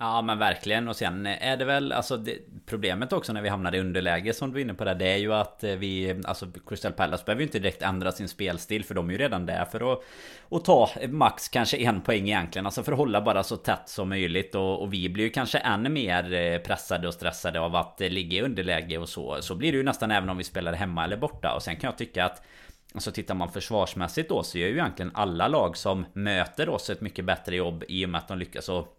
Ja 0.02 0.22
men 0.22 0.38
verkligen. 0.38 0.88
Och 0.88 0.96
sen 0.96 1.26
är 1.26 1.56
det 1.56 1.64
väl 1.64 1.92
alltså 1.92 2.16
det, 2.16 2.38
Problemet 2.66 3.12
också 3.12 3.32
när 3.32 3.42
vi 3.42 3.48
hamnade 3.48 3.76
i 3.76 3.80
underläge 3.80 4.32
som 4.32 4.52
du 4.52 4.58
är 4.58 4.62
inne 4.62 4.74
på 4.74 4.84
där 4.84 4.94
Det 4.94 5.08
är 5.08 5.16
ju 5.16 5.34
att 5.34 5.64
eh, 5.64 5.70
vi 5.70 6.22
Alltså 6.24 6.46
Crystal 6.66 6.92
Palace 6.92 7.24
behöver 7.24 7.40
ju 7.40 7.46
inte 7.46 7.58
direkt 7.58 7.82
ändra 7.82 8.12
sin 8.12 8.28
spelstil 8.28 8.84
För 8.84 8.94
de 8.94 9.08
är 9.08 9.12
ju 9.12 9.18
redan 9.18 9.46
där 9.46 9.64
för 9.64 9.92
att 9.92 10.02
Och 10.48 10.64
ta 10.64 10.90
max 11.08 11.48
kanske 11.48 11.76
en 11.76 12.00
poäng 12.00 12.28
egentligen. 12.28 12.66
Alltså 12.66 12.82
för 12.82 12.92
att 12.92 12.98
hålla 12.98 13.20
bara 13.20 13.42
så 13.42 13.56
tätt 13.56 13.88
som 13.88 14.08
möjligt. 14.08 14.54
Och, 14.54 14.82
och 14.82 14.92
vi 14.92 15.08
blir 15.08 15.24
ju 15.24 15.30
kanske 15.30 15.58
ännu 15.58 15.88
mer 15.88 16.32
eh, 16.32 16.58
pressade 16.58 17.08
och 17.08 17.14
stressade 17.14 17.60
av 17.60 17.76
att 17.76 18.00
ligga 18.00 18.38
i 18.38 18.42
underläge 18.42 18.98
och 18.98 19.08
så. 19.08 19.36
Så 19.40 19.54
blir 19.54 19.72
det 19.72 19.78
ju 19.78 19.84
nästan 19.84 20.10
även 20.10 20.28
om 20.28 20.36
vi 20.36 20.44
spelar 20.44 20.72
hemma 20.72 21.04
eller 21.04 21.16
borta. 21.16 21.54
Och 21.54 21.62
sen 21.62 21.76
kan 21.76 21.88
jag 21.88 21.98
tycka 21.98 22.24
att 22.24 22.42
Alltså 22.94 23.12
tittar 23.12 23.34
man 23.34 23.52
försvarsmässigt 23.52 24.28
då 24.28 24.42
så 24.42 24.58
gör 24.58 24.68
ju 24.68 24.74
egentligen 24.74 25.10
alla 25.14 25.48
lag 25.48 25.76
som 25.76 26.06
möter 26.12 26.68
oss 26.68 26.90
ett 26.90 27.00
mycket 27.00 27.24
bättre 27.24 27.56
jobb 27.56 27.84
i 27.88 28.04
och 28.04 28.08
med 28.08 28.18
att 28.18 28.28
de 28.28 28.38
lyckas 28.38 28.68
och 28.68 28.96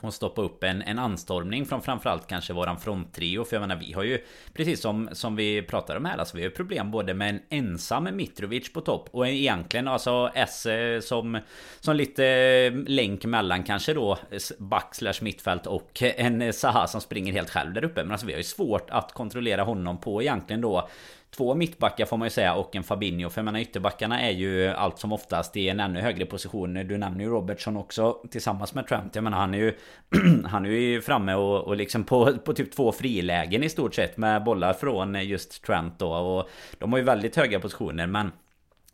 och 0.00 0.14
stoppa 0.14 0.42
upp 0.42 0.64
en, 0.64 0.82
en 0.82 0.98
anstormning 0.98 1.66
från 1.66 1.82
framförallt 1.82 2.26
kanske 2.26 2.52
våran 2.52 2.80
fronttrio. 2.80 3.44
För 3.44 3.56
jag 3.56 3.60
menar 3.60 3.76
vi 3.76 3.92
har 3.92 4.02
ju 4.02 4.24
Precis 4.54 4.80
som, 4.80 5.08
som 5.12 5.36
vi 5.36 5.62
pratar 5.62 5.96
om 5.96 6.04
här 6.04 6.18
alltså, 6.18 6.36
Vi 6.36 6.42
har 6.42 6.50
problem 6.50 6.90
både 6.90 7.14
med 7.14 7.28
en 7.28 7.40
ensam 7.48 8.08
Mitrovic 8.16 8.72
på 8.72 8.80
topp 8.80 9.08
Och 9.12 9.28
egentligen 9.28 9.88
alltså 9.88 10.30
S 10.34 10.66
som 11.00 11.38
Som 11.80 11.96
lite 11.96 12.70
länk 12.70 13.24
mellan 13.24 13.62
kanske 13.62 13.94
då 13.94 14.18
Back 14.58 14.94
slash 14.94 15.14
mittfält 15.20 15.66
och 15.66 16.02
en 16.02 16.52
Zaha 16.52 16.86
som 16.86 17.00
springer 17.00 17.32
helt 17.32 17.50
själv 17.50 17.72
där 17.72 17.84
uppe 17.84 18.02
Men 18.02 18.12
alltså 18.12 18.26
vi 18.26 18.32
har 18.32 18.38
ju 18.38 18.44
svårt 18.44 18.90
att 18.90 19.12
kontrollera 19.12 19.62
honom 19.62 20.00
på 20.00 20.22
egentligen 20.22 20.60
då 20.60 20.88
två 21.36 21.54
mittbackar 21.54 22.06
får 22.06 22.16
man 22.16 22.26
ju 22.26 22.30
säga 22.30 22.54
och 22.54 22.76
en 22.76 22.82
Fabinho. 22.82 23.30
För 23.30 23.40
jag 23.40 23.44
menar 23.44 23.60
ytterbackarna 23.60 24.20
är 24.20 24.30
ju 24.30 24.68
allt 24.68 24.98
som 24.98 25.12
oftast 25.12 25.56
i 25.56 25.68
en 25.68 25.80
ännu 25.80 26.00
högre 26.00 26.26
position. 26.26 26.74
Du 26.74 26.98
nämner 26.98 27.24
ju 27.24 27.30
Robertson 27.30 27.76
också 27.76 28.16
tillsammans 28.30 28.74
med 28.74 28.86
Trent. 28.86 29.14
Jag 29.14 29.24
menar 29.24 29.38
han 29.38 29.54
är 29.54 29.58
ju 29.58 29.74
Han 30.46 30.64
är 30.64 30.70
ju 30.70 31.00
framme 31.02 31.34
och, 31.34 31.60
och 31.60 31.76
liksom 31.76 32.04
på, 32.04 32.32
på 32.44 32.52
typ 32.52 32.72
två 32.72 32.92
frilägen 32.92 33.62
i 33.62 33.68
stort 33.68 33.94
sett 33.94 34.16
med 34.16 34.44
bollar 34.44 34.72
från 34.72 35.14
just 35.14 35.64
Trent 35.64 35.98
då. 35.98 36.12
Och 36.12 36.48
de 36.78 36.92
har 36.92 36.98
ju 36.98 37.04
väldigt 37.04 37.36
höga 37.36 37.60
positioner 37.60 38.06
men 38.06 38.32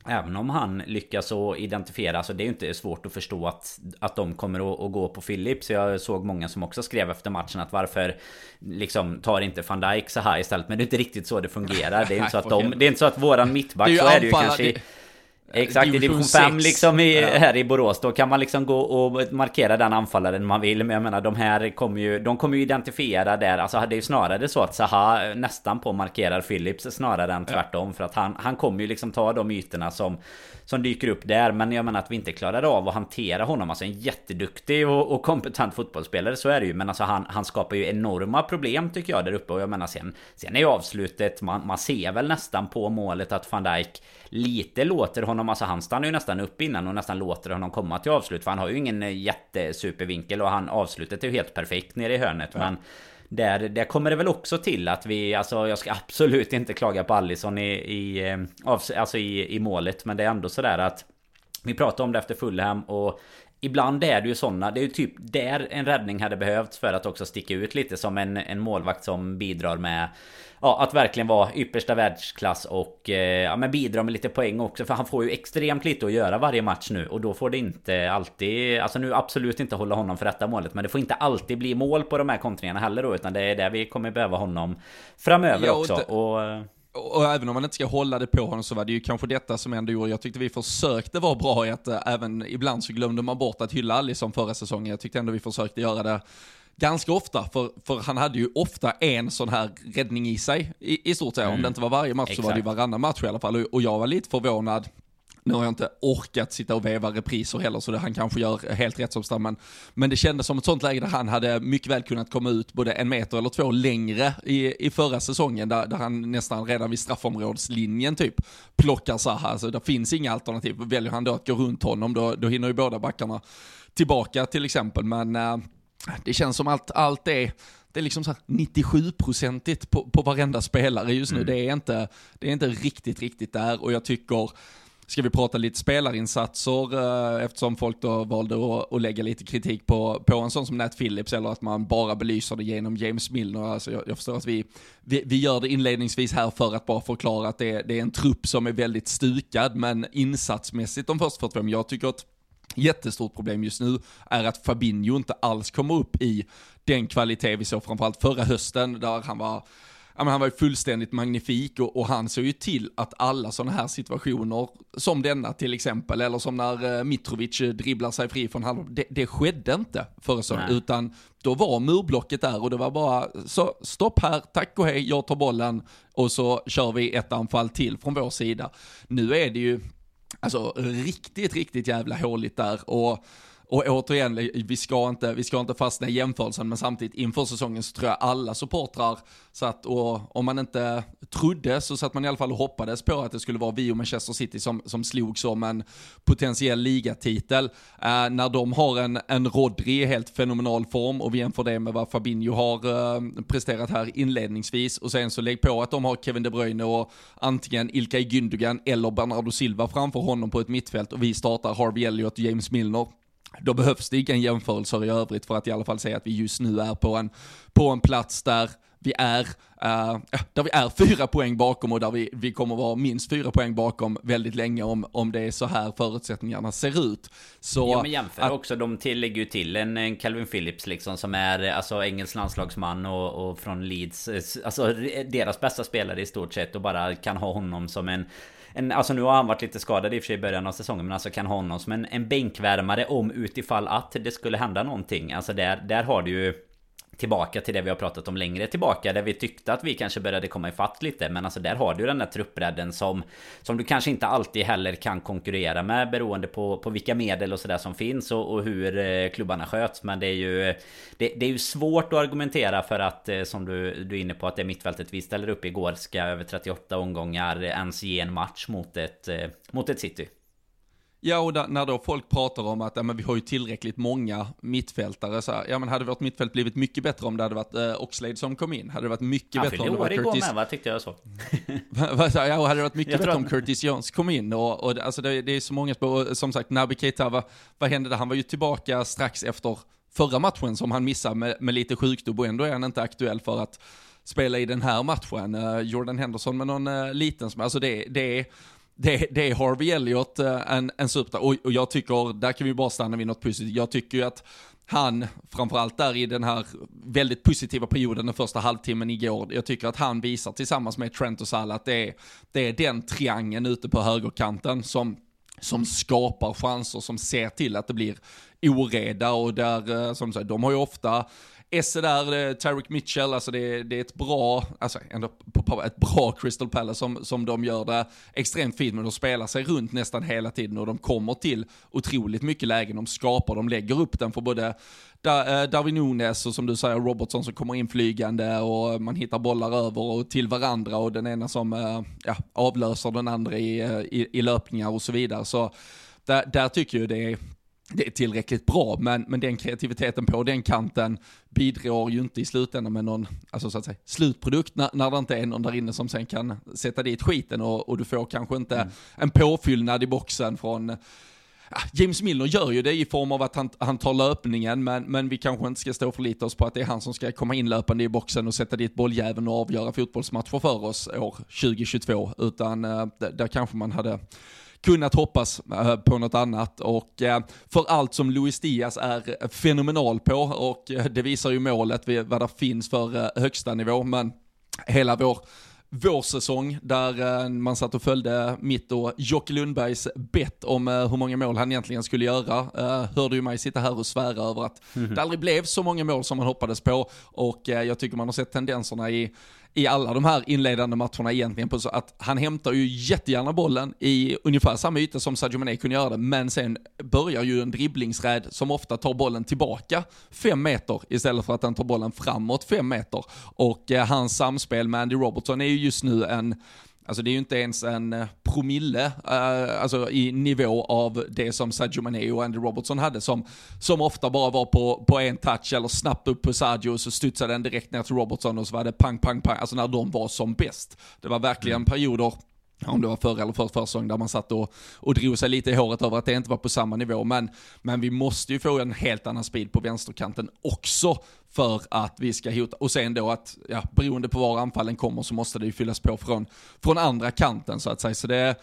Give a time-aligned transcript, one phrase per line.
[0.07, 3.81] Även om han lyckas att identifiera, så det är ju inte svårt att förstå att,
[3.99, 5.71] att de kommer att, att gå på Philips.
[5.71, 8.17] Jag såg många som också skrev efter matchen att varför
[8.59, 10.69] liksom tar inte van Dijk så här istället.
[10.69, 12.05] Men det är inte riktigt så det fungerar.
[12.09, 14.21] Det är inte så att de, det är inte så att våran mittback, så är
[14.21, 14.75] det ju kanske
[15.53, 17.29] Exakt, i division 5 liksom i, ja.
[17.29, 20.85] här i Borås Då kan man liksom gå och markera den anfallaren man vill.
[20.85, 23.59] Men jag menar de här kommer ju De kommer ju identifiera där.
[23.59, 27.89] Alltså det är ju snarare så att Zaha nästan på markerar Philips Snarare än tvärtom.
[27.89, 27.95] Ja.
[27.95, 30.19] För att han, han kommer ju liksom ta de ytorna som
[30.65, 31.53] Som dyker upp där.
[31.53, 33.71] Men jag menar att vi inte klarar av att hantera honom.
[33.71, 36.75] Alltså en jätteduktig och, och kompetent fotbollsspelare Så är det ju.
[36.75, 39.53] Men alltså han, han skapar ju enorma problem tycker jag där uppe.
[39.53, 43.33] Och jag menar sen Sen är ju avslutet Man, man ser väl nästan på målet
[43.33, 44.03] att van Dijk
[44.33, 47.71] Lite låter honom honom, alltså han stannar ju nästan upp innan och nästan låter honom
[47.71, 48.45] komma till avslut.
[48.45, 52.15] För han har ju ingen eh, jättesupervinkel och han avslutet är ju helt perfekt nere
[52.15, 52.51] i hörnet.
[52.53, 52.59] Ja.
[52.59, 52.77] Men
[53.29, 57.05] där, där kommer det väl också till att vi, alltså jag ska absolut inte klaga
[57.05, 58.39] på Allison i, i, eh,
[58.97, 60.05] alltså i, i målet.
[60.05, 61.05] Men det är ändå sådär att
[61.65, 63.21] vi pratade om det efter Fulham och
[63.63, 66.93] Ibland är det ju sådana, det är ju typ där en räddning hade behövts för
[66.93, 70.09] att också sticka ut lite som en, en målvakt som bidrar med
[70.63, 74.85] Ja, att verkligen vara yppersta världsklass och eh, ja, men bidra med lite poäng också
[74.85, 77.59] För han får ju extremt lite att göra varje match nu Och då får det
[77.59, 81.15] inte alltid Alltså nu absolut inte hålla honom för detta målet Men det får inte
[81.15, 84.11] alltid bli mål på de här kontringarna heller då Utan det är där vi kommer
[84.11, 84.77] behöva honom
[85.17, 86.05] Framöver ja, och också det...
[86.05, 89.01] och, och även om man inte ska hålla det på honom så var det ju
[89.01, 92.47] kanske detta som ändå gjorde, jag tyckte vi försökte vara bra i att äh, även
[92.47, 94.91] ibland så glömde man bort att hylla Alisson förra säsongen.
[94.91, 96.21] Jag tyckte ändå vi försökte göra det
[96.81, 101.11] ganska ofta, för, för han hade ju ofta en sån här räddning i sig, i,
[101.11, 101.45] i stort sett.
[101.45, 101.55] Mm.
[101.55, 102.43] Om det inte var varje match Exakt.
[102.43, 103.65] så var det ju varannan match i alla fall.
[103.65, 104.89] Och, jag var lite förvånad,
[105.45, 108.73] nu har jag inte orkat sitta och veva repriser heller, så det han kanske gör
[108.73, 109.43] helt rätt som stam.
[109.43, 109.57] Men,
[109.95, 112.73] men det kändes som ett sånt läge där han hade mycket väl kunnat komma ut
[112.73, 116.91] både en meter eller två längre i, i förra säsongen, där, där han nästan redan
[116.91, 118.35] vid straffområdeslinjen typ
[118.77, 119.49] plockar Zaha.
[119.49, 120.77] Alltså det finns inga alternativ.
[120.79, 123.41] Väljer han då att gå runt honom, då, då hinner ju båda backarna
[123.95, 125.05] tillbaka till exempel.
[125.05, 125.57] Men äh,
[126.25, 127.53] det känns som att allt är
[127.93, 131.39] det är liksom så 97-procentigt på, på varenda spelare just nu.
[131.39, 131.47] Mm.
[131.47, 132.09] Det, är inte,
[132.39, 134.51] det är inte riktigt, riktigt där och jag tycker
[135.11, 139.87] Ska vi prata lite spelarinsatser eh, eftersom folk då valde att, att, lägga lite kritik
[139.87, 143.31] på, på en sån som Nat Phillips eller att man bara belyser det genom James
[143.31, 143.63] Milner.
[143.63, 144.65] Alltså jag, jag förstår att vi,
[145.01, 148.11] vi, vi, gör det inledningsvis här för att bara förklara att det, det är en
[148.11, 152.27] trupp som är väldigt stukad men insatsmässigt de första 45, jag tycker att
[152.75, 153.99] jättestort problem just nu
[154.31, 156.45] är att Fabinho inte alls kommer upp i
[156.85, 159.63] den kvalitet vi såg framförallt förra hösten där han var
[160.17, 163.53] Ja, men han var ju fullständigt magnifik och, och han såg ju till att alla
[163.53, 168.49] sådana här situationer, som denna till exempel, eller som när eh, Mitrovic dribblar sig fri
[168.49, 172.77] från halv, det, det skedde inte förra säsongen, utan då var murblocket där och det
[172.77, 175.83] var bara så stopp här, tack och hej, jag tar bollen
[176.15, 178.71] och så kör vi ett anfall till från vår sida.
[179.09, 179.81] Nu är det ju,
[180.41, 182.91] Alltså riktigt, riktigt jävla håligt där.
[182.91, 183.25] Och
[183.71, 187.83] och återigen, vi ska inte, vi ska inte fastna i jämförelsen, men samtidigt inför säsongen
[187.83, 189.19] så tror jag alla supportrar
[189.53, 193.21] satt och om man inte trodde så satt man i alla fall och hoppades på
[193.21, 195.85] att det skulle vara vi och Manchester City som, som slogs om en
[196.25, 197.65] potentiell ligatitel.
[198.03, 201.79] Eh, när de har en, en Rodri i helt fenomenal form och vi jämför det
[201.79, 202.75] med vad Fabinho har
[203.17, 206.85] eh, presterat här inledningsvis och sen så lägg på att de har Kevin De Bruyne
[206.85, 211.75] och antingen Ilkay Gündogan eller Bernardo Silva framför honom på ett mittfält och vi startar
[211.75, 213.20] Harvey Elliott och James Milner
[213.61, 216.37] då behövs det inga jämförelser i övrigt för att i alla fall säga att vi
[216.37, 217.31] just nu är på en,
[217.73, 218.71] på en plats där
[219.03, 220.19] vi är, uh,
[220.53, 223.75] där vi är fyra poäng bakom och där vi, vi kommer vara minst fyra poäng
[223.75, 227.31] bakom väldigt länge om, om det är så här förutsättningarna ser ut.
[227.61, 231.17] Så ja men jämför att, också, de tillägger ju till en, en Calvin Phillips liksom
[231.17, 234.29] som är alltså engelsk landslagsman och, och från Leeds,
[234.65, 234.93] alltså
[235.29, 238.25] deras bästa spelare i stort sett och bara kan ha honom som en
[238.75, 240.73] en, alltså nu har han varit lite skadad i och för sig i början av
[240.73, 244.59] säsongen Men alltså kan ha honom som en, en bänkvärmare om utifall att det skulle
[244.59, 245.33] hända någonting.
[245.33, 246.55] Alltså där, där har du ju
[247.21, 250.21] tillbaka till det vi har pratat om längre tillbaka Där vi tyckte att vi kanske
[250.21, 251.29] började komma ifatt lite.
[251.29, 253.23] Men alltså där har du den där truppbredden som
[253.63, 257.61] Som du kanske inte alltid heller kan konkurrera med Beroende på, på vilka medel och
[257.61, 260.03] sådär som finns och, och hur eh, klubbarna sköts.
[260.03, 260.75] Men det är ju
[261.17, 264.35] det, det, är ju svårt att argumentera för att eh, Som du, du är inne
[264.35, 268.33] på att det mittfältet vi ställer upp igår Ska över 38 omgångar ens ge en
[268.33, 270.29] match mot ett, eh, mot ett City.
[271.23, 273.97] Ja, och da, när då folk pratar om att ja, men vi har ju tillräckligt
[273.97, 277.55] många mittfältare, så här, ja men hade vårt mittfält blivit mycket bättre om det hade
[277.55, 278.91] varit eh, Oxlade som kom in?
[278.91, 280.25] Hade det varit mycket Han bättre om det var Curtis...
[280.25, 281.15] igår med va, tyckte jag så.
[282.35, 284.53] ja, hade det varit mycket bättre om Curtis Jones kom in?
[284.53, 287.45] Och, och alltså det, det är så många spår, som sagt, Naby Keita, vad,
[287.79, 288.17] vad hände där?
[288.17, 289.79] Han var ju tillbaka strax efter
[290.13, 293.41] förra matchen som han missade med, med lite sjukdom och ändå är han inte aktuell
[293.41, 293.81] för att
[294.25, 295.55] spela i den här matchen.
[295.55, 298.47] Uh, Jordan Henderson med någon uh, liten, alltså det, det är
[299.03, 301.39] det, det är Harvey Elliot eh, en, en superstar.
[301.39, 303.77] Och, och jag tycker, där kan vi bara stanna vid något positivt.
[303.77, 304.45] Jag tycker ju att
[304.87, 306.67] han, framförallt där i den här
[307.05, 311.41] väldigt positiva perioden, den första halvtimmen igår, jag tycker att han visar tillsammans med Trent
[311.41, 312.15] och Salah att det är,
[312.53, 315.17] det är den triangeln ute på högerkanten som,
[315.61, 318.17] som skapar chanser, som ser till att det blir
[318.63, 321.27] oreda och där, eh, som sagt, de har ju ofta
[321.73, 325.31] Esse där, Tyrick Mitchell, alltså det, det, är ett bra, alltså ändå
[325.85, 329.65] ett bra Crystal Palace som, som de gör det extremt fint, men de spelar sig
[329.65, 334.01] runt nästan hela tiden och de kommer till otroligt mycket lägen, de skapar, de lägger
[334.01, 337.89] upp den för både eh, Darwin Nunes och som du säger Robertson som kommer in
[337.89, 342.37] flygande och man hittar bollar över och till varandra och den ena som eh, ja,
[342.53, 345.45] avlöser den andra i, eh, i, i löpningar och så vidare.
[345.45, 345.73] Så
[346.25, 347.39] där, där tycker jag det är
[347.93, 352.45] det är tillräckligt bra, men, men den kreativiteten på den kanten bidrar ju inte i
[352.45, 355.75] slutändan med någon, alltså så att säga, slutprodukt när, när det inte är någon där
[355.75, 358.89] inne som sen kan sätta dit skiten och, och du får kanske inte mm.
[359.17, 360.97] en påfyllnad i boxen från
[361.93, 365.29] James Milner gör ju det i form av att han, han tar löpningen, men, men
[365.29, 367.33] vi kanske inte ska stå och förlita oss på att det är han som ska
[367.33, 371.37] komma in löpande i boxen och sätta dit bolljäveln och avgöra fotbollsmatcher för oss år
[371.61, 374.19] 2022, utan äh, där kanske man hade
[374.85, 376.81] kunnat hoppas eh, på något annat.
[376.81, 377.41] Och eh,
[377.73, 382.41] för allt som Luis Diaz är fenomenal på, och eh, det visar ju målet vad
[382.41, 384.33] det finns för högsta nivå, men
[384.87, 385.39] hela vår
[385.93, 391.57] vårsäsong där man satt och följde mitt och Jocke Lundbergs bett om hur många mål
[391.57, 392.67] han egentligen skulle göra.
[393.17, 395.15] Hörde ju mig sitta här och svära över att mm -hmm.
[395.15, 398.33] det aldrig blev så många mål som man hoppades på och jag tycker man har
[398.33, 399.35] sett tendenserna i
[399.75, 403.95] i alla de här inledande matcherna egentligen på så att han hämtar ju jättegärna bollen
[403.99, 407.71] i ungefär samma yta som Sadio Mané kunde göra det, men sen börjar ju en
[407.71, 412.65] dribblingsräd som ofta tar bollen tillbaka fem meter istället för att den tar bollen framåt
[412.65, 413.25] fem meter.
[413.57, 416.55] Och eh, hans samspel med Andy Robertson är ju just nu en
[417.11, 421.53] Alltså det är ju inte ens en eh, promille uh, alltså i nivå av det
[421.53, 423.45] som Sadio Mané och Andy Robertson hade som,
[423.81, 427.11] som ofta bara var på, på en touch eller snabbt upp på Sadio och så
[427.11, 429.89] studsade den direkt ner till Robertson och så var det pang, pang, pang, alltså när
[429.89, 430.99] de var som bäst.
[431.21, 431.85] Det var verkligen mm.
[431.87, 432.33] perioder
[432.87, 435.71] om det var förra eller förra säsongen där man satt och, och drog sig lite
[435.71, 437.25] i håret över att det inte var på samma nivå.
[437.25, 437.51] Men,
[437.83, 441.19] men vi måste ju få en helt annan speed på vänsterkanten också
[441.51, 442.77] för att vi ska hota.
[442.81, 446.01] Och sen då att, ja, beroende på var anfallen kommer så måste det ju fyllas
[446.01, 446.47] på från,
[446.83, 448.15] från andra kanten så att säga.
[448.15, 448.55] Så det,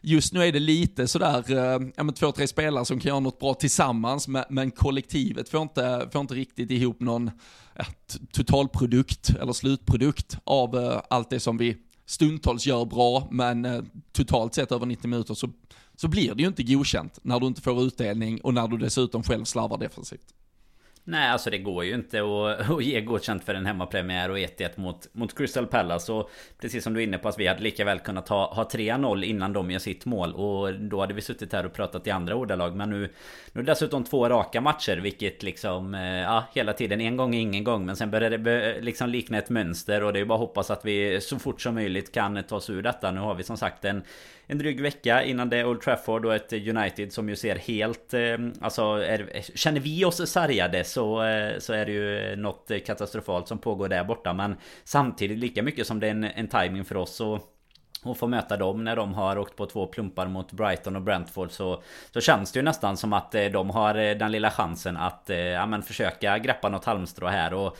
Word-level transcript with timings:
just 0.00 0.32
nu 0.32 0.44
är 0.44 0.52
det 0.52 0.60
lite 0.60 1.08
sådär, 1.08 1.44
eh, 1.48 1.88
ja 1.96 2.02
men 2.02 2.14
två, 2.14 2.32
tre 2.32 2.46
spelare 2.46 2.84
som 2.84 3.00
kan 3.00 3.08
göra 3.08 3.20
något 3.20 3.38
bra 3.38 3.54
tillsammans, 3.54 4.28
men, 4.28 4.44
men 4.50 4.70
kollektivet 4.70 5.48
får 5.48 5.62
inte, 5.62 6.08
får 6.12 6.20
inte 6.20 6.34
riktigt 6.34 6.70
ihop 6.70 7.00
någon 7.00 7.30
ja, 7.74 7.84
totalprodukt 8.32 9.30
eller 9.30 9.52
slutprodukt 9.52 10.38
av 10.44 10.76
uh, 10.76 11.00
allt 11.10 11.30
det 11.30 11.40
som 11.40 11.56
vi 11.56 11.76
stundtals 12.06 12.66
gör 12.66 12.84
bra, 12.84 13.28
men 13.30 13.64
eh, 13.64 13.82
totalt 14.12 14.54
sett 14.54 14.72
över 14.72 14.86
90 14.86 15.08
minuter 15.08 15.34
så, 15.34 15.50
så 15.96 16.08
blir 16.08 16.34
det 16.34 16.42
ju 16.42 16.48
inte 16.48 16.62
godkänt 16.62 17.18
när 17.22 17.40
du 17.40 17.46
inte 17.46 17.62
får 17.62 17.82
utdelning 17.82 18.40
och 18.40 18.54
när 18.54 18.68
du 18.68 18.76
dessutom 18.76 19.22
själv 19.22 19.44
slarvar 19.44 19.78
defensivt. 19.78 20.34
Nej, 21.08 21.28
alltså 21.28 21.50
det 21.50 21.58
går 21.58 21.84
ju 21.84 21.94
inte 21.94 22.18
att, 22.20 22.70
att 22.70 22.84
ge 22.84 23.00
godkänt 23.00 23.44
för 23.44 23.54
en 23.54 23.66
hemmapremiär 23.66 24.30
och 24.30 24.38
1-1 24.38 24.70
mot, 24.74 25.08
mot 25.12 25.38
Crystal 25.38 25.66
Palace. 25.66 26.12
Och 26.12 26.30
precis 26.58 26.84
som 26.84 26.94
du 26.94 27.00
är 27.00 27.04
inne 27.04 27.18
på, 27.18 27.28
att 27.28 27.38
vi 27.38 27.46
hade 27.46 27.62
lika 27.62 27.84
väl 27.84 27.98
kunnat 27.98 28.28
ha, 28.28 28.54
ha 28.54 28.64
3-0 28.64 29.24
innan 29.24 29.52
de 29.52 29.70
gör 29.70 29.78
sitt 29.78 30.04
mål. 30.04 30.32
Och 30.32 30.74
då 30.74 31.00
hade 31.00 31.14
vi 31.14 31.20
suttit 31.20 31.52
här 31.52 31.66
och 31.66 31.72
pratat 31.72 32.06
i 32.06 32.10
andra 32.10 32.34
ordalag. 32.34 32.76
Men 32.76 32.90
nu, 32.90 32.98
nu 33.52 33.60
är 33.60 33.64
det 33.64 33.72
dessutom 33.72 34.04
två 34.04 34.28
raka 34.28 34.60
matcher, 34.60 34.96
vilket 34.96 35.42
liksom, 35.42 35.94
eh, 35.94 36.02
ja, 36.02 36.44
hela 36.54 36.72
tiden 36.72 37.00
en 37.00 37.16
gång 37.16 37.34
ingen 37.34 37.64
gång. 37.64 37.86
Men 37.86 37.96
sen 37.96 38.10
börjar 38.10 38.30
det 38.30 38.80
liksom 38.80 39.08
likna 39.08 39.38
ett 39.38 39.50
mönster 39.50 40.02
och 40.02 40.12
det 40.12 40.20
är 40.20 40.24
bara 40.24 40.34
att 40.34 40.40
hoppas 40.40 40.70
att 40.70 40.84
vi 40.84 41.20
så 41.20 41.38
fort 41.38 41.60
som 41.60 41.74
möjligt 41.74 42.12
kan 42.12 42.42
ta 42.42 42.56
oss 42.56 42.70
ur 42.70 42.82
detta. 42.82 43.10
Nu 43.10 43.20
har 43.20 43.34
vi 43.34 43.42
som 43.42 43.56
sagt 43.56 43.84
en 43.84 44.02
en 44.46 44.58
dryg 44.58 44.80
vecka 44.80 45.22
innan 45.22 45.50
det 45.50 45.56
är 45.56 45.66
Old 45.66 45.80
Trafford 45.80 46.24
och 46.24 46.34
ett 46.34 46.52
United 46.52 47.12
som 47.12 47.28
ju 47.28 47.36
ser 47.36 47.56
helt... 47.56 48.14
Eh, 48.14 48.36
alltså, 48.60 48.82
är, 48.82 49.42
känner 49.54 49.80
vi 49.80 50.04
oss 50.04 50.30
sargade 50.30 50.84
så, 50.84 51.22
eh, 51.22 51.58
så 51.58 51.72
är 51.72 51.86
det 51.86 51.92
ju 51.92 52.36
något 52.36 52.70
katastrofalt 52.86 53.48
som 53.48 53.58
pågår 53.58 53.88
där 53.88 54.04
borta. 54.04 54.32
Men 54.32 54.56
samtidigt 54.84 55.38
lika 55.38 55.62
mycket 55.62 55.86
som 55.86 56.00
det 56.00 56.06
är 56.06 56.10
en, 56.10 56.24
en 56.24 56.48
timing 56.48 56.84
för 56.84 56.96
oss 56.96 57.14
så 57.14 57.40
och 58.02 58.18
få 58.18 58.26
möta 58.26 58.56
dem 58.56 58.84
när 58.84 58.96
de 58.96 59.14
har 59.14 59.38
åkt 59.38 59.56
på 59.56 59.66
två 59.66 59.86
plumpar 59.86 60.26
mot 60.26 60.52
Brighton 60.52 60.96
och 60.96 61.02
Brentford 61.02 61.50
så, 61.50 61.82
så 62.12 62.20
känns 62.20 62.52
det 62.52 62.58
ju 62.58 62.62
nästan 62.62 62.96
som 62.96 63.12
att 63.12 63.34
eh, 63.34 63.44
de 63.44 63.70
har 63.70 63.94
den 63.94 64.32
lilla 64.32 64.50
chansen 64.50 64.96
att 64.96 65.30
ja, 65.54 65.66
men 65.66 65.82
försöka 65.82 66.38
greppa 66.38 66.68
något 66.68 66.84
halmstrå 66.84 67.26
här 67.26 67.54
och 67.54 67.76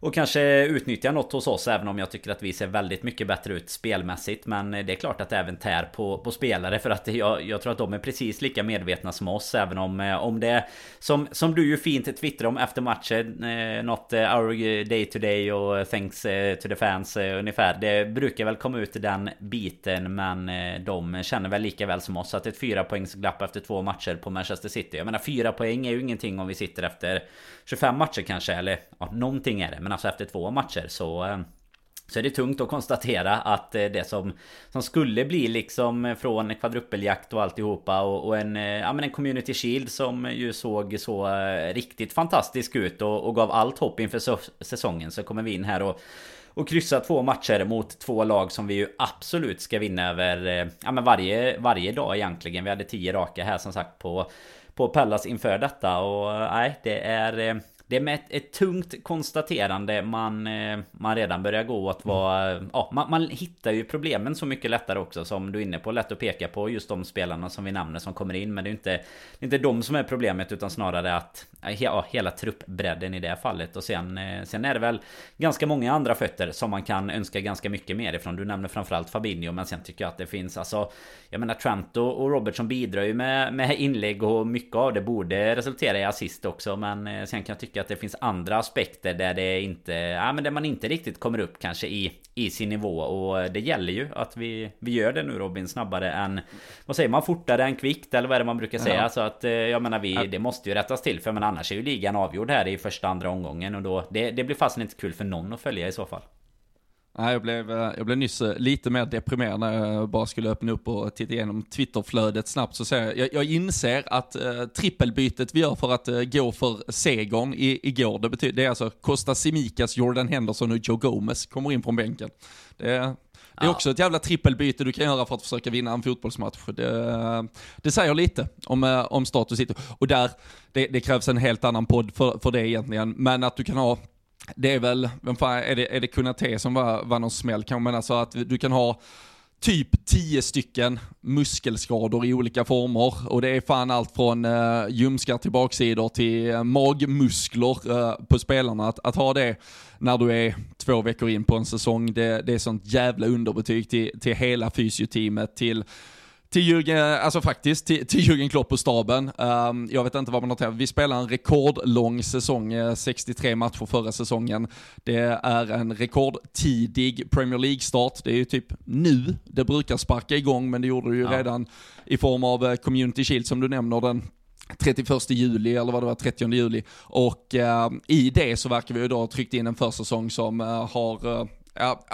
och 0.00 0.14
kanske 0.14 0.66
utnyttja 0.66 1.12
något 1.12 1.32
hos 1.32 1.46
oss 1.46 1.68
även 1.68 1.88
om 1.88 1.98
jag 1.98 2.10
tycker 2.10 2.30
att 2.30 2.42
vi 2.42 2.52
ser 2.52 2.66
väldigt 2.66 3.02
mycket 3.02 3.26
bättre 3.26 3.54
ut 3.54 3.70
spelmässigt. 3.70 4.46
Men 4.46 4.70
det 4.70 4.92
är 4.92 4.94
klart 4.94 5.20
att 5.20 5.28
det 5.28 5.36
även 5.36 5.56
tär 5.56 5.82
på, 5.82 6.18
på 6.18 6.30
spelare 6.30 6.78
för 6.78 6.90
att 6.90 7.06
jag, 7.06 7.42
jag 7.42 7.62
tror 7.62 7.72
att 7.72 7.78
de 7.78 7.92
är 7.92 7.98
precis 7.98 8.42
lika 8.42 8.62
medvetna 8.62 9.12
som 9.12 9.28
oss. 9.28 9.54
Även 9.54 9.78
om, 9.78 10.00
eh, 10.00 10.16
om 10.16 10.40
det 10.40 10.64
som, 10.98 11.28
som 11.32 11.54
du 11.54 11.66
ju 11.66 11.76
fint 11.76 12.16
twittrar 12.16 12.48
om 12.48 12.58
efter 12.58 12.82
matchen. 12.82 13.44
Eh, 13.44 13.82
något 13.82 14.12
eh, 14.12 14.36
our 14.36 14.84
day 14.84 15.04
to 15.04 15.18
day 15.18 15.52
och 15.52 15.88
thanks 15.88 16.24
eh, 16.24 16.54
to 16.54 16.68
the 16.68 16.76
fans 16.76 17.16
ungefär. 17.16 17.78
Det 17.80 18.04
brukar 18.04 18.44
väl 18.44 18.56
komma 18.56 18.78
ut 18.78 18.96
i 18.96 18.98
den 18.98 19.30
biten 19.38 20.14
men 20.14 20.50
de 20.84 21.22
känner 21.22 21.48
väl 21.48 21.62
lika 21.62 21.86
väl 21.86 22.00
som 22.00 22.16
oss 22.16 22.34
att 22.34 22.46
ett 22.46 22.58
fyra 22.58 22.84
poängs 22.84 23.14
glapp 23.14 23.42
efter 23.42 23.60
två 23.60 23.82
matcher 23.82 24.14
på 24.14 24.30
Manchester 24.30 24.68
City. 24.68 24.96
Jag 24.96 25.04
menar 25.04 25.18
fyra 25.18 25.52
poäng 25.52 25.86
är 25.86 25.90
ju 25.90 26.00
ingenting 26.00 26.38
om 26.38 26.46
vi 26.46 26.54
sitter 26.54 26.82
efter 26.82 27.22
25 27.66 27.98
matcher 27.98 28.22
kanske 28.22 28.54
eller 28.54 28.80
ja, 28.98 29.10
någonting 29.12 29.60
är 29.60 29.70
det. 29.70 29.80
Men 29.80 29.92
alltså 29.92 30.08
efter 30.08 30.24
två 30.24 30.50
matcher 30.50 30.84
så 30.88 31.24
eh, 31.24 31.38
så 32.08 32.18
är 32.18 32.22
det 32.22 32.30
tungt 32.30 32.60
att 32.60 32.68
konstatera 32.68 33.36
att 33.36 33.74
eh, 33.74 33.84
det 33.84 34.08
som, 34.08 34.32
som 34.72 34.82
skulle 34.82 35.24
bli 35.24 35.48
liksom 35.48 36.04
eh, 36.04 36.14
från 36.14 36.54
kvadrupeljakt 36.54 37.32
och 37.32 37.42
alltihopa 37.42 38.02
och, 38.02 38.26
och 38.26 38.38
en, 38.38 38.56
ja, 38.56 38.92
men 38.92 39.04
en 39.04 39.10
community 39.10 39.54
shield 39.54 39.88
som 39.88 40.30
ju 40.32 40.52
såg 40.52 41.00
så 41.00 41.26
riktigt 41.74 42.12
fantastisk 42.12 42.76
ut 42.76 43.02
och, 43.02 43.28
och 43.28 43.34
gav 43.34 43.50
allt 43.50 43.78
hopp 43.78 44.00
inför 44.00 44.20
säsongen 44.64 45.10
så 45.10 45.22
kommer 45.22 45.42
vi 45.42 45.54
in 45.54 45.64
här 45.64 45.82
och 45.82 46.00
och 46.56 46.68
kryssa 46.68 47.00
två 47.00 47.22
matcher 47.22 47.64
mot 47.64 47.98
två 47.98 48.24
lag 48.24 48.52
som 48.52 48.66
vi 48.66 48.74
ju 48.74 48.88
absolut 48.98 49.60
ska 49.60 49.78
vinna 49.78 50.10
över 50.10 50.46
eh, 50.46 50.68
ja, 50.84 50.92
men 50.92 51.04
varje, 51.04 51.58
varje 51.58 51.92
dag 51.92 52.16
egentligen. 52.16 52.64
Vi 52.64 52.70
hade 52.70 52.84
tio 52.84 53.12
raka 53.12 53.44
här 53.44 53.58
som 53.58 53.72
sagt 53.72 53.98
på, 53.98 54.30
på 54.74 54.88
Pallas 54.88 55.26
inför 55.26 55.58
detta 55.58 55.98
och 55.98 56.34
eh, 56.34 56.52
nej 56.52 56.80
det 56.82 57.00
är 57.00 57.38
eh, 57.38 57.56
det 57.88 57.96
är 57.96 58.00
med 58.00 58.14
ett, 58.14 58.24
ett, 58.28 58.52
tungt 58.52 58.94
konstaterande 59.02 60.02
man, 60.02 60.46
eh, 60.46 60.78
man 60.90 61.16
redan 61.16 61.42
börjar 61.42 61.64
gå 61.64 61.90
att 61.90 62.04
vara... 62.04 62.66
Ja, 62.72 62.90
man, 62.92 63.10
man, 63.10 63.28
hittar 63.30 63.72
ju 63.72 63.84
problemen 63.84 64.34
så 64.34 64.46
mycket 64.46 64.70
lättare 64.70 64.98
också 64.98 65.24
som 65.24 65.52
du 65.52 65.58
är 65.58 65.62
inne 65.62 65.78
på. 65.78 65.92
Lätt 65.92 66.12
att 66.12 66.18
peka 66.18 66.48
på 66.48 66.70
just 66.70 66.88
de 66.88 67.04
spelarna 67.04 67.48
som 67.48 67.64
vi 67.64 67.72
nämner 67.72 67.98
som 67.98 68.14
kommer 68.14 68.34
in. 68.34 68.54
Men 68.54 68.64
det 68.64 68.70
är 68.70 68.72
inte, 68.72 68.90
det 68.90 69.40
är 69.40 69.44
inte 69.44 69.58
de 69.58 69.82
som 69.82 69.96
är 69.96 70.02
problemet 70.02 70.52
utan 70.52 70.70
snarare 70.70 71.16
att... 71.16 71.46
Ja, 71.78 72.06
hela 72.10 72.30
truppbredden 72.30 73.14
i 73.14 73.20
det 73.20 73.36
fallet. 73.42 73.76
Och 73.76 73.84
sen, 73.84 74.18
eh, 74.18 74.42
sen 74.42 74.64
är 74.64 74.74
det 74.74 74.80
väl 74.80 75.00
ganska 75.36 75.66
många 75.66 75.92
andra 75.92 76.14
fötter 76.14 76.50
som 76.50 76.70
man 76.70 76.82
kan 76.82 77.10
önska 77.10 77.40
ganska 77.40 77.70
mycket 77.70 77.96
mer 77.96 78.12
ifrån. 78.12 78.36
Du 78.36 78.44
nämner 78.44 78.68
framförallt 78.68 79.10
Fabinho 79.10 79.52
men 79.52 79.66
sen 79.66 79.82
tycker 79.82 80.04
jag 80.04 80.08
att 80.08 80.18
det 80.18 80.26
finns 80.26 80.56
alltså... 80.56 80.90
Jag 81.30 81.40
menar 81.40 81.54
Trent 81.54 81.96
och 81.96 82.30
Robertson 82.30 82.68
bidrar 82.68 83.02
ju 83.02 83.14
med, 83.14 83.54
med 83.54 83.80
inlägg 83.80 84.22
och 84.22 84.46
mycket 84.46 84.76
av 84.76 84.92
det 84.92 85.00
borde 85.00 85.56
resultera 85.56 85.98
i 85.98 86.04
assist 86.04 86.44
också. 86.44 86.76
Men 86.76 87.06
eh, 87.06 87.24
sen 87.24 87.42
kan 87.42 87.52
jag 87.52 87.60
tycka 87.60 87.75
tycker 87.76 87.80
att 87.80 87.88
det 87.88 87.96
finns 87.96 88.16
andra 88.20 88.58
aspekter 88.58 89.14
där 89.14 89.34
det 89.34 89.60
inte... 89.60 89.92
Ja 89.92 90.32
men 90.32 90.44
där 90.44 90.50
man 90.50 90.64
inte 90.64 90.88
riktigt 90.88 91.20
kommer 91.20 91.38
upp 91.38 91.58
kanske 91.58 91.86
i, 91.86 92.12
i 92.34 92.50
sin 92.50 92.68
nivå 92.68 92.98
och 92.98 93.50
det 93.52 93.60
gäller 93.60 93.92
ju 93.92 94.08
att 94.14 94.36
vi, 94.36 94.70
vi 94.78 94.92
gör 94.92 95.12
det 95.12 95.22
nu 95.22 95.38
Robin 95.38 95.68
snabbare 95.68 96.10
än... 96.10 96.40
Vad 96.86 96.96
säger 96.96 97.08
man? 97.08 97.22
Fortare 97.22 97.64
än 97.64 97.76
kvickt 97.76 98.14
eller 98.14 98.28
vad 98.28 98.36
är 98.36 98.40
det 98.40 98.44
man 98.46 98.58
brukar 98.58 98.78
säga? 98.78 99.02
Ja. 99.02 99.08
Så 99.08 99.20
att 99.20 99.44
eh, 99.44 99.50
jag 99.50 99.82
menar 99.82 99.98
vi... 99.98 100.14
Det 100.26 100.38
måste 100.38 100.68
ju 100.68 100.74
rättas 100.74 101.02
till 101.02 101.20
för 101.20 101.32
men 101.32 101.42
annars 101.42 101.72
är 101.72 101.76
ju 101.76 101.82
ligan 101.82 102.16
avgjord 102.16 102.50
här 102.50 102.68
i 102.68 102.78
första 102.78 103.08
andra 103.08 103.30
omgången 103.30 103.74
och 103.74 103.82
då... 103.82 104.04
Det, 104.10 104.30
det 104.30 104.44
blir 104.44 104.56
fast 104.56 104.78
inte 104.78 104.94
kul 104.94 105.12
för 105.12 105.24
någon 105.24 105.52
att 105.52 105.60
följa 105.60 105.88
i 105.88 105.92
så 105.92 106.06
fall. 106.06 106.22
Nej, 107.18 107.32
jag, 107.32 107.42
blev, 107.42 107.70
eh, 107.70 107.92
jag 107.96 108.06
blev 108.06 108.18
nyss 108.18 108.40
eh, 108.40 108.56
lite 108.56 108.90
mer 108.90 109.06
deprimerad 109.06 109.60
när 109.60 109.92
jag 109.92 110.08
bara 110.08 110.26
skulle 110.26 110.50
öppna 110.50 110.72
upp 110.72 110.88
och 110.88 111.14
titta 111.14 111.32
igenom 111.32 111.62
Twitterflödet 111.62 112.48
snabbt. 112.48 112.76
Så 112.76 112.84
ser 112.84 113.04
jag, 113.04 113.18
jag, 113.18 113.28
jag 113.32 113.44
inser 113.44 114.04
att 114.06 114.36
uh, 114.36 114.64
trippelbytet 114.64 115.54
vi 115.54 115.60
gör 115.60 115.74
för 115.74 115.92
att 115.92 116.08
uh, 116.08 116.22
gå 116.22 116.52
för 116.52 116.92
segern 116.92 117.54
i, 117.54 117.80
igår, 117.82 118.18
det, 118.18 118.28
betyder, 118.28 118.56
det 118.56 118.64
är 118.64 118.68
alltså 118.68 118.90
Costa 119.00 119.34
Simikas, 119.34 119.96
Jordan 119.96 120.28
Henderson 120.28 120.72
och 120.72 120.78
Joe 120.82 120.96
Gomez 120.96 121.46
kommer 121.46 121.72
in 121.72 121.82
från 121.82 121.96
bänken. 121.96 122.30
Det, 122.76 122.84
det 122.84 122.94
är 122.94 123.16
ja. 123.66 123.70
också 123.70 123.90
ett 123.90 123.98
jävla 123.98 124.18
trippelbyte 124.18 124.84
du 124.84 124.92
kan 124.92 125.04
göra 125.04 125.26
för 125.26 125.34
att 125.34 125.42
försöka 125.42 125.70
vinna 125.70 125.92
en 125.92 126.02
fotbollsmatch. 126.02 126.58
Det, 126.66 127.48
det 127.76 127.90
säger 127.90 128.14
lite 128.14 128.48
om, 128.66 129.06
om 129.10 129.26
status. 129.26 129.60
Och 129.98 130.06
där, 130.06 130.30
det, 130.72 130.86
det 130.86 131.00
krävs 131.00 131.28
en 131.28 131.36
helt 131.36 131.64
annan 131.64 131.86
podd 131.86 132.14
för, 132.14 132.38
för 132.42 132.50
det 132.50 132.68
egentligen. 132.68 133.10
Men 133.10 133.44
att 133.44 133.56
du 133.56 133.64
kan 133.64 133.76
ha 133.76 133.98
det 134.56 134.74
är 134.74 134.80
väl, 134.80 135.08
vem 135.20 135.36
fan, 135.36 135.58
är 135.58 135.76
det, 135.76 135.96
är 135.96 136.00
det 136.00 136.06
Kunate 136.06 136.58
som 136.58 136.74
var, 136.74 137.04
var 137.04 137.18
någon 137.18 137.30
smäll 137.30 137.64
kanske, 137.64 137.82
men 137.82 137.94
alltså 137.94 138.14
att 138.14 138.48
du 138.48 138.58
kan 138.58 138.72
ha 138.72 139.00
typ 139.60 140.06
10 140.06 140.42
stycken 140.42 140.98
muskelskador 141.20 142.26
i 142.26 142.34
olika 142.34 142.64
former 142.64 143.32
och 143.32 143.42
det 143.42 143.48
är 143.48 143.60
fan 143.60 143.90
allt 143.90 144.14
från 144.14 144.44
eh, 144.44 144.84
ljumskar 144.88 145.38
till 145.38 145.50
baksidor 145.50 146.08
till 146.08 146.50
eh, 146.50 146.64
magmuskler 146.64 147.90
eh, 147.90 148.14
på 148.28 148.38
spelarna. 148.38 148.88
Att, 148.88 148.98
att, 149.04 149.16
ha 149.16 149.34
det 149.34 149.56
när 149.98 150.18
du 150.18 150.32
är 150.32 150.54
två 150.76 151.02
veckor 151.02 151.28
in 151.28 151.44
på 151.44 151.56
en 151.56 151.66
säsong, 151.66 152.12
det, 152.12 152.42
det 152.42 152.54
är 152.54 152.58
sånt 152.58 152.86
jävla 152.86 153.26
underbetyg 153.26 153.90
till, 153.90 154.10
till 154.20 154.34
hela 154.34 154.70
fysioteamet, 154.70 155.56
till 155.56 155.84
till 156.56 156.68
Jürgen, 156.68 157.18
alltså 157.18 157.40
faktiskt, 157.40 157.86
till, 157.86 158.06
till 158.06 158.20
Jürgen 158.20 158.48
Klopp 158.48 158.72
och 158.72 158.80
staben. 158.80 159.30
Um, 159.38 159.88
jag 159.90 160.04
vet 160.04 160.14
inte 160.14 160.30
vad 160.30 160.42
man 160.42 160.50
har 160.50 160.56
tänkt. 160.56 160.76
Vi 160.76 160.86
spelar 160.86 161.20
en 161.20 161.28
rekordlång 161.28 162.22
säsong, 162.22 162.72
63 162.96 163.50
eh, 163.50 163.56
matcher 163.56 163.86
förra 163.86 164.12
säsongen. 164.12 164.68
Det 164.96 165.16
är 165.42 165.70
en 165.70 165.96
rekordtidig 165.96 167.30
Premier 167.30 167.58
League-start. 167.58 168.24
Det 168.24 168.30
är 168.30 168.36
ju 168.36 168.44
typ 168.44 168.72
nu 168.84 169.36
det 169.44 169.64
brukar 169.64 169.96
sparka 169.96 170.36
igång, 170.36 170.70
men 170.70 170.80
det 170.80 170.88
gjorde 170.88 171.10
det 171.10 171.16
ju 171.16 171.22
ja. 171.22 171.38
redan 171.38 171.66
i 172.06 172.16
form 172.16 172.44
av 172.44 172.66
eh, 172.66 172.76
Community 172.76 173.24
Shield 173.24 173.46
som 173.46 173.60
du 173.60 173.68
nämner, 173.68 174.00
den 174.00 174.22
31 174.78 175.30
juli 175.30 175.76
eller 175.76 175.92
vad 175.92 176.02
det 176.02 176.06
var, 176.06 176.14
30 176.14 176.52
juli. 176.52 176.82
Och 177.02 177.54
uh, 177.54 177.90
i 178.06 178.30
det 178.30 178.56
så 178.56 178.68
verkar 178.68 178.94
vi 178.94 179.00
ju 179.00 179.08
då 179.08 179.18
ha 179.18 179.26
tryckt 179.26 179.54
in 179.54 179.66
en 179.66 179.74
försäsong 179.74 180.30
som 180.30 180.60
uh, 180.60 180.66
har 180.66 181.26
uh, 181.26 181.46
ja, 181.78 182.04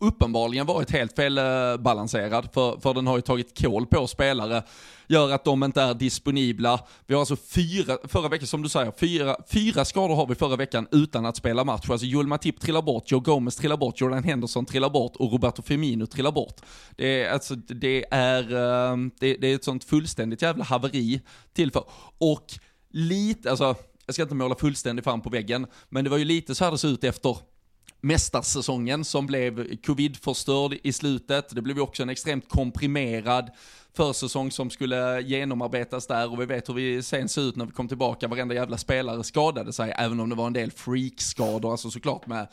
uppenbarligen 0.00 0.66
varit 0.66 0.90
helt 0.90 1.16
felbalanserad, 1.16 2.48
för, 2.52 2.80
för 2.80 2.94
den 2.94 3.06
har 3.06 3.16
ju 3.16 3.22
tagit 3.22 3.58
kål 3.58 3.86
på 3.86 4.06
spelare, 4.06 4.62
gör 5.06 5.30
att 5.30 5.44
de 5.44 5.64
inte 5.64 5.82
är 5.82 5.94
disponibla. 5.94 6.80
Vi 7.06 7.14
har 7.14 7.20
alltså 7.20 7.36
fyra, 7.36 7.98
förra 8.04 8.28
veckan 8.28 8.46
som 8.46 8.62
du 8.62 8.68
säger, 8.68 8.92
fyra, 8.96 9.36
fyra 9.48 9.84
skador 9.84 10.16
har 10.16 10.26
vi 10.26 10.34
förra 10.34 10.56
veckan 10.56 10.88
utan 10.90 11.26
att 11.26 11.36
spela 11.36 11.64
match. 11.64 11.90
Alltså 11.90 12.06
Joel 12.06 12.26
Matip 12.26 12.60
trillar 12.60 12.82
bort, 12.82 13.10
Joe 13.10 13.20
Gomez 13.20 13.56
trillar 13.56 13.76
bort, 13.76 14.00
Jordan 14.00 14.24
Henderson 14.24 14.66
trillar 14.66 14.90
bort 14.90 15.16
och 15.16 15.32
Roberto 15.32 15.62
Firmino 15.62 16.06
trillar 16.06 16.32
bort. 16.32 16.60
Det 16.96 17.22
är, 17.22 17.32
alltså, 17.32 17.54
det 17.54 18.04
är, 18.10 18.54
ehm, 18.54 19.10
det, 19.20 19.36
det 19.36 19.46
är 19.46 19.54
ett 19.54 19.64
sånt 19.64 19.84
fullständigt 19.84 20.42
jävla 20.42 20.64
haveri 20.64 21.20
till 21.52 21.70
för. 21.70 21.84
Och 22.18 22.46
lite, 22.90 23.50
alltså, 23.50 23.74
jag 24.06 24.14
ska 24.14 24.22
inte 24.22 24.34
måla 24.34 24.54
fullständigt 24.54 25.04
fram 25.04 25.20
på 25.20 25.30
väggen, 25.30 25.66
men 25.88 26.04
det 26.04 26.10
var 26.10 26.18
ju 26.18 26.24
lite 26.24 26.54
så 26.54 26.64
här 26.64 26.70
det 26.70 26.78
såg 26.78 26.90
ut 26.90 27.04
efter 27.04 27.36
mästarsäsongen 28.06 29.04
som 29.04 29.26
blev 29.26 29.76
covid-förstörd 29.76 30.78
i 30.82 30.92
slutet. 30.92 31.54
Det 31.54 31.62
blev 31.62 31.76
ju 31.76 31.82
också 31.82 32.02
en 32.02 32.08
extremt 32.08 32.48
komprimerad 32.48 33.50
försäsong 33.96 34.50
som 34.50 34.70
skulle 34.70 35.20
genomarbetas 35.20 36.06
där 36.06 36.32
och 36.32 36.40
vi 36.40 36.46
vet 36.46 36.68
hur 36.68 36.74
vi 36.74 37.02
sen 37.02 37.28
ser 37.28 37.42
ut 37.42 37.56
när 37.56 37.66
vi 37.66 37.72
kom 37.72 37.88
tillbaka. 37.88 38.28
Varenda 38.28 38.54
jävla 38.54 38.78
spelare 38.78 39.24
skadade 39.24 39.72
sig, 39.72 39.94
även 39.96 40.20
om 40.20 40.28
det 40.28 40.34
var 40.34 40.46
en 40.46 40.52
del 40.52 40.70
freakskador, 40.70 41.70
alltså 41.70 41.90
såklart 41.90 42.26
med 42.26 42.48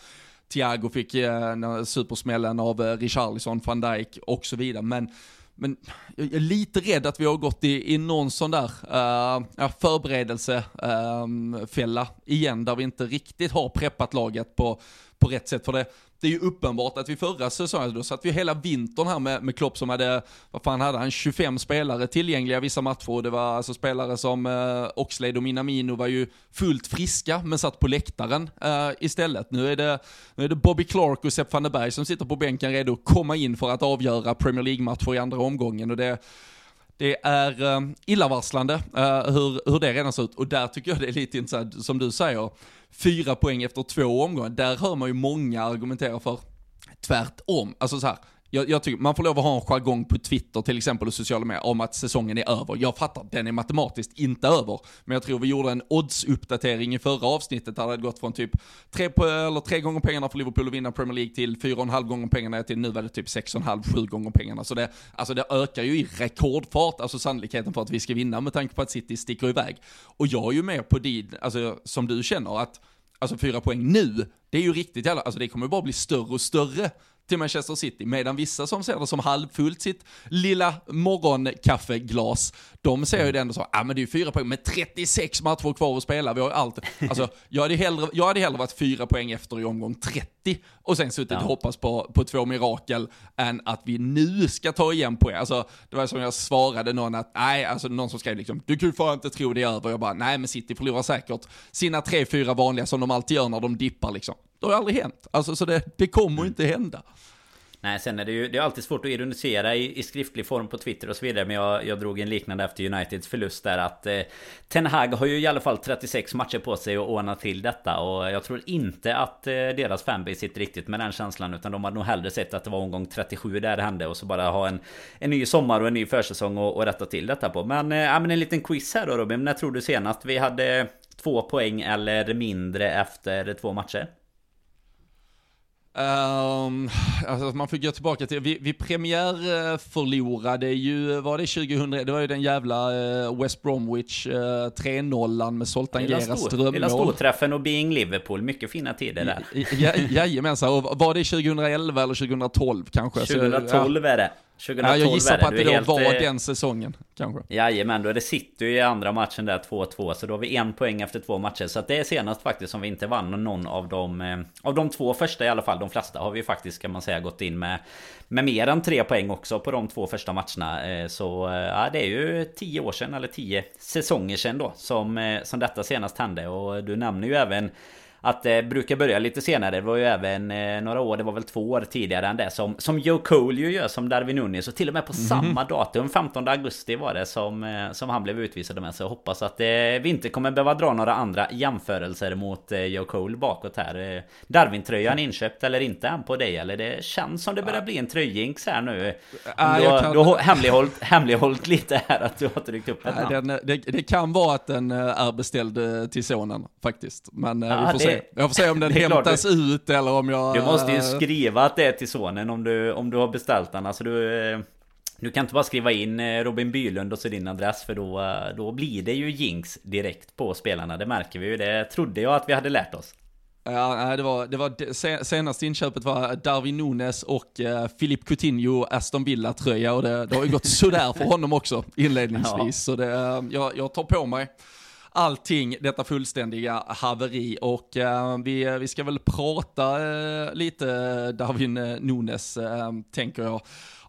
Thiago 0.53 0.89
fick 0.89 1.13
eh, 1.13 1.83
supersmällen 1.83 2.59
av 2.59 2.81
eh, 2.81 2.97
Richarlison, 2.97 3.61
van 3.65 3.81
Dijk 3.81 4.19
och 4.27 4.45
så 4.45 4.55
vidare. 4.55 4.83
Men 4.83 5.09
men 5.55 5.77
jag 6.15 6.33
är 6.33 6.39
lite 6.39 6.79
rädd 6.79 7.05
att 7.05 7.19
vi 7.19 7.25
har 7.25 7.37
gått 7.37 7.63
i, 7.63 7.93
i 7.93 7.97
någon 7.97 8.31
sån 8.31 8.51
där 8.51 8.71
eh, 8.83 9.41
förberedelsefälla 9.79 12.01
ehm, 12.01 12.07
igen, 12.25 12.65
där 12.65 12.75
vi 12.75 12.83
inte 12.83 13.05
riktigt 13.05 13.51
har 13.51 13.69
preppat 13.69 14.13
laget 14.13 14.55
på, 14.55 14.81
på 15.23 15.29
rätt 15.29 15.47
sätt. 15.47 15.65
För 15.65 15.71
det, 15.71 15.85
det 16.21 16.27
är 16.27 16.31
ju 16.31 16.39
uppenbart 16.39 16.97
att 16.97 17.09
vi 17.09 17.15
förra 17.15 17.49
säsongen, 17.49 17.93
då 17.93 18.03
satt 18.03 18.25
vi 18.25 18.31
hela 18.31 18.53
vintern 18.53 19.07
här 19.07 19.19
med, 19.19 19.43
med 19.43 19.55
Klopp 19.55 19.77
som 19.77 19.89
hade, 19.89 20.21
vad 20.51 20.63
fan 20.63 20.81
hade 20.81 20.97
han, 20.97 21.11
25 21.11 21.59
spelare 21.59 22.07
tillgängliga 22.07 22.59
vissa 22.59 22.81
matcher. 22.81 23.09
Och 23.09 23.23
det 23.23 23.29
var 23.29 23.55
alltså 23.55 23.73
spelare 23.73 24.17
som 24.17 24.45
eh, 24.45 24.91
Oxlade 24.95 25.37
och 25.37 25.43
Minamino 25.43 25.95
var 25.95 26.07
ju 26.07 26.27
fullt 26.51 26.87
friska, 26.87 27.41
men 27.45 27.59
satt 27.59 27.79
på 27.79 27.87
läktaren 27.87 28.49
eh, 28.61 28.89
istället. 28.99 29.51
Nu 29.51 29.71
är, 29.71 29.75
det, 29.75 29.99
nu 30.35 30.43
är 30.43 30.49
det 30.49 30.55
Bobby 30.55 30.83
Clark 30.83 31.25
och 31.25 31.33
Sepp 31.33 31.53
van 31.53 31.63
der 31.63 31.69
Berg 31.69 31.91
som 31.91 32.05
sitter 32.05 32.25
på 32.25 32.35
bänken 32.35 32.71
redo 32.71 32.93
att 32.93 33.03
komma 33.03 33.35
in 33.35 33.57
för 33.57 33.69
att 33.69 33.83
avgöra 33.83 34.35
Premier 34.35 34.63
League-matcher 34.63 35.15
i 35.15 35.17
andra 35.17 35.37
omgången. 35.37 35.91
Och 35.91 35.97
det, 35.97 36.17
det 36.97 37.15
är 37.23 37.63
eh, 37.63 37.81
illavarslande 38.05 38.73
eh, 38.73 39.23
hur, 39.33 39.71
hur 39.71 39.79
det 39.79 39.93
redan 39.93 40.13
ser 40.13 40.23
ut 40.23 40.35
och 40.35 40.47
där 40.47 40.67
tycker 40.67 40.91
jag 40.91 40.99
det 40.99 41.07
är 41.07 41.11
lite 41.11 41.37
intressant, 41.37 41.85
som 41.85 41.99
du 41.99 42.11
säger, 42.11 42.49
fyra 42.91 43.35
poäng 43.35 43.63
efter 43.63 43.83
två 43.83 44.23
omgångar, 44.23 44.49
där 44.49 44.75
hör 44.75 44.95
man 44.95 45.09
ju 45.09 45.13
många 45.13 45.63
argumentera 45.63 46.19
för 46.19 46.39
tvärtom. 47.01 47.75
Alltså 47.77 47.99
så 47.99 48.07
här, 48.07 48.17
jag, 48.55 48.69
jag, 48.69 48.83
tycker 48.83 49.01
man 49.01 49.15
får 49.15 49.23
lov 49.23 49.39
att 49.39 49.43
ha 49.43 49.55
en 49.55 49.61
jargong 49.61 50.05
på 50.05 50.17
Twitter 50.17 50.61
till 50.61 50.77
exempel 50.77 51.07
och 51.07 51.13
sociala 51.13 51.45
medier 51.45 51.65
om 51.65 51.81
att 51.81 51.95
säsongen 51.95 52.37
är 52.37 52.49
över. 52.49 52.77
Jag 52.79 52.97
fattar, 52.97 53.25
den 53.31 53.47
är 53.47 53.51
matematiskt 53.51 54.19
inte 54.19 54.47
över. 54.47 54.79
Men 55.05 55.13
jag 55.13 55.23
tror 55.23 55.39
vi 55.39 55.47
gjorde 55.47 55.71
en 55.71 55.81
odds-uppdatering 55.89 56.95
i 56.95 56.99
förra 56.99 57.27
avsnittet 57.27 57.75
där 57.75 57.83
det 57.83 57.89
hade 57.89 58.01
gått 58.01 58.19
från 58.19 58.33
typ 58.33 58.51
tre, 58.91 59.09
på, 59.09 59.25
eller 59.25 59.59
tre 59.59 59.81
gånger 59.81 59.99
pengarna 59.99 60.29
för 60.29 60.37
Liverpool 60.37 60.67
att 60.67 60.73
vinna 60.73 60.91
Premier 60.91 61.13
League 61.13 61.35
till 61.35 61.61
fyra 61.61 61.75
och 61.75 61.83
en 61.83 61.89
halv 61.89 62.07
gånger 62.07 62.27
pengarna 62.27 62.63
till 62.63 62.77
nu 62.77 62.89
var 62.89 63.01
det 63.01 63.09
typ 63.09 63.29
sex 63.29 63.55
och 63.55 63.61
en 63.61 63.67
halv, 63.67 63.83
sju 63.83 64.05
gånger 64.05 64.31
pengarna. 64.31 64.63
Så 64.63 64.75
det, 64.75 64.89
alltså 65.15 65.33
det 65.33 65.45
ökar 65.49 65.83
ju 65.83 65.99
i 65.99 66.07
rekordfart, 66.17 67.01
alltså 67.01 67.19
sannolikheten 67.19 67.73
för 67.73 67.81
att 67.81 67.89
vi 67.89 67.99
ska 67.99 68.13
vinna 68.13 68.41
med 68.41 68.53
tanke 68.53 68.75
på 68.75 68.81
att 68.81 68.91
City 68.91 69.17
sticker 69.17 69.49
iväg. 69.49 69.77
Och 70.17 70.27
jag 70.27 70.51
är 70.51 70.55
ju 70.55 70.63
med 70.63 70.89
på 70.89 70.99
din, 70.99 71.31
alltså 71.41 71.79
som 71.83 72.07
du 72.07 72.23
känner 72.23 72.61
att, 72.61 72.81
alltså 73.19 73.37
fyra 73.37 73.61
poäng 73.61 73.91
nu, 73.91 74.25
det 74.49 74.57
är 74.57 74.61
ju 74.61 74.73
riktigt 74.73 75.05
jävla, 75.05 75.21
alltså 75.21 75.39
det 75.39 75.47
kommer 75.47 75.67
bara 75.67 75.81
bli 75.81 75.93
större 75.93 76.33
och 76.33 76.41
större 76.41 76.91
till 77.27 77.37
Manchester 77.37 77.75
City, 77.75 78.05
medan 78.05 78.35
vissa 78.35 78.67
som 78.67 78.83
ser 78.83 78.99
det 78.99 79.07
som 79.07 79.19
halvfullt 79.19 79.81
sitt 79.81 80.03
lilla 80.25 80.73
morgonkaffeglas, 80.87 82.53
de 82.81 83.05
ser 83.05 83.25
ju 83.25 83.31
det 83.31 83.39
ändå 83.39 83.53
så, 83.53 83.59
ja 83.59 83.67
ah, 83.71 83.83
men 83.83 83.95
det 83.95 83.99
är 83.99 84.03
ju 84.03 84.07
fyra 84.07 84.31
poäng 84.31 84.47
med 84.47 84.63
36 84.63 85.41
matcher 85.41 85.73
kvar 85.73 85.97
att 85.97 86.03
spela, 86.03 86.33
vi 86.33 86.41
har 86.41 86.47
ju 86.47 86.53
allt. 86.53 86.79
Alltså, 87.09 87.29
jag 87.49 87.61
hade 87.61 87.75
hellre, 87.75 88.07
jag 88.13 88.27
hade 88.27 88.39
hellre 88.39 88.57
varit 88.57 88.71
fyra 88.71 89.07
poäng 89.07 89.31
efter 89.31 89.59
i 89.59 89.63
omgång 89.63 89.95
30 89.95 90.57
och 90.71 90.97
sen 90.97 91.11
suttit 91.11 91.31
ja. 91.31 91.37
och 91.37 91.43
hoppats 91.43 91.77
på, 91.77 92.11
på 92.13 92.23
två 92.23 92.45
mirakel 92.45 93.07
än 93.37 93.61
att 93.65 93.81
vi 93.85 93.97
nu 93.97 94.47
ska 94.47 94.71
ta 94.71 94.93
igen 94.93 95.17
poäng. 95.17 95.35
Alltså, 95.35 95.67
det 95.89 95.95
var 95.95 96.07
som 96.07 96.19
jag 96.19 96.33
svarade 96.33 96.93
någon 96.93 97.15
att, 97.15 97.31
nej, 97.35 97.65
alltså 97.65 97.87
någon 97.87 98.09
som 98.09 98.19
skrev 98.19 98.37
liksom, 98.37 98.61
du 98.65 98.77
kan 98.77 98.89
ju 98.89 98.93
fan 98.93 99.13
inte 99.13 99.29
tro 99.29 99.53
det 99.53 99.63
är 99.63 99.67
över. 99.67 99.89
Jag 99.89 99.99
bara, 99.99 100.13
nej 100.13 100.37
men 100.37 100.47
City 100.47 100.75
förlorar 100.75 101.01
säkert 101.01 101.41
sina 101.71 102.01
tre, 102.01 102.25
fyra 102.25 102.53
vanliga 102.53 102.85
som 102.85 102.99
de 102.99 103.11
alltid 103.11 103.35
gör 103.35 103.49
när 103.49 103.59
de 103.59 103.77
dippar 103.77 104.11
liksom. 104.11 104.35
Det 104.67 104.73
har 104.73 104.77
aldrig 104.77 104.97
hänt. 104.97 105.27
Alltså, 105.31 105.55
så 105.55 105.65
det, 105.65 105.97
det 105.97 106.07
kommer 106.07 106.37
mm. 106.37 106.47
inte 106.47 106.65
hända. 106.65 107.03
Nej, 107.83 107.99
sen 107.99 108.19
är 108.19 108.25
det 108.25 108.31
ju 108.31 108.47
det 108.47 108.57
är 108.57 108.61
alltid 108.61 108.83
svårt 108.83 109.05
att 109.05 109.11
ironisera 109.11 109.75
i, 109.75 109.99
i 109.99 110.03
skriftlig 110.03 110.45
form 110.45 110.67
på 110.67 110.77
Twitter 110.77 111.09
och 111.09 111.15
så 111.15 111.25
vidare. 111.25 111.45
Men 111.45 111.55
jag, 111.55 111.87
jag 111.87 111.99
drog 111.99 112.19
en 112.19 112.29
liknande 112.29 112.63
efter 112.63 112.85
Uniteds 112.85 113.27
förlust 113.27 113.63
där 113.63 113.77
att 113.77 114.05
eh, 114.05 114.19
Ten 114.67 114.85
Hag 114.85 115.13
har 115.13 115.25
ju 115.25 115.39
i 115.39 115.47
alla 115.47 115.59
fall 115.59 115.77
36 115.77 116.33
matcher 116.33 116.59
på 116.59 116.77
sig 116.77 116.97
att 116.97 117.07
ordna 117.07 117.35
till 117.35 117.61
detta. 117.61 117.97
Och 117.97 118.31
jag 118.31 118.43
tror 118.43 118.61
inte 118.65 119.15
att 119.15 119.47
eh, 119.47 119.53
deras 119.53 120.03
fanbase 120.03 120.39
sitter 120.39 120.59
riktigt 120.59 120.87
med 120.87 120.99
den 120.99 121.11
känslan. 121.11 121.53
Utan 121.53 121.71
de 121.71 121.83
hade 121.83 121.95
nog 121.95 122.03
hellre 122.03 122.31
sett 122.31 122.53
att 122.53 122.63
det 122.63 122.69
var 122.69 122.79
omgång 122.79 123.05
37 123.05 123.59
där 123.59 123.77
det 123.77 123.83
hände. 123.83 124.07
Och 124.07 124.17
så 124.17 124.25
bara 124.25 124.49
ha 124.49 124.67
en, 124.67 124.79
en 125.19 125.29
ny 125.29 125.45
sommar 125.45 125.81
och 125.81 125.87
en 125.87 125.93
ny 125.93 126.05
försäsong 126.05 126.57
och, 126.57 126.75
och 126.75 126.85
rätta 126.85 127.05
till 127.05 127.27
detta 127.27 127.49
på. 127.49 127.63
Men, 127.63 127.91
eh, 127.91 127.97
ja, 127.97 128.19
men 128.19 128.31
en 128.31 128.39
liten 128.39 128.61
quiz 128.61 128.95
här 128.95 129.07
då 129.07 129.17
Robin. 129.17 129.43
När 129.43 129.53
tror 129.53 129.71
du 129.71 129.81
senast 129.81 130.25
vi 130.25 130.37
hade 130.37 130.87
två 131.23 131.41
poäng 131.41 131.81
eller 131.81 132.33
mindre 132.33 132.91
efter 132.91 133.53
två 133.53 133.73
matcher? 133.73 134.07
Um, 135.95 136.89
alltså 137.27 137.57
man 137.57 137.67
fick 137.67 137.83
gå 137.83 137.91
tillbaka 137.91 138.27
till, 138.27 138.39
vi, 138.39 138.57
vi 138.61 138.73
premiär 138.73 139.77
förlorade 139.77 140.67
ju, 140.67 141.21
var 141.21 141.37
det 141.37 141.47
2000, 141.47 141.91
det 141.91 142.11
var 142.11 142.19
ju 142.19 142.27
den 142.27 142.41
jävla 142.41 142.91
uh, 142.91 143.41
West 143.41 143.61
Bromwich 143.61 144.27
uh, 144.27 144.33
eh, 144.33 144.39
3-0 144.39 145.51
med 145.51 145.67
Zoltan 145.67 146.05
Geras 146.05 146.49
drömmål. 146.49 146.73
Lilla 146.73 146.89
storträffen 146.89 147.53
och 147.53 147.61
Being 147.61 147.93
Liverpool, 147.93 148.41
mycket 148.41 148.71
fina 148.71 148.93
tider 148.93 149.25
där. 149.25 149.65
Ja, 149.77 149.91
jajamensan, 150.09 150.69
och 150.69 150.99
var 150.99 151.13
det 151.13 151.23
2011 151.23 152.03
eller 152.03 152.13
2012 152.13 152.85
kanske? 152.91 153.19
2012 153.19 153.67
Så, 153.67 153.99
ja. 154.03 154.09
är 154.09 154.17
det. 154.17 154.31
2012 154.65 154.99
ja, 154.99 155.05
jag 155.05 155.13
gissar 155.13 155.37
på 155.37 155.47
att 155.47 155.55
det 155.55 155.63
då 155.63 155.71
helt... 155.71 155.87
var 155.87 156.01
eh, 156.01 156.21
den 156.21 156.39
säsongen, 156.39 156.97
kanske. 157.17 157.41
Jajamän, 157.47 158.03
då 158.03 158.09
är 158.09 158.13
det 158.13 158.21
City 158.21 158.65
i 158.65 158.81
andra 158.81 159.11
matchen 159.11 159.45
där 159.45 159.59
2-2. 159.59 160.13
Så 160.13 160.25
då 160.25 160.33
har 160.33 160.39
vi 160.39 160.55
en 160.55 160.73
poäng 160.73 161.01
efter 161.01 161.19
två 161.19 161.37
matcher. 161.37 161.67
Så 161.67 161.81
det 161.87 161.99
är 161.99 162.03
senast 162.03 162.41
faktiskt 162.41 162.71
som 162.71 162.81
vi 162.81 162.87
inte 162.87 163.07
vann 163.07 163.43
någon 163.43 163.67
av 163.67 163.89
de... 163.89 164.21
Eh, 164.21 164.39
av 164.61 164.75
de 164.75 164.89
två 164.89 165.13
första 165.13 165.45
i 165.45 165.49
alla 165.49 165.61
fall. 165.61 165.79
De 165.79 165.89
flesta 165.89 166.19
har 166.19 166.31
vi 166.31 166.43
faktiskt, 166.43 166.81
kan 166.81 166.91
man 166.91 167.01
säga, 167.01 167.19
gått 167.19 167.41
in 167.41 167.59
med... 167.59 167.79
Med 168.27 168.45
mer 168.45 168.67
än 168.67 168.81
tre 168.81 169.03
poäng 169.03 169.29
också 169.29 169.59
på 169.59 169.71
de 169.71 169.87
två 169.87 170.07
första 170.07 170.33
matcherna. 170.33 170.91
Eh, 170.91 171.07
så 171.07 171.49
ja, 171.51 171.89
det 171.93 172.05
är 172.05 172.07
ju 172.07 172.45
tio 172.45 172.79
år 172.79 172.91
sedan, 172.91 173.13
eller 173.13 173.27
tio 173.27 173.65
säsonger 173.79 174.37
sedan 174.37 174.57
då. 174.57 174.73
Som, 174.75 175.39
som 175.43 175.59
detta 175.59 175.83
senast 175.83 176.17
hände. 176.17 176.47
Och 176.47 176.83
du 176.83 176.95
nämner 176.95 177.27
ju 177.27 177.35
även 177.35 177.71
att 178.25 178.43
det 178.43 178.63
brukar 178.63 178.95
börja 178.95 179.19
lite 179.19 179.41
senare. 179.41 179.75
Det 179.75 179.81
var 179.81 179.95
ju 179.95 180.03
även 180.03 180.51
eh, 180.51 180.81
några 180.81 181.01
år, 181.01 181.17
det 181.17 181.23
var 181.23 181.33
väl 181.33 181.43
två 181.43 181.71
år 181.71 181.85
tidigare 181.89 182.27
än 182.27 182.37
det 182.37 182.49
som, 182.51 182.75
som 182.77 182.99
Joe 182.99 183.17
Cole 183.17 183.61
ju 183.61 183.71
gör 183.71 183.87
som 183.87 184.09
Darwin 184.09 184.35
Nunes 184.35 184.67
och 184.67 184.75
till 184.75 184.87
och 184.87 184.93
med 184.93 185.05
på 185.05 185.13
mm 185.13 185.23
samma 185.23 185.63
datum 185.63 186.09
15 186.09 186.47
augusti 186.47 186.95
var 186.95 187.13
det 187.13 187.25
som, 187.25 187.63
eh, 187.63 187.91
som 187.91 188.09
han 188.09 188.23
blev 188.23 188.39
utvisad 188.39 188.81
med. 188.81 188.95
Så 188.95 189.03
jag 189.03 189.09
hoppas 189.09 189.41
att 189.41 189.59
eh, 189.59 189.65
vi 189.65 190.03
inte 190.05 190.29
kommer 190.29 190.51
behöva 190.51 190.73
dra 190.73 190.93
några 190.93 191.13
andra 191.13 191.47
jämförelser 191.51 192.35
mot 192.35 192.71
eh, 192.71 192.79
Joe 192.79 193.05
Cole 193.05 193.37
bakåt 193.37 193.77
här. 193.77 194.15
Eh, 194.15 194.21
Darwin-tröjan 194.47 195.19
inköpt 195.19 195.63
eller 195.63 195.79
inte 195.79 196.07
än 196.07 196.23
på 196.23 196.35
dig? 196.35 196.57
Eller 196.57 196.77
det 196.77 197.03
känns 197.03 197.43
som 197.43 197.55
det 197.55 197.63
börjar 197.63 197.81
bli 197.81 197.97
en 197.97 198.07
tröjinx 198.07 198.65
här 198.65 198.81
nu. 198.81 199.13
Ah, 199.55 199.79
du, 199.79 199.87
har, 199.87 200.01
kan... 200.01 200.13
du 200.13 200.19
har 200.19 200.37
hemlighållit, 200.37 201.03
hemlighållit 201.03 201.67
lite 201.67 202.01
här 202.07 202.19
att 202.23 202.37
du 202.37 202.49
har 202.53 202.61
tryckt 202.61 202.89
upp 202.89 203.05
ett 203.05 203.29
namn. 203.29 203.59
Det, 203.63 203.77
det, 203.77 204.03
kan 204.03 204.33
vara 204.33 204.55
att 204.55 204.67
den 204.67 204.91
är 204.91 205.31
beställd 205.31 205.79
till 206.11 206.23
sonen 206.23 206.65
faktiskt. 206.83 207.29
Men 207.31 207.63
ah, 207.63 207.91
vi 207.93 207.99
får 207.99 208.12
det. 208.15 208.41
Jag 208.41 208.49
får 208.49 208.53
se 208.53 208.69
om 208.69 208.79
den 208.79 208.91
hämtas 208.91 209.45
ut 209.45 209.89
eller 209.89 210.11
om 210.11 210.29
jag... 210.29 210.55
Du 210.55 210.61
måste 210.61 210.91
ju 210.91 211.01
skriva 211.01 211.63
att 211.63 211.75
det 211.75 211.85
är 211.85 211.91
till 211.91 212.07
sonen 212.07 212.49
om 212.49 212.63
du, 212.63 212.91
om 212.91 213.09
du 213.09 213.17
har 213.17 213.27
beställt 213.27 213.71
den. 213.71 213.85
Alltså 213.85 214.03
du... 214.03 214.49
Eh, 214.51 214.59
du 215.19 215.31
kan 215.31 215.43
inte 215.43 215.53
bara 215.53 215.63
skriva 215.63 215.91
in 215.91 216.19
eh, 216.19 216.43
Robin 216.43 216.71
Bylund 216.71 217.13
och 217.13 217.19
så 217.19 217.29
din 217.29 217.47
adress 217.47 217.83
för 217.83 217.95
då, 217.95 218.21
eh, 218.21 218.55
då 218.57 218.71
blir 218.71 219.03
det 219.03 219.13
ju 219.13 219.31
jinx 219.31 219.79
direkt 219.83 220.35
på 220.35 220.53
spelarna. 220.53 220.97
Det 220.97 221.05
märker 221.05 221.39
vi 221.39 221.45
ju. 221.45 221.57
Det 221.57 221.85
trodde 221.85 222.21
jag 222.21 222.35
att 222.35 222.43
vi 222.47 222.53
hade 222.53 222.69
lärt 222.69 222.93
oss. 222.93 223.13
Ja, 223.63 224.17
det 224.17 224.23
var, 224.23 224.47
det 224.47 224.57
var 224.57 225.23
senaste 225.23 225.65
inköpet 225.65 226.03
var 226.03 226.35
Darwin 226.35 226.77
Nunes 226.77 227.23
och 227.23 227.59
uh, 227.59 227.87
Philip 227.87 228.25
Coutinho 228.25 228.85
Aston 228.91 229.23
Villa-tröja 229.23 229.93
och 229.93 230.03
det, 230.03 230.25
det 230.25 230.35
har 230.35 230.45
ju 230.45 230.51
gått 230.51 230.65
sådär 230.67 231.13
för 231.13 231.25
honom 231.25 231.53
också 231.53 231.83
inledningsvis. 231.95 232.57
Ja. 232.57 232.71
Så 232.71 232.95
det, 232.95 233.05
jag, 233.51 233.77
jag 233.77 233.93
tar 233.93 234.03
på 234.03 234.25
mig 234.25 234.47
allting, 235.13 235.75
detta 235.81 236.03
fullständiga 236.03 236.83
haveri. 236.87 237.57
Och 237.61 237.97
eh, 237.97 238.37
vi, 238.37 238.77
vi 238.79 238.87
ska 238.87 239.03
väl 239.03 239.19
prata 239.19 240.03
eh, 240.03 240.53
lite 240.53 240.91
eh, 240.91 241.27
Darwin 241.27 241.77
eh, 241.77 241.99
Nunes, 241.99 242.57
eh, 242.57 242.91
tänker 243.11 243.43
jag 243.43 243.61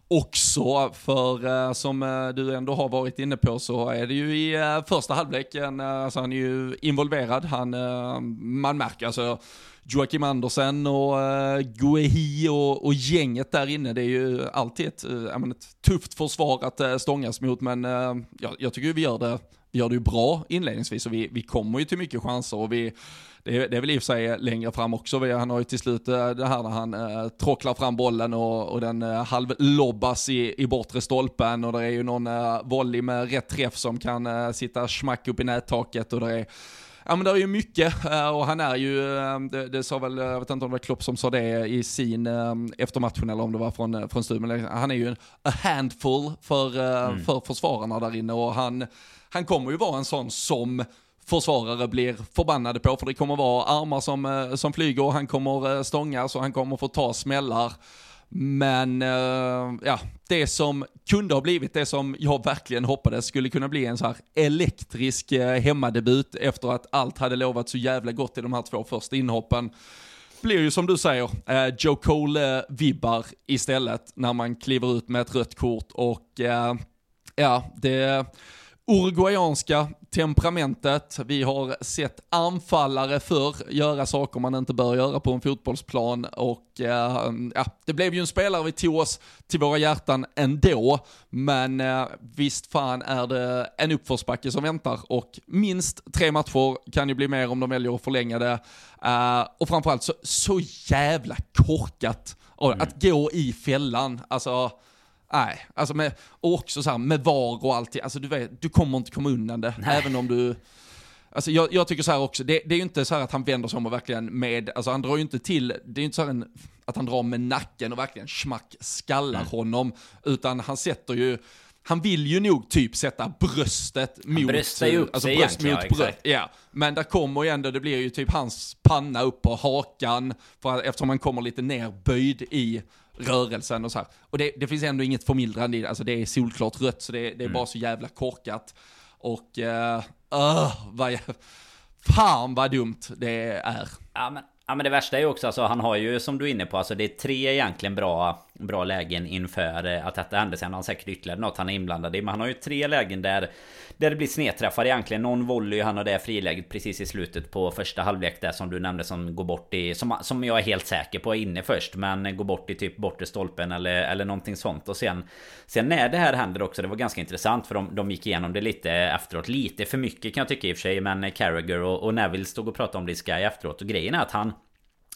också, 0.07 0.91
för 0.93 1.73
som 1.73 1.99
du 2.35 2.55
ändå 2.55 2.73
har 2.75 2.89
varit 2.89 3.19
inne 3.19 3.37
på 3.37 3.59
så 3.59 3.89
är 3.89 4.07
det 4.07 4.13
ju 4.13 4.37
i 4.37 4.81
första 4.87 5.13
halvleken, 5.13 5.79
alltså 5.79 6.19
han 6.19 6.31
är 6.31 6.37
ju 6.37 6.75
involverad, 6.81 7.45
han, 7.45 7.69
man 8.61 8.77
märker 8.77 9.05
alltså 9.05 9.39
Joakim 9.87 10.23
Andersen 10.23 10.87
och 10.87 11.13
uh, 11.13 11.59
Guehi 11.59 12.47
och, 12.49 12.85
och, 12.85 12.93
gänget 12.93 13.51
där 13.51 13.67
inne, 13.67 13.93
det 13.93 14.01
är 14.01 14.09
ju 14.09 14.47
alltid 14.53 14.87
ett, 14.87 15.05
uh, 15.05 15.25
ett 15.25 15.81
tufft 15.81 16.13
försvar 16.13 16.59
att 16.63 16.81
uh, 16.81 16.97
stångas 16.97 17.41
mot, 17.41 17.61
men 17.61 17.85
uh, 17.85 18.15
jag, 18.39 18.55
jag 18.59 18.73
tycker 18.73 18.93
vi 18.93 19.01
gör 19.01 19.17
det 19.17 19.39
gör 19.75 19.89
det 19.89 19.95
ju 19.95 19.99
bra 19.99 20.45
inledningsvis 20.49 21.05
och 21.05 21.13
vi, 21.13 21.29
vi 21.31 21.41
kommer 21.41 21.79
ju 21.79 21.85
till 21.85 21.97
mycket 21.97 22.21
chanser 22.21 22.57
och 22.57 22.73
vi, 22.73 22.93
det 23.43 23.57
är, 23.57 23.69
det 23.69 23.77
är 23.77 23.81
väl 23.81 23.89
i 23.89 23.97
och 23.97 24.01
för 24.01 24.05
sig 24.05 24.37
längre 24.39 24.71
fram 24.71 24.93
också. 24.93 25.19
Vi, 25.19 25.31
han 25.31 25.49
har 25.49 25.57
ju 25.57 25.63
till 25.63 25.79
slut 25.79 26.07
eh, 26.07 26.29
det 26.29 26.47
här 26.47 26.63
när 26.63 26.69
han 26.69 26.93
eh, 26.93 27.27
tråcklar 27.27 27.73
fram 27.73 27.95
bollen 27.95 28.33
och, 28.33 28.69
och 28.69 28.81
den 28.81 29.01
eh, 29.01 29.23
halvlobbas 29.23 30.29
i, 30.29 30.61
i 30.61 30.67
bortre 30.67 31.01
stolpen 31.01 31.63
och 31.63 31.71
det 31.71 31.83
är 31.83 31.89
ju 31.89 32.03
någon 32.03 32.27
eh, 32.27 32.61
volley 32.63 33.01
med 33.01 33.31
rätt 33.31 33.49
träff 33.49 33.77
som 33.77 33.97
kan 33.97 34.27
eh, 34.27 34.51
sitta 34.51 34.87
smack 34.87 35.27
upp 35.27 35.39
i 35.39 35.43
nättaket 35.43 36.13
och 36.13 36.19
det 36.19 36.31
är 36.31 36.45
Ja 37.07 37.15
men 37.15 37.25
det 37.25 37.31
är 37.31 37.35
ju 37.35 37.47
mycket 37.47 38.05
eh, 38.05 38.29
och 38.29 38.45
han 38.45 38.59
är 38.59 38.75
ju, 38.75 39.17
eh, 39.17 39.39
det, 39.39 39.67
det 39.67 39.83
sa 39.83 39.99
väl, 39.99 40.17
jag 40.17 40.39
vet 40.39 40.49
inte 40.49 40.65
om 40.65 40.71
det 40.71 40.73
var 40.73 40.79
Klopp 40.79 41.03
som 41.03 41.17
sa 41.17 41.29
det 41.29 41.67
i 41.67 41.83
sin 41.83 42.27
efter 42.77 42.99
matchen 42.99 43.29
eller 43.29 43.43
om 43.43 43.51
det 43.51 43.57
var 43.57 43.71
från, 43.71 44.09
från 44.09 44.23
studion, 44.23 44.65
han 44.71 44.91
är 44.91 44.95
ju 44.95 45.07
en 45.07 45.15
a 45.43 45.49
handful 45.49 46.31
för, 46.41 46.79
mm. 46.79 47.25
för 47.25 47.41
försvararna 47.45 47.99
där 47.99 48.15
inne 48.15 48.33
och 48.33 48.53
han 48.53 48.85
han 49.35 49.45
kommer 49.45 49.71
ju 49.71 49.77
vara 49.77 49.97
en 49.97 50.05
sån 50.05 50.31
som 50.31 50.83
försvarare 51.25 51.87
blir 51.87 52.15
förbannade 52.33 52.79
på, 52.79 52.97
för 52.97 53.05
det 53.05 53.13
kommer 53.13 53.35
vara 53.35 53.63
armar 53.63 54.01
som, 54.01 54.25
eh, 54.25 54.55
som 54.55 54.73
flyger 54.73 55.03
och 55.03 55.13
han 55.13 55.27
kommer 55.27 55.75
eh, 55.75 55.83
stångas 55.83 56.35
och 56.35 56.41
han 56.41 56.53
kommer 56.53 56.77
få 56.77 56.87
ta 56.87 57.13
smällar. 57.13 57.73
Men 58.29 59.01
eh, 59.01 59.73
ja, 59.85 59.99
det 60.29 60.47
som 60.47 60.85
kunde 61.09 61.33
ha 61.33 61.41
blivit 61.41 61.73
det 61.73 61.85
som 61.85 62.15
jag 62.19 62.45
verkligen 62.45 62.85
hoppades 62.85 63.25
skulle 63.25 63.49
kunna 63.49 63.67
bli 63.69 63.85
en 63.85 63.97
så 63.97 64.05
här 64.05 64.15
elektrisk 64.35 65.31
hemmadebut 65.61 66.35
efter 66.35 66.71
att 66.71 66.85
allt 66.91 67.17
hade 67.17 67.35
lovat 67.35 67.69
så 67.69 67.77
jävla 67.77 68.11
gott 68.11 68.37
i 68.37 68.41
de 68.41 68.53
här 68.53 68.61
två 68.61 68.83
första 68.83 69.15
inhoppen 69.15 69.69
blir 70.41 70.59
ju 70.59 70.71
som 70.71 70.85
du 70.85 70.97
säger, 70.97 71.29
Joe 71.79 71.95
Cole-vibbar 71.95 73.25
istället 73.47 74.11
när 74.15 74.33
man 74.33 74.55
kliver 74.55 74.97
ut 74.97 75.09
med 75.09 75.21
ett 75.21 75.35
rött 75.35 75.55
kort 75.55 75.91
och 75.93 76.39
ja, 77.35 77.63
det 77.75 78.25
uruguayanska 78.87 79.87
temperamentet. 80.15 81.19
Vi 81.25 81.43
har 81.43 81.83
sett 81.83 82.19
anfallare 82.29 83.19
för 83.19 83.55
göra 83.69 84.05
saker 84.05 84.39
man 84.39 84.55
inte 84.55 84.73
bör 84.73 84.95
göra 84.95 85.19
på 85.19 85.33
en 85.33 85.41
fotbollsplan 85.41 86.25
och 86.25 86.81
eh, 86.81 87.31
ja, 87.55 87.65
det 87.85 87.93
blev 87.93 88.13
ju 88.13 88.19
en 88.19 88.27
spelare 88.27 88.63
vi 88.63 88.71
tog 88.71 88.95
oss 88.95 89.19
till 89.47 89.59
våra 89.59 89.77
hjärtan 89.77 90.25
ändå. 90.35 90.99
Men 91.29 91.81
eh, 91.81 92.05
visst 92.35 92.71
fan 92.71 93.01
är 93.01 93.27
det 93.27 93.69
en 93.77 93.91
uppförsbacke 93.91 94.51
som 94.51 94.63
väntar 94.63 94.99
och 95.09 95.39
minst 95.45 96.13
tre 96.13 96.31
matcher 96.31 96.91
kan 96.91 97.09
ju 97.09 97.15
bli 97.15 97.27
mer 97.27 97.51
om 97.51 97.59
de 97.59 97.69
väljer 97.69 97.95
att 97.95 98.03
förlänga 98.03 98.39
det. 98.39 98.59
Eh, 99.05 99.47
och 99.59 99.67
framförallt 99.67 100.03
så, 100.03 100.13
så 100.23 100.59
jävla 100.89 101.35
korkat 101.53 102.37
mm. 102.61 102.81
att 102.81 103.01
gå 103.01 103.31
i 103.33 103.53
fällan. 103.53 104.21
Alltså, 104.27 104.71
Nej, 105.33 105.65
alltså 105.73 105.93
med, 105.93 106.11
och 106.19 106.53
också 106.53 106.83
så 106.83 106.89
här, 106.89 106.97
med 106.97 107.23
VAR 107.23 107.65
och 107.65 107.75
allting, 107.75 108.01
alltså 108.01 108.19
du 108.19 108.27
vet, 108.27 108.61
du 108.61 108.69
kommer 108.69 108.97
inte 108.97 109.11
komma 109.11 109.29
undan 109.29 109.61
det, 109.61 109.73
Nej. 109.79 109.97
även 109.97 110.15
om 110.15 110.27
du... 110.27 110.55
Alltså 111.31 111.51
jag, 111.51 111.73
jag, 111.73 111.87
tycker 111.87 112.03
så 112.03 112.11
här 112.11 112.19
också, 112.19 112.43
det, 112.43 112.61
det 112.65 112.75
är 112.75 112.77
ju 112.77 112.83
inte 112.83 113.05
så 113.05 113.15
här 113.15 113.21
att 113.21 113.31
han 113.31 113.43
vänder 113.43 113.69
sig 113.69 113.77
om 113.77 113.85
och 113.85 113.93
verkligen 113.93 114.25
med, 114.39 114.69
alltså 114.75 114.91
han 114.91 115.01
drar 115.01 115.15
ju 115.15 115.21
inte 115.21 115.39
till, 115.39 115.67
det 115.67 115.99
är 115.99 116.01
ju 116.01 116.05
inte 116.05 116.15
så 116.15 116.21
här 116.21 116.29
en, 116.29 116.45
att 116.85 116.95
han 116.95 117.05
drar 117.05 117.23
med 117.23 117.41
nacken 117.41 117.91
och 117.91 117.99
verkligen 117.99 118.27
smack 118.27 118.75
skallar 118.79 119.39
mm. 119.39 119.51
honom, 119.51 119.93
utan 120.23 120.59
han 120.59 120.77
sätter 120.77 121.13
ju, 121.13 121.37
han 121.83 122.01
vill 122.01 122.27
ju 122.27 122.39
nog 122.39 122.69
typ 122.69 122.95
sätta 122.95 123.33
bröstet 123.39 124.25
mot... 124.25 124.47
bröstar 124.47 124.87
ju 124.87 124.97
upp 124.97 125.15
alltså 125.15 125.27
sig 125.27 125.37
bröst 125.37 125.61
mot 125.61 125.71
ja, 125.71 125.95
bröst. 125.95 126.17
Ja, 126.23 126.51
men 126.71 126.93
där 126.93 127.03
kommer 127.03 127.43
ju 127.43 127.49
ändå, 127.49 127.71
det 127.71 127.79
blir 127.79 127.97
ju 127.97 128.09
typ 128.09 128.31
hans 128.31 128.77
panna 128.83 129.21
upp 129.21 129.41
på 129.41 129.55
hakan, 129.55 130.33
för, 130.61 130.81
eftersom 130.81 131.09
han 131.09 131.19
kommer 131.19 131.41
lite 131.41 131.61
nerböjd 131.61 132.41
i 132.41 132.81
rörelsen 133.17 133.85
och 133.85 133.91
så 133.91 133.99
här. 133.99 134.07
Och 134.29 134.37
det, 134.37 134.51
det 134.57 134.67
finns 134.67 134.83
ändå 134.83 135.03
inget 135.03 135.23
förmildrande 135.23 135.77
i 135.77 135.81
det, 135.81 135.87
alltså 135.87 136.03
det 136.03 136.21
är 136.21 136.25
solklart 136.25 136.81
rött, 136.81 137.01
så 137.01 137.11
det, 137.11 137.19
det 137.19 137.27
är 137.29 137.39
Mm. 137.39 137.53
bara 137.53 137.65
så 137.65 137.77
jävla 137.77 138.07
korkat. 138.07 138.75
Och, 139.17 139.57
uh, 139.57 139.97
uh, 140.39 140.73
vad 140.91 141.11
jag, 141.11 141.19
fan 142.15 142.55
vad 142.55 142.71
dumt 142.71 143.01
det 143.17 143.51
är. 143.63 143.87
Ja 144.13 144.29
men, 144.29 144.43
ja 144.67 144.75
men 144.75 144.83
det 144.83 144.89
värsta 144.89 145.17
är 145.17 145.21
ju 145.21 145.27
också 145.27 145.47
alltså 145.47 145.65
han 145.65 145.79
har 145.79 145.95
ju 145.95 146.19
som 146.19 146.37
du 146.37 146.45
är 146.45 146.49
inne 146.49 146.65
på 146.65 146.77
alltså 146.77 146.95
det 146.95 147.03
är 147.03 147.07
tre 147.07 147.53
egentligen 147.53 147.95
bra 147.95 148.45
Bra 148.59 148.83
lägen 148.83 149.27
inför 149.27 149.85
eh, 149.85 150.07
att 150.07 150.15
detta 150.15 150.37
hände 150.37 150.57
Sen 150.57 150.67
har 150.67 150.77
han 150.77 150.83
säkert 150.83 151.07
ytterligare 151.07 151.39
något 151.39 151.57
han 151.57 151.69
är 151.69 151.73
inblandad 151.73 152.15
i. 152.15 152.21
Men 152.21 152.27
han 152.27 152.39
har 152.39 152.47
ju 152.47 152.53
tre 152.53 152.87
lägen 152.87 153.21
där 153.21 153.49
Där 153.97 154.09
det 154.09 154.15
blir 154.15 154.27
snedträffar 154.27 154.85
egentligen. 154.85 155.21
Någon 155.21 155.45
volley 155.45 155.81
han 155.81 155.97
har 155.97 156.03
det 156.03 156.19
friläget 156.19 156.69
precis 156.69 157.01
i 157.01 157.05
slutet 157.05 157.51
på 157.51 157.71
första 157.71 158.01
halvlek 158.01 158.41
där 158.41 158.51
som 158.51 158.69
du 158.69 158.79
nämnde 158.79 159.03
som 159.03 159.35
går 159.35 159.43
bort 159.43 159.73
i 159.73 159.95
Som, 159.95 160.17
som 160.21 160.43
jag 160.43 160.59
är 160.59 160.63
helt 160.63 160.85
säker 160.85 161.19
på 161.19 161.35
är 161.35 161.39
inne 161.39 161.63
först 161.63 161.95
Men 161.95 162.37
går 162.37 162.45
bort 162.45 162.69
i 162.69 162.75
typ 162.75 162.97
bortre 162.97 163.25
stolpen 163.25 163.71
eller, 163.71 164.03
eller 164.03 164.25
någonting 164.25 164.55
sånt. 164.55 164.89
Och 164.89 164.97
sen 164.97 165.23
Sen 165.65 165.89
när 165.89 166.09
det 166.09 166.17
här 166.17 166.33
händer 166.33 166.61
också 166.61 166.81
Det 166.81 166.87
var 166.87 166.95
ganska 166.95 167.21
intressant 167.21 167.67
för 167.67 167.75
de, 167.75 167.95
de 167.95 168.11
gick 168.11 168.27
igenom 168.27 168.53
det 168.53 168.61
lite 168.61 168.91
efteråt. 168.91 169.47
Lite 169.47 169.85
för 169.85 169.97
mycket 169.97 170.33
kan 170.33 170.41
jag 170.41 170.47
tycka 170.47 170.67
i 170.67 170.73
och 170.73 170.77
för 170.77 170.81
sig 170.81 171.01
Men 171.01 171.31
Carragher 171.31 171.79
och, 171.79 172.03
och 172.03 172.13
Neville 172.13 172.45
stod 172.45 172.67
och 172.67 172.75
pratade 172.75 172.97
om 172.97 173.05
det 173.05 173.11
i 173.11 173.15
Sky 173.15 173.31
efteråt. 173.31 173.81
Och 173.81 173.87
grejen 173.87 174.15
är 174.15 174.21
att 174.21 174.31
han 174.31 174.53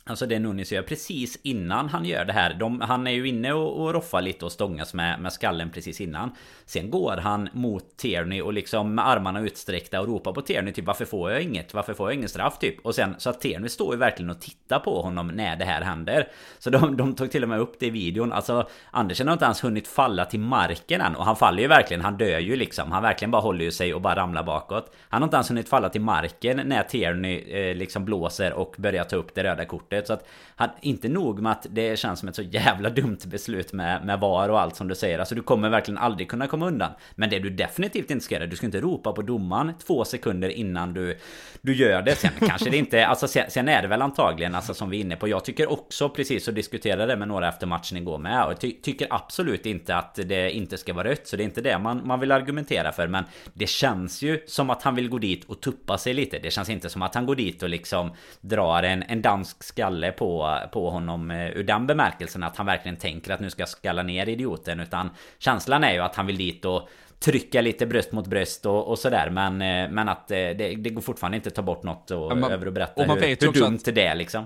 Alltså 0.09 0.25
det 0.25 0.39
Nunes 0.39 0.71
gör 0.71 0.81
precis 0.81 1.39
innan 1.43 1.89
han 1.89 2.05
gör 2.05 2.25
det 2.25 2.33
här. 2.33 2.53
De, 2.53 2.81
Han 2.81 3.07
är 3.07 3.11
ju 3.11 3.27
inne 3.27 3.53
och, 3.53 3.83
och 3.83 3.93
roffar 3.93 4.21
lite 4.21 4.45
och 4.45 4.51
stångas 4.51 4.93
med, 4.93 5.21
med 5.21 5.33
skallen 5.33 5.69
precis 5.69 6.01
innan. 6.01 6.31
Sen 6.65 6.89
går 6.89 7.17
han 7.17 7.49
mot 7.53 7.97
Tierney 7.97 8.41
och 8.41 8.53
liksom 8.53 8.95
med 8.95 9.07
armarna 9.07 9.39
utsträckta 9.39 10.01
och 10.01 10.07
ropar 10.07 10.33
på 10.33 10.41
Tierney 10.41 10.73
typ 10.73 10.85
Varför 10.85 11.05
får 11.05 11.31
jag 11.31 11.41
inget? 11.41 11.73
Varför 11.73 11.93
får 11.93 12.09
jag 12.09 12.15
ingen 12.15 12.29
straff? 12.29 12.59
Typ? 12.59 12.85
Och 12.85 12.95
sen 12.95 13.15
så 13.17 13.29
att 13.29 13.41
Tierney 13.41 13.69
står 13.69 13.93
ju 13.93 13.99
verkligen 13.99 14.29
och 14.29 14.41
tittar 14.41 14.79
på 14.79 15.01
honom 15.01 15.27
när 15.27 15.55
det 15.55 15.65
här 15.65 15.81
händer. 15.81 16.27
Så 16.59 16.69
de, 16.69 16.97
de 16.97 17.15
tog 17.15 17.31
till 17.31 17.43
och 17.43 17.49
med 17.49 17.59
upp 17.59 17.79
det 17.79 17.85
i 17.85 17.89
videon. 17.89 18.33
Alltså 18.33 18.69
Andersen 18.91 19.27
har 19.27 19.33
inte 19.33 19.45
ens 19.45 19.63
hunnit 19.63 19.87
falla 19.87 20.25
till 20.25 20.39
marken 20.39 21.01
än. 21.01 21.15
Och 21.15 21.25
han 21.25 21.35
faller 21.35 21.61
ju 21.61 21.67
verkligen, 21.67 22.01
han 22.01 22.17
dör 22.17 22.39
ju 22.39 22.55
liksom. 22.55 22.91
Han 22.91 23.03
verkligen 23.03 23.31
bara 23.31 23.41
håller 23.41 23.65
ju 23.65 23.71
sig 23.71 23.93
och 23.93 24.01
bara 24.01 24.15
ramlar 24.15 24.43
bakåt. 24.43 24.95
Han 25.09 25.21
har 25.21 25.27
inte 25.27 25.35
ens 25.35 25.49
hunnit 25.49 25.69
falla 25.69 25.89
till 25.89 26.01
marken 26.01 26.61
när 26.65 26.83
Tierney 26.83 27.51
eh, 27.51 27.75
liksom 27.75 28.05
blåser 28.05 28.53
och 28.53 28.75
börjar 28.77 29.03
ta 29.03 29.15
upp 29.15 29.35
det 29.35 29.43
röda 29.43 29.65
kortet. 29.65 29.98
Så 30.07 30.13
att 30.13 30.27
han, 30.55 30.69
inte 30.81 31.09
nog 31.09 31.41
med 31.41 31.51
att 31.51 31.67
det 31.69 31.99
känns 31.99 32.19
som 32.19 32.29
ett 32.29 32.35
så 32.35 32.41
jävla 32.41 32.89
dumt 32.89 33.19
beslut 33.25 33.73
med, 33.73 34.05
med 34.05 34.19
VAR 34.19 34.49
och 34.49 34.59
allt 34.59 34.75
som 34.75 34.87
du 34.87 34.95
säger. 34.95 35.19
Alltså 35.19 35.35
du 35.35 35.41
kommer 35.41 35.69
verkligen 35.69 35.97
aldrig 35.97 36.29
kunna 36.29 36.47
komma 36.47 36.67
undan. 36.67 36.91
Men 37.15 37.29
det 37.29 37.39
du 37.39 37.49
definitivt 37.49 38.11
inte 38.11 38.25
ska 38.25 38.35
göra 38.35 38.45
Du 38.45 38.55
ska 38.55 38.65
inte 38.65 38.81
ropa 38.81 39.11
på 39.11 39.21
domaren 39.21 39.73
två 39.85 40.05
sekunder 40.05 40.49
innan 40.49 40.93
du 40.93 41.17
Du 41.61 41.75
gör 41.75 42.01
det. 42.01 42.15
Sen 42.15 42.31
kanske 42.39 42.69
det 42.69 42.77
inte 42.77 43.05
Alltså 43.09 43.27
sen, 43.27 43.51
sen 43.51 43.67
är 43.67 43.81
det 43.81 43.87
väl 43.87 44.01
antagligen 44.01 44.55
Alltså 44.55 44.73
som 44.73 44.89
vi 44.89 44.97
är 44.97 45.01
inne 45.01 45.15
på. 45.15 45.27
Jag 45.27 45.45
tycker 45.45 45.71
också 45.71 46.09
precis 46.09 46.47
och 46.47 46.53
diskuterade 46.53 47.05
det 47.05 47.15
med 47.15 47.27
några 47.27 47.49
efter 47.49 47.67
matchen 47.67 47.97
igår 47.97 48.17
med 48.17 48.45
Och 48.45 48.59
ty, 48.59 48.71
tycker 48.81 49.07
absolut 49.09 49.65
inte 49.65 49.95
att 49.95 50.15
det 50.15 50.51
inte 50.51 50.77
ska 50.77 50.93
vara 50.93 51.07
rött. 51.07 51.27
Så 51.27 51.35
det 51.35 51.43
är 51.43 51.45
inte 51.45 51.61
det 51.61 51.79
man, 51.79 52.07
man 52.07 52.19
vill 52.19 52.31
argumentera 52.31 52.91
för. 52.91 53.07
Men 53.07 53.23
det 53.53 53.69
känns 53.69 54.21
ju 54.21 54.43
som 54.47 54.69
att 54.69 54.83
han 54.83 54.95
vill 54.95 55.09
gå 55.09 55.17
dit 55.17 55.45
och 55.45 55.61
tuppa 55.61 55.97
sig 55.97 56.13
lite. 56.13 56.39
Det 56.39 56.51
känns 56.51 56.69
inte 56.69 56.89
som 56.89 57.01
att 57.01 57.15
han 57.15 57.25
går 57.25 57.35
dit 57.35 57.63
och 57.63 57.69
liksom 57.69 58.11
Drar 58.41 58.83
en, 58.83 59.03
en 59.03 59.21
dansk 59.21 59.63
skalle 59.79 60.11
på, 60.11 60.59
på 60.71 60.89
honom 60.89 61.31
eh, 61.31 61.47
Ur 61.49 61.63
den 61.63 61.87
bemärkelsen 61.87 62.43
att 62.43 62.57
han 62.57 62.65
verkligen 62.65 62.97
tänker 62.97 63.33
att 63.33 63.39
nu 63.39 63.49
ska 63.49 63.61
jag 63.61 63.69
skalla 63.69 64.03
ner 64.03 64.29
idioten 64.29 64.79
Utan 64.79 65.09
känslan 65.39 65.83
är 65.83 65.93
ju 65.93 65.99
att 65.99 66.15
han 66.15 66.25
vill 66.25 66.37
dit 66.37 66.65
och 66.65 66.89
Trycka 67.19 67.61
lite 67.61 67.85
bröst 67.85 68.11
mot 68.11 68.27
bröst 68.27 68.65
och, 68.65 68.87
och 68.87 68.99
sådär 68.99 69.29
men, 69.29 69.61
eh, 69.61 69.89
men 69.91 70.09
att 70.09 70.31
eh, 70.31 70.35
det, 70.35 70.75
det 70.75 70.89
går 70.89 71.01
fortfarande 71.01 71.35
inte 71.37 71.49
att 71.49 71.55
ta 71.55 71.61
bort 71.61 71.83
något 71.83 72.11
och, 72.11 72.37
man- 72.37 72.51
över 72.51 72.65
och 72.65 72.73
berätta 72.73 73.01
och 73.01 73.07
man 73.07 73.17
hur, 73.17 73.27
vet 73.27 73.43
hur 73.43 73.51
dumt 73.51 73.75
att- 73.87 73.95
det 73.95 74.05
är 74.05 74.15
liksom 74.15 74.45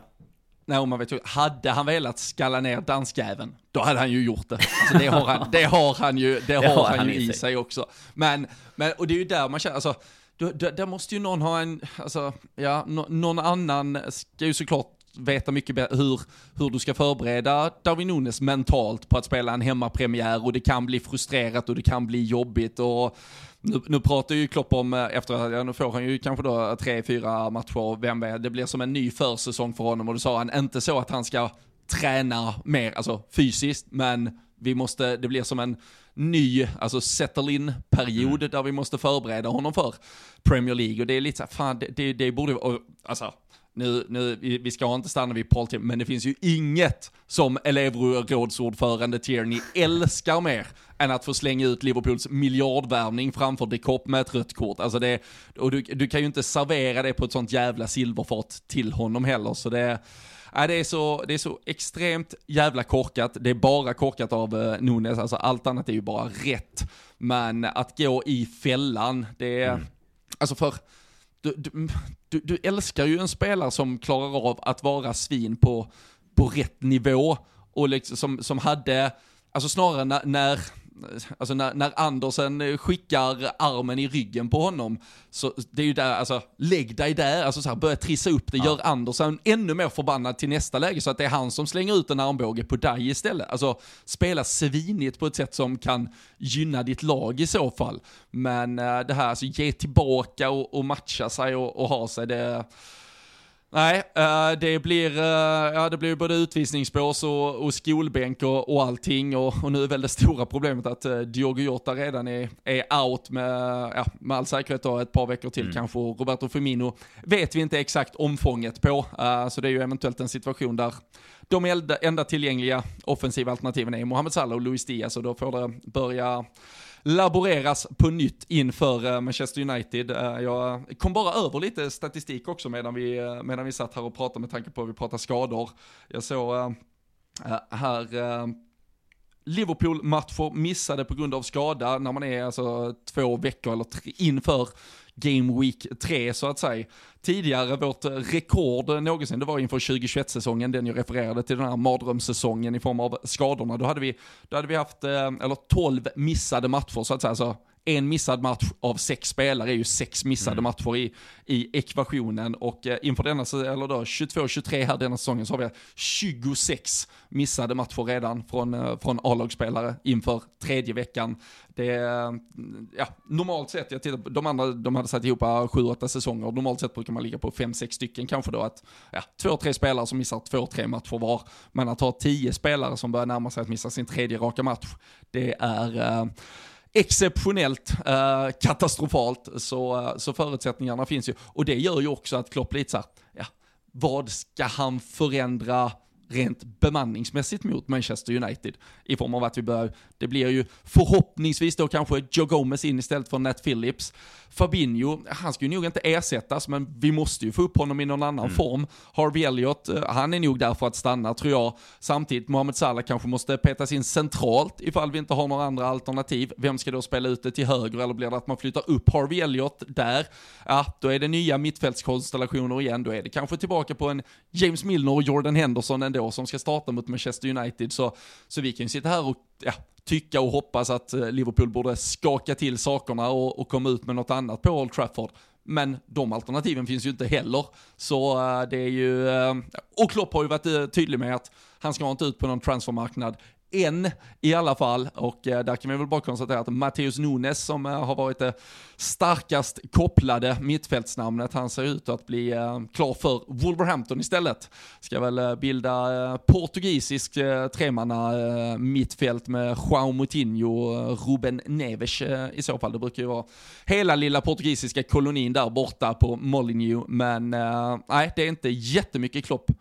Nej, 0.65 0.79
och 0.79 0.88
man 0.88 0.99
vet 0.99 1.11
ju, 1.11 1.19
hade 1.23 1.71
han 1.71 1.86
velat 1.86 2.19
skalla 2.19 2.59
ner 2.59 2.81
danskjäveln, 2.81 3.55
då 3.71 3.81
hade 3.81 3.99
han 3.99 4.11
ju 4.11 4.23
gjort 4.23 4.49
det. 4.49 4.55
Alltså 4.55 4.97
det 4.97 5.07
har 5.07 5.25
han, 5.25 5.47
det 5.51 5.63
har 5.63 5.93
han 5.99 6.17
ju, 6.17 6.39
det 6.47 6.55
har 6.55 6.97
han 6.97 7.07
ju 7.07 7.13
i 7.13 7.34
sig 7.34 7.57
också. 7.57 7.86
Men, 8.13 8.47
men, 8.75 8.91
och 8.97 9.07
det 9.07 9.13
är 9.13 9.17
ju 9.17 9.23
där 9.25 9.49
man 9.49 9.59
känner, 9.59 9.75
alltså, 9.75 9.93
där 10.73 10.86
måste 10.86 11.15
ju 11.15 11.21
någon 11.21 11.41
ha 11.41 11.59
en, 11.59 11.81
alltså, 11.97 12.34
ja, 12.55 12.84
nå- 12.88 13.05
någon 13.09 13.39
annan 13.39 13.99
ska 14.09 14.45
ju 14.45 14.53
såklart 14.53 14.88
veta 15.18 15.51
mycket 15.51 15.78
hur, 15.91 16.22
hur 16.57 16.70
du 16.70 16.80
ska 16.80 16.93
förbereda 16.93 17.72
Darwin 17.84 18.07
Nunes 18.07 18.41
mentalt 18.41 19.09
på 19.09 19.18
att 19.18 19.26
spela 19.26 19.53
en 19.53 19.61
hemmapremiär 19.61 20.45
och 20.45 20.53
det 20.53 20.59
kan 20.59 20.86
bli 20.86 20.99
frustrerat 20.99 21.70
och 21.70 21.76
det 21.76 21.82
kan 21.82 22.07
bli 22.07 22.24
jobbigt 22.24 22.80
och 22.80 23.18
nu, 23.61 23.82
nu 23.88 23.99
pratar 23.99 24.36
ju 24.36 24.47
Klopp 24.47 24.74
om, 24.74 24.93
eh, 24.93 25.07
efter 25.11 25.51
ja, 25.51 25.64
nu 25.64 25.74
får 25.74 25.91
han 25.91 26.03
ju 26.03 26.20
kanske 26.20 26.43
då 26.43 26.76
tre, 26.80 27.03
fyra 27.03 27.49
matcher, 27.49 28.01
vem 28.01 28.20
vet, 28.20 28.43
det 28.43 28.49
blir 28.49 28.66
som 28.66 28.82
en 28.82 28.93
ny 28.93 29.11
försäsong 29.11 29.74
för 29.74 29.84
honom 29.84 30.07
och 30.07 30.14
då 30.14 30.20
sa 30.20 30.38
han 30.38 30.53
inte 30.55 30.82
så 30.82 30.99
att 30.99 31.09
han 31.09 31.26
ska 31.26 31.49
träna 31.88 32.53
mer, 32.66 32.91
alltså 32.91 33.22
fysiskt, 33.32 33.86
men 33.89 34.39
vi 34.59 34.76
måste, 34.76 35.18
det 35.18 35.28
blir 35.28 35.43
som 35.43 35.59
en 35.59 35.78
ny, 36.14 36.68
alltså 36.80 37.01
settle 37.01 37.51
in 37.51 37.74
period 37.89 38.51
där 38.51 38.64
vi 38.64 38.72
måste 38.72 38.97
förbereda 38.97 39.49
honom 39.49 39.74
för 39.74 39.95
Premier 40.43 40.76
League 40.76 41.01
och 41.01 41.07
det 41.07 41.14
är 41.14 41.22
lite 41.22 41.38
så 41.38 41.43
här, 41.43 41.49
fan 41.49 41.80
det, 41.80 41.88
det, 41.95 42.14
det 42.14 42.32
borde, 42.32 42.55
och, 42.55 42.80
alltså 43.03 43.34
nu, 43.76 44.05
nu, 44.09 44.36
vi 44.36 44.71
ska 44.71 44.95
inte 44.95 45.09
stanna 45.09 45.34
vid 45.34 45.49
Paul 45.49 45.67
Tim, 45.67 45.82
men 45.82 45.99
det 45.99 46.05
finns 46.05 46.26
ju 46.26 46.36
inget 46.41 47.11
som 47.28 47.57
elevrådsordförande 47.63 49.19
Tierney 49.19 49.59
älskar 49.76 50.41
mer 50.41 50.67
än 50.97 51.11
att 51.11 51.26
få 51.26 51.34
slänga 51.34 51.67
ut 51.67 51.84
Liverpools 51.84 52.30
miljardvärvning 52.30 53.32
framför 53.32 53.65
de 53.65 53.78
Kopp 53.78 54.07
med 54.07 54.21
ett 54.21 54.36
rött 54.36 54.53
kort. 54.53 54.80
Alltså 54.80 54.99
det, 54.99 55.21
och 55.59 55.71
du, 55.71 55.82
du 55.82 56.07
kan 56.07 56.19
ju 56.19 56.26
inte 56.26 56.43
servera 56.43 57.01
det 57.01 57.13
på 57.13 57.26
ett 57.26 57.32
sånt 57.32 57.51
jävla 57.51 57.88
silverfat 57.88 58.63
till 58.67 58.93
honom 58.93 59.26
heller, 59.26 59.53
så 59.53 59.69
det, 59.69 59.99
Ja, 60.55 60.67
det, 60.67 60.74
är 60.74 60.84
så, 60.84 61.24
det 61.28 61.34
är 61.34 61.38
så 61.38 61.59
extremt 61.65 62.34
jävla 62.47 62.84
korkat. 62.84 63.38
Det 63.39 63.49
är 63.49 63.53
bara 63.53 63.93
korkat 63.93 64.34
av 64.34 64.61
eh, 64.61 64.82
Nunes, 64.82 65.19
alltså 65.19 65.36
allt 65.36 65.67
annat 65.67 65.89
är 65.89 65.93
ju 65.93 66.01
bara 66.01 66.30
rätt. 66.43 66.84
Men 67.17 67.65
att 67.65 67.97
gå 67.97 68.24
i 68.26 68.45
fällan, 68.45 69.26
det 69.38 69.63
är, 69.63 69.86
alltså 70.38 70.55
för, 70.55 70.74
du, 71.43 71.53
du, 71.57 71.87
du, 72.29 72.41
du 72.43 72.57
älskar 72.63 73.05
ju 73.05 73.19
en 73.19 73.27
spelare 73.27 73.71
som 73.71 73.99
klarar 73.99 74.49
av 74.49 74.59
att 74.61 74.83
vara 74.83 75.13
svin 75.13 75.55
på, 75.55 75.91
på 76.35 76.47
rätt 76.47 76.81
nivå 76.81 77.37
och 77.73 77.89
liksom, 77.89 78.17
som, 78.17 78.43
som 78.43 78.57
hade, 78.57 79.11
alltså 79.51 79.69
snarare 79.69 80.05
när, 80.05 80.21
när 80.25 80.59
Alltså 81.37 81.53
när, 81.53 81.73
när 81.73 81.93
Andersen 81.95 82.77
skickar 82.77 83.51
armen 83.59 83.99
i 83.99 84.07
ryggen 84.07 84.49
på 84.49 84.61
honom, 84.61 84.97
så 85.29 85.53
det 85.71 85.81
är 85.81 85.85
ju 85.85 85.93
där, 85.93 86.13
alltså 86.13 86.41
lägg 86.57 86.95
dig 86.95 87.13
där, 87.13 87.43
alltså 87.43 87.61
så 87.61 87.69
här, 87.69 87.75
börja 87.75 87.95
trissa 87.95 88.29
upp 88.29 88.51
det, 88.51 88.57
gör 88.57 88.79
Andersen 88.83 89.39
ännu 89.43 89.73
mer 89.73 89.89
förbannad 89.89 90.37
till 90.37 90.49
nästa 90.49 90.79
läge 90.79 91.01
så 91.01 91.09
att 91.09 91.17
det 91.17 91.25
är 91.25 91.29
han 91.29 91.51
som 91.51 91.67
slänger 91.67 91.99
ut 91.99 92.09
en 92.09 92.19
armbåge 92.19 92.63
på 92.63 92.75
dig 92.75 93.09
istället. 93.09 93.49
Alltså 93.49 93.79
spela 94.05 94.43
svinigt 94.43 95.19
på 95.19 95.27
ett 95.27 95.35
sätt 95.35 95.55
som 95.55 95.77
kan 95.77 96.09
gynna 96.37 96.83
ditt 96.83 97.03
lag 97.03 97.39
i 97.39 97.47
så 97.47 97.71
fall. 97.71 97.99
Men 98.31 98.79
eh, 98.79 98.99
det 98.99 99.13
här, 99.13 99.27
alltså 99.27 99.45
ge 99.45 99.71
tillbaka 99.71 100.49
och, 100.49 100.73
och 100.73 100.85
matcha 100.85 101.29
sig 101.29 101.55
och, 101.55 101.75
och 101.75 101.89
ha 101.89 102.07
sig, 102.07 102.27
det 102.27 102.65
Nej, 103.76 104.03
eh, 104.15 104.51
det 104.59 104.80
blir, 104.80 105.17
eh, 105.17 105.74
ja, 105.74 105.89
det 105.89 105.97
blir 105.97 106.15
både 106.15 106.36
utvisningsbås 106.36 107.24
och, 107.24 107.55
och 107.55 107.74
skolbänk 107.74 108.43
och, 108.43 108.76
och 108.76 108.84
allting. 108.84 109.38
Och, 109.38 109.63
och 109.63 109.71
nu 109.71 109.84
är 109.84 109.88
väl 109.88 110.01
det 110.01 110.07
stora 110.07 110.45
problemet 110.45 110.86
att 110.86 111.05
uh, 111.05 111.19
Diogo 111.19 111.61
Jota 111.61 111.95
redan 111.95 112.28
är, 112.28 112.49
är 112.63 113.03
out 113.03 113.30
med, 113.30 113.51
ja, 113.95 114.05
med 114.19 114.38
all 114.38 114.45
säkerhet 114.45 114.84
då, 114.84 114.99
ett 114.99 115.11
par 115.11 115.28
veckor 115.28 115.49
till 115.49 115.74
kanske. 115.74 115.99
Och 115.99 116.19
Roberto 116.19 116.49
Firmino 116.49 116.95
vet 117.24 117.55
vi 117.55 117.59
inte 117.59 117.80
exakt 117.80 118.15
omfånget 118.15 118.82
på, 118.82 119.05
eh, 119.19 119.47
så 119.47 119.61
det 119.61 119.67
är 119.67 119.71
ju 119.71 119.82
eventuellt 119.82 120.19
en 120.19 120.30
situation 120.30 120.76
där 120.76 120.93
de 121.47 121.65
enda, 121.65 121.95
enda 121.95 122.24
tillgängliga 122.24 122.84
offensiva 123.03 123.51
alternativen 123.51 123.93
är 123.93 124.05
Mohamed 124.05 124.34
Salah 124.34 124.55
och 124.55 124.61
Luis 124.61 124.86
Diaz. 124.86 125.17
Och 125.17 125.24
då 125.24 125.36
får 125.36 125.51
det 125.51 125.74
börja 125.91 126.45
laboreras 127.04 127.88
på 127.97 128.10
nytt 128.10 128.45
inför 128.47 129.06
eh, 129.06 129.22
Manchester 129.22 129.62
United. 129.62 130.12
Eh, 130.12 130.39
jag 130.39 130.84
kom 130.97 131.14
bara 131.14 131.34
över 131.34 131.60
lite 131.60 131.91
statistik 131.91 132.47
också 132.47 132.70
medan 132.70 132.93
vi, 132.93 133.18
eh, 133.18 133.43
medan 133.43 133.66
vi 133.66 133.72
satt 133.72 133.95
här 133.95 134.04
och 134.04 134.16
pratade 134.16 134.39
med 134.39 134.51
tanke 134.51 134.70
på 134.70 134.84
att 134.84 134.89
vi 134.89 134.93
pratar 134.93 135.18
skador. 135.18 135.70
Jag 136.08 136.24
såg 136.24 136.76
här 137.70 138.08
Liverpool-matcher 139.45 140.55
missade 140.55 141.05
på 141.05 141.13
grund 141.13 141.33
av 141.33 141.41
skada 141.41 141.97
när 141.97 142.11
man 142.11 142.23
är 142.23 142.43
alltså 142.43 142.93
två 143.13 143.37
veckor 143.37 143.73
eller 143.73 143.83
tre, 143.83 144.11
inför 144.15 144.69
Game 145.15 145.61
Week 145.61 145.87
3 146.01 146.33
så 146.33 146.47
att 146.47 146.59
säga. 146.59 146.85
Tidigare, 147.21 147.75
vårt 147.75 148.05
rekord 148.05 149.03
någonsin, 149.03 149.39
det 149.39 149.45
var 149.45 149.59
inför 149.59 149.79
2021-säsongen, 149.79 150.71
den 150.71 150.87
jag 150.87 150.97
refererade 150.97 151.43
till 151.43 151.57
den 151.57 151.69
här 151.69 151.77
mardrömssäsongen 151.77 152.75
i 152.75 152.79
form 152.79 152.99
av 152.99 153.17
skadorna. 153.23 153.77
Då 153.77 153.85
hade 153.85 153.99
vi, 153.99 154.17
då 154.49 154.55
hade 154.55 154.67
vi 154.67 154.75
haft, 154.75 155.03
eh, 155.03 155.27
eller 155.27 155.55
12 155.67 156.07
missade 156.15 156.67
matcher 156.67 157.03
så 157.03 157.13
att 157.13 157.21
säga, 157.21 157.29
alltså 157.29 157.57
en 157.86 158.09
missad 158.09 158.41
match 158.41 158.63
av 158.79 158.95
sex 158.95 159.29
spelare 159.29 159.71
är 159.71 159.73
ju 159.75 159.84
sex 159.84 160.25
missade 160.25 160.53
mm. 160.53 160.63
matcher 160.63 160.95
i, 160.95 161.13
i 161.45 161.77
ekvationen 161.77 162.55
och 162.55 162.88
eh, 162.88 162.97
inför 163.01 163.23
denna, 163.23 163.43
eller 163.73 163.88
då 163.88 164.03
22-23 164.03 164.86
här 164.86 164.97
denna 164.97 165.17
säsongen 165.17 165.45
så 165.45 165.53
har 165.53 165.57
vi 165.57 165.69
26 165.95 167.07
missade 167.29 167.75
matcher 167.75 168.03
redan 168.03 168.43
från, 168.43 168.73
eh, 168.73 168.99
från 168.99 169.19
A-lagsspelare 169.23 169.95
inför 170.03 170.41
tredje 170.61 170.93
veckan. 170.93 171.36
Det, 171.67 171.86
ja, 172.97 173.07
normalt 173.29 173.69
sett, 173.69 173.91
jag 173.91 174.03
tittar, 174.03 174.29
de 174.29 174.45
andra 174.45 174.71
de 174.71 174.95
hade 174.95 175.07
satt 175.07 175.25
ihop 175.25 175.41
7-8 175.41 176.07
säsonger, 176.07 176.51
normalt 176.51 176.79
sett 176.79 176.93
brukar 176.93 177.13
man 177.13 177.23
ligga 177.23 177.38
på 177.38 177.51
5-6 177.51 177.91
stycken 177.91 178.27
kanske 178.27 178.51
då 178.51 178.61
att, 178.61 178.84
ja, 179.11 179.21
två, 179.41 179.57
tre 179.57 179.73
spelare 179.73 180.07
som 180.07 180.17
missar 180.17 180.41
två, 180.49 180.67
tre 180.67 180.88
matcher 180.88 181.19
var, 181.19 181.41
men 181.71 181.89
att 181.89 182.01
ha 182.01 182.11
tio 182.11 182.53
spelare 182.53 182.97
som 182.97 183.11
börjar 183.11 183.25
närma 183.25 183.49
sig 183.49 183.61
att 183.61 183.69
missa 183.69 183.89
sin 183.89 184.05
tredje 184.05 184.38
raka 184.38 184.63
match, 184.63 184.88
det 185.31 185.55
är 185.59 185.97
eh, 185.97 186.25
exceptionellt 186.93 187.93
eh, 188.05 188.49
katastrofalt. 188.61 189.49
Så, 189.57 190.01
eh, 190.01 190.17
så 190.17 190.33
förutsättningarna 190.33 191.05
finns 191.05 191.29
ju. 191.29 191.33
Och 191.41 191.65
det 191.65 191.75
gör 191.75 192.01
ju 192.01 192.07
också 192.07 192.37
att 192.37 192.49
Klopp 192.49 192.73
lite 192.73 192.91
så 192.91 192.97
här, 192.97 193.05
ja, 193.33 193.45
vad 193.91 194.29
ska 194.29 194.63
han 194.63 194.99
förändra 194.99 195.91
rent 196.30 196.63
bemanningsmässigt 196.80 197.63
mot 197.63 197.88
Manchester 197.88 198.36
United. 198.36 198.78
I 199.05 199.15
form 199.15 199.34
av 199.34 199.43
att 199.43 199.57
vi 199.57 199.61
bör, 199.61 199.93
det 200.17 200.28
blir 200.28 200.49
ju 200.49 200.65
förhoppningsvis 200.84 201.76
då 201.76 201.88
kanske 201.88 202.24
Joe 202.32 202.45
Gomez 202.45 202.86
in 202.86 202.99
istället 202.99 203.30
för 203.30 203.39
Nat 203.39 203.63
Phillips. 203.63 204.13
Fabinho, 204.49 205.19
han 205.30 205.53
ska 205.53 205.65
ju 205.65 205.71
nog 205.71 205.86
inte 205.86 205.99
ersättas, 205.99 206.67
men 206.67 206.99
vi 206.99 207.11
måste 207.11 207.45
ju 207.45 207.51
få 207.51 207.61
upp 207.61 207.78
honom 207.78 207.99
i 207.99 208.05
någon 208.05 208.24
annan 208.24 208.45
mm. 208.45 208.55
form. 208.55 208.88
Harvey 209.13 209.43
Elliott, 209.43 209.89
eh, 209.89 210.03
han 210.07 210.34
är 210.34 210.39
nog 210.39 210.59
där 210.59 210.74
för 210.74 210.88
att 210.88 210.95
stanna 210.95 211.34
tror 211.34 211.51
jag. 211.51 211.78
Samtidigt, 211.99 212.49
Mohamed 212.49 212.76
Salah 212.76 213.03
kanske 213.03 213.28
måste 213.28 213.57
petas 213.57 213.91
in 213.91 214.03
centralt 214.03 214.82
ifall 214.82 215.11
vi 215.11 215.19
inte 215.19 215.34
har 215.34 215.47
några 215.47 215.63
andra 215.63 215.88
alternativ. 215.88 216.53
Vem 216.57 216.78
ska 216.78 216.91
då 216.91 217.01
spela 217.01 217.30
ut 217.30 217.43
det 217.43 217.51
till 217.51 217.65
höger 217.65 217.99
eller 217.99 218.13
blir 218.13 218.30
det 218.30 218.38
att 218.38 218.47
man 218.47 218.57
flyttar 218.57 218.84
upp 218.89 219.09
Harvey 219.13 219.41
Elliott 219.41 219.84
där? 219.88 220.28
Ja, 220.65 220.86
då 221.01 221.07
är 221.07 221.19
det 221.19 221.28
nya 221.28 221.57
mittfältskonstellationer 221.57 222.82
igen. 222.82 223.03
Då 223.03 223.11
är 223.11 223.24
det 223.24 223.30
kanske 223.30 223.57
tillbaka 223.57 223.95
på 223.95 224.09
en 224.09 224.21
James 224.51 224.84
Milner 224.84 225.11
och 225.11 225.24
Jordan 225.24 225.55
Henderson 225.55 226.03
ändå 226.20 226.32
som 226.32 226.47
ska 226.47 226.59
starta 226.59 226.91
mot 226.91 227.07
Manchester 227.07 227.57
United. 227.57 227.91
Så, 227.91 228.16
så 228.47 228.61
vi 228.61 228.74
kan 228.74 228.84
ju 228.84 228.89
sitta 228.89 229.09
här 229.09 229.26
och 229.26 229.38
ja, 229.59 229.74
tycka 230.05 230.41
och 230.41 230.51
hoppas 230.51 230.89
att 230.89 231.14
eh, 231.14 231.32
Liverpool 231.32 231.70
borde 231.70 231.95
skaka 231.95 232.55
till 232.55 232.78
sakerna 232.78 233.30
och, 233.30 233.59
och 233.59 233.70
komma 233.70 233.89
ut 233.89 234.05
med 234.05 234.16
något 234.16 234.32
annat 234.32 234.61
på 234.61 234.70
Old 234.70 234.91
Trafford. 234.91 235.32
Men 235.64 235.97
de 236.05 236.34
alternativen 236.34 236.88
finns 236.88 237.05
ju 237.05 237.09
inte 237.09 237.26
heller. 237.26 237.66
Så 237.97 238.39
eh, 238.39 238.70
det 238.70 238.78
är 238.78 238.89
ju, 238.89 239.30
eh, 239.30 239.55
och 239.97 240.11
Klopp 240.11 240.34
har 240.34 240.43
ju 240.43 240.49
varit 240.49 240.93
tydlig 240.93 241.20
med 241.20 241.36
att 241.36 241.51
han 241.80 241.93
ska 241.93 242.11
inte 242.11 242.26
ut 242.26 242.38
på 242.38 242.47
någon 242.47 242.59
transfermarknad 242.59 243.38
än 243.74 244.11
i 244.41 244.53
alla 244.53 244.76
fall. 244.76 245.09
Och 245.15 245.47
eh, 245.47 245.63
där 245.63 245.76
kan 245.76 245.91
vi 245.91 245.97
väl 245.97 246.07
bara 246.07 246.21
konstatera 246.21 246.59
att 246.59 246.67
Matteus 246.67 247.19
Nunes 247.19 247.65
som 247.65 247.86
eh, 247.86 248.05
har 248.05 248.15
varit 248.15 248.39
det 248.39 248.53
starkast 248.97 249.80
kopplade 249.91 250.57
mittfältsnamnet, 250.61 251.53
han 251.53 251.69
ser 251.69 251.84
ut 251.84 252.09
att 252.09 252.26
bli 252.26 252.51
eh, 252.51 252.80
klar 252.93 253.13
för 253.13 253.41
Wolverhampton 253.47 254.19
istället. 254.19 254.69
Ska 254.99 255.19
väl 255.19 255.38
eh, 255.38 255.55
bilda 255.55 256.26
eh, 256.26 256.38
portugisisk 256.38 257.38
eh, 257.38 257.67
tremanna 257.67 258.39
eh, 258.39 258.78
mittfält 258.78 259.47
med 259.47 259.78
Joao 259.89 260.11
Moutinho 260.11 260.67
och 260.67 261.28
Ruben 261.28 261.61
Neves 261.65 262.21
eh, 262.21 262.49
i 262.53 262.61
så 262.61 262.78
fall. 262.78 262.91
Det 262.91 262.99
brukar 262.99 263.24
ju 263.24 263.28
vara 263.28 263.45
hela 263.86 264.15
lilla 264.15 264.41
portugisiska 264.41 265.03
kolonin 265.03 265.53
där 265.53 265.69
borta 265.69 266.13
på 266.13 266.36
Molineux, 266.36 267.05
men 267.07 267.53
eh, 267.53 267.97
nej, 268.09 268.32
det 268.36 268.43
är 268.43 268.47
inte 268.47 268.69
jättemycket 268.69 269.45
Klopp 269.45 269.71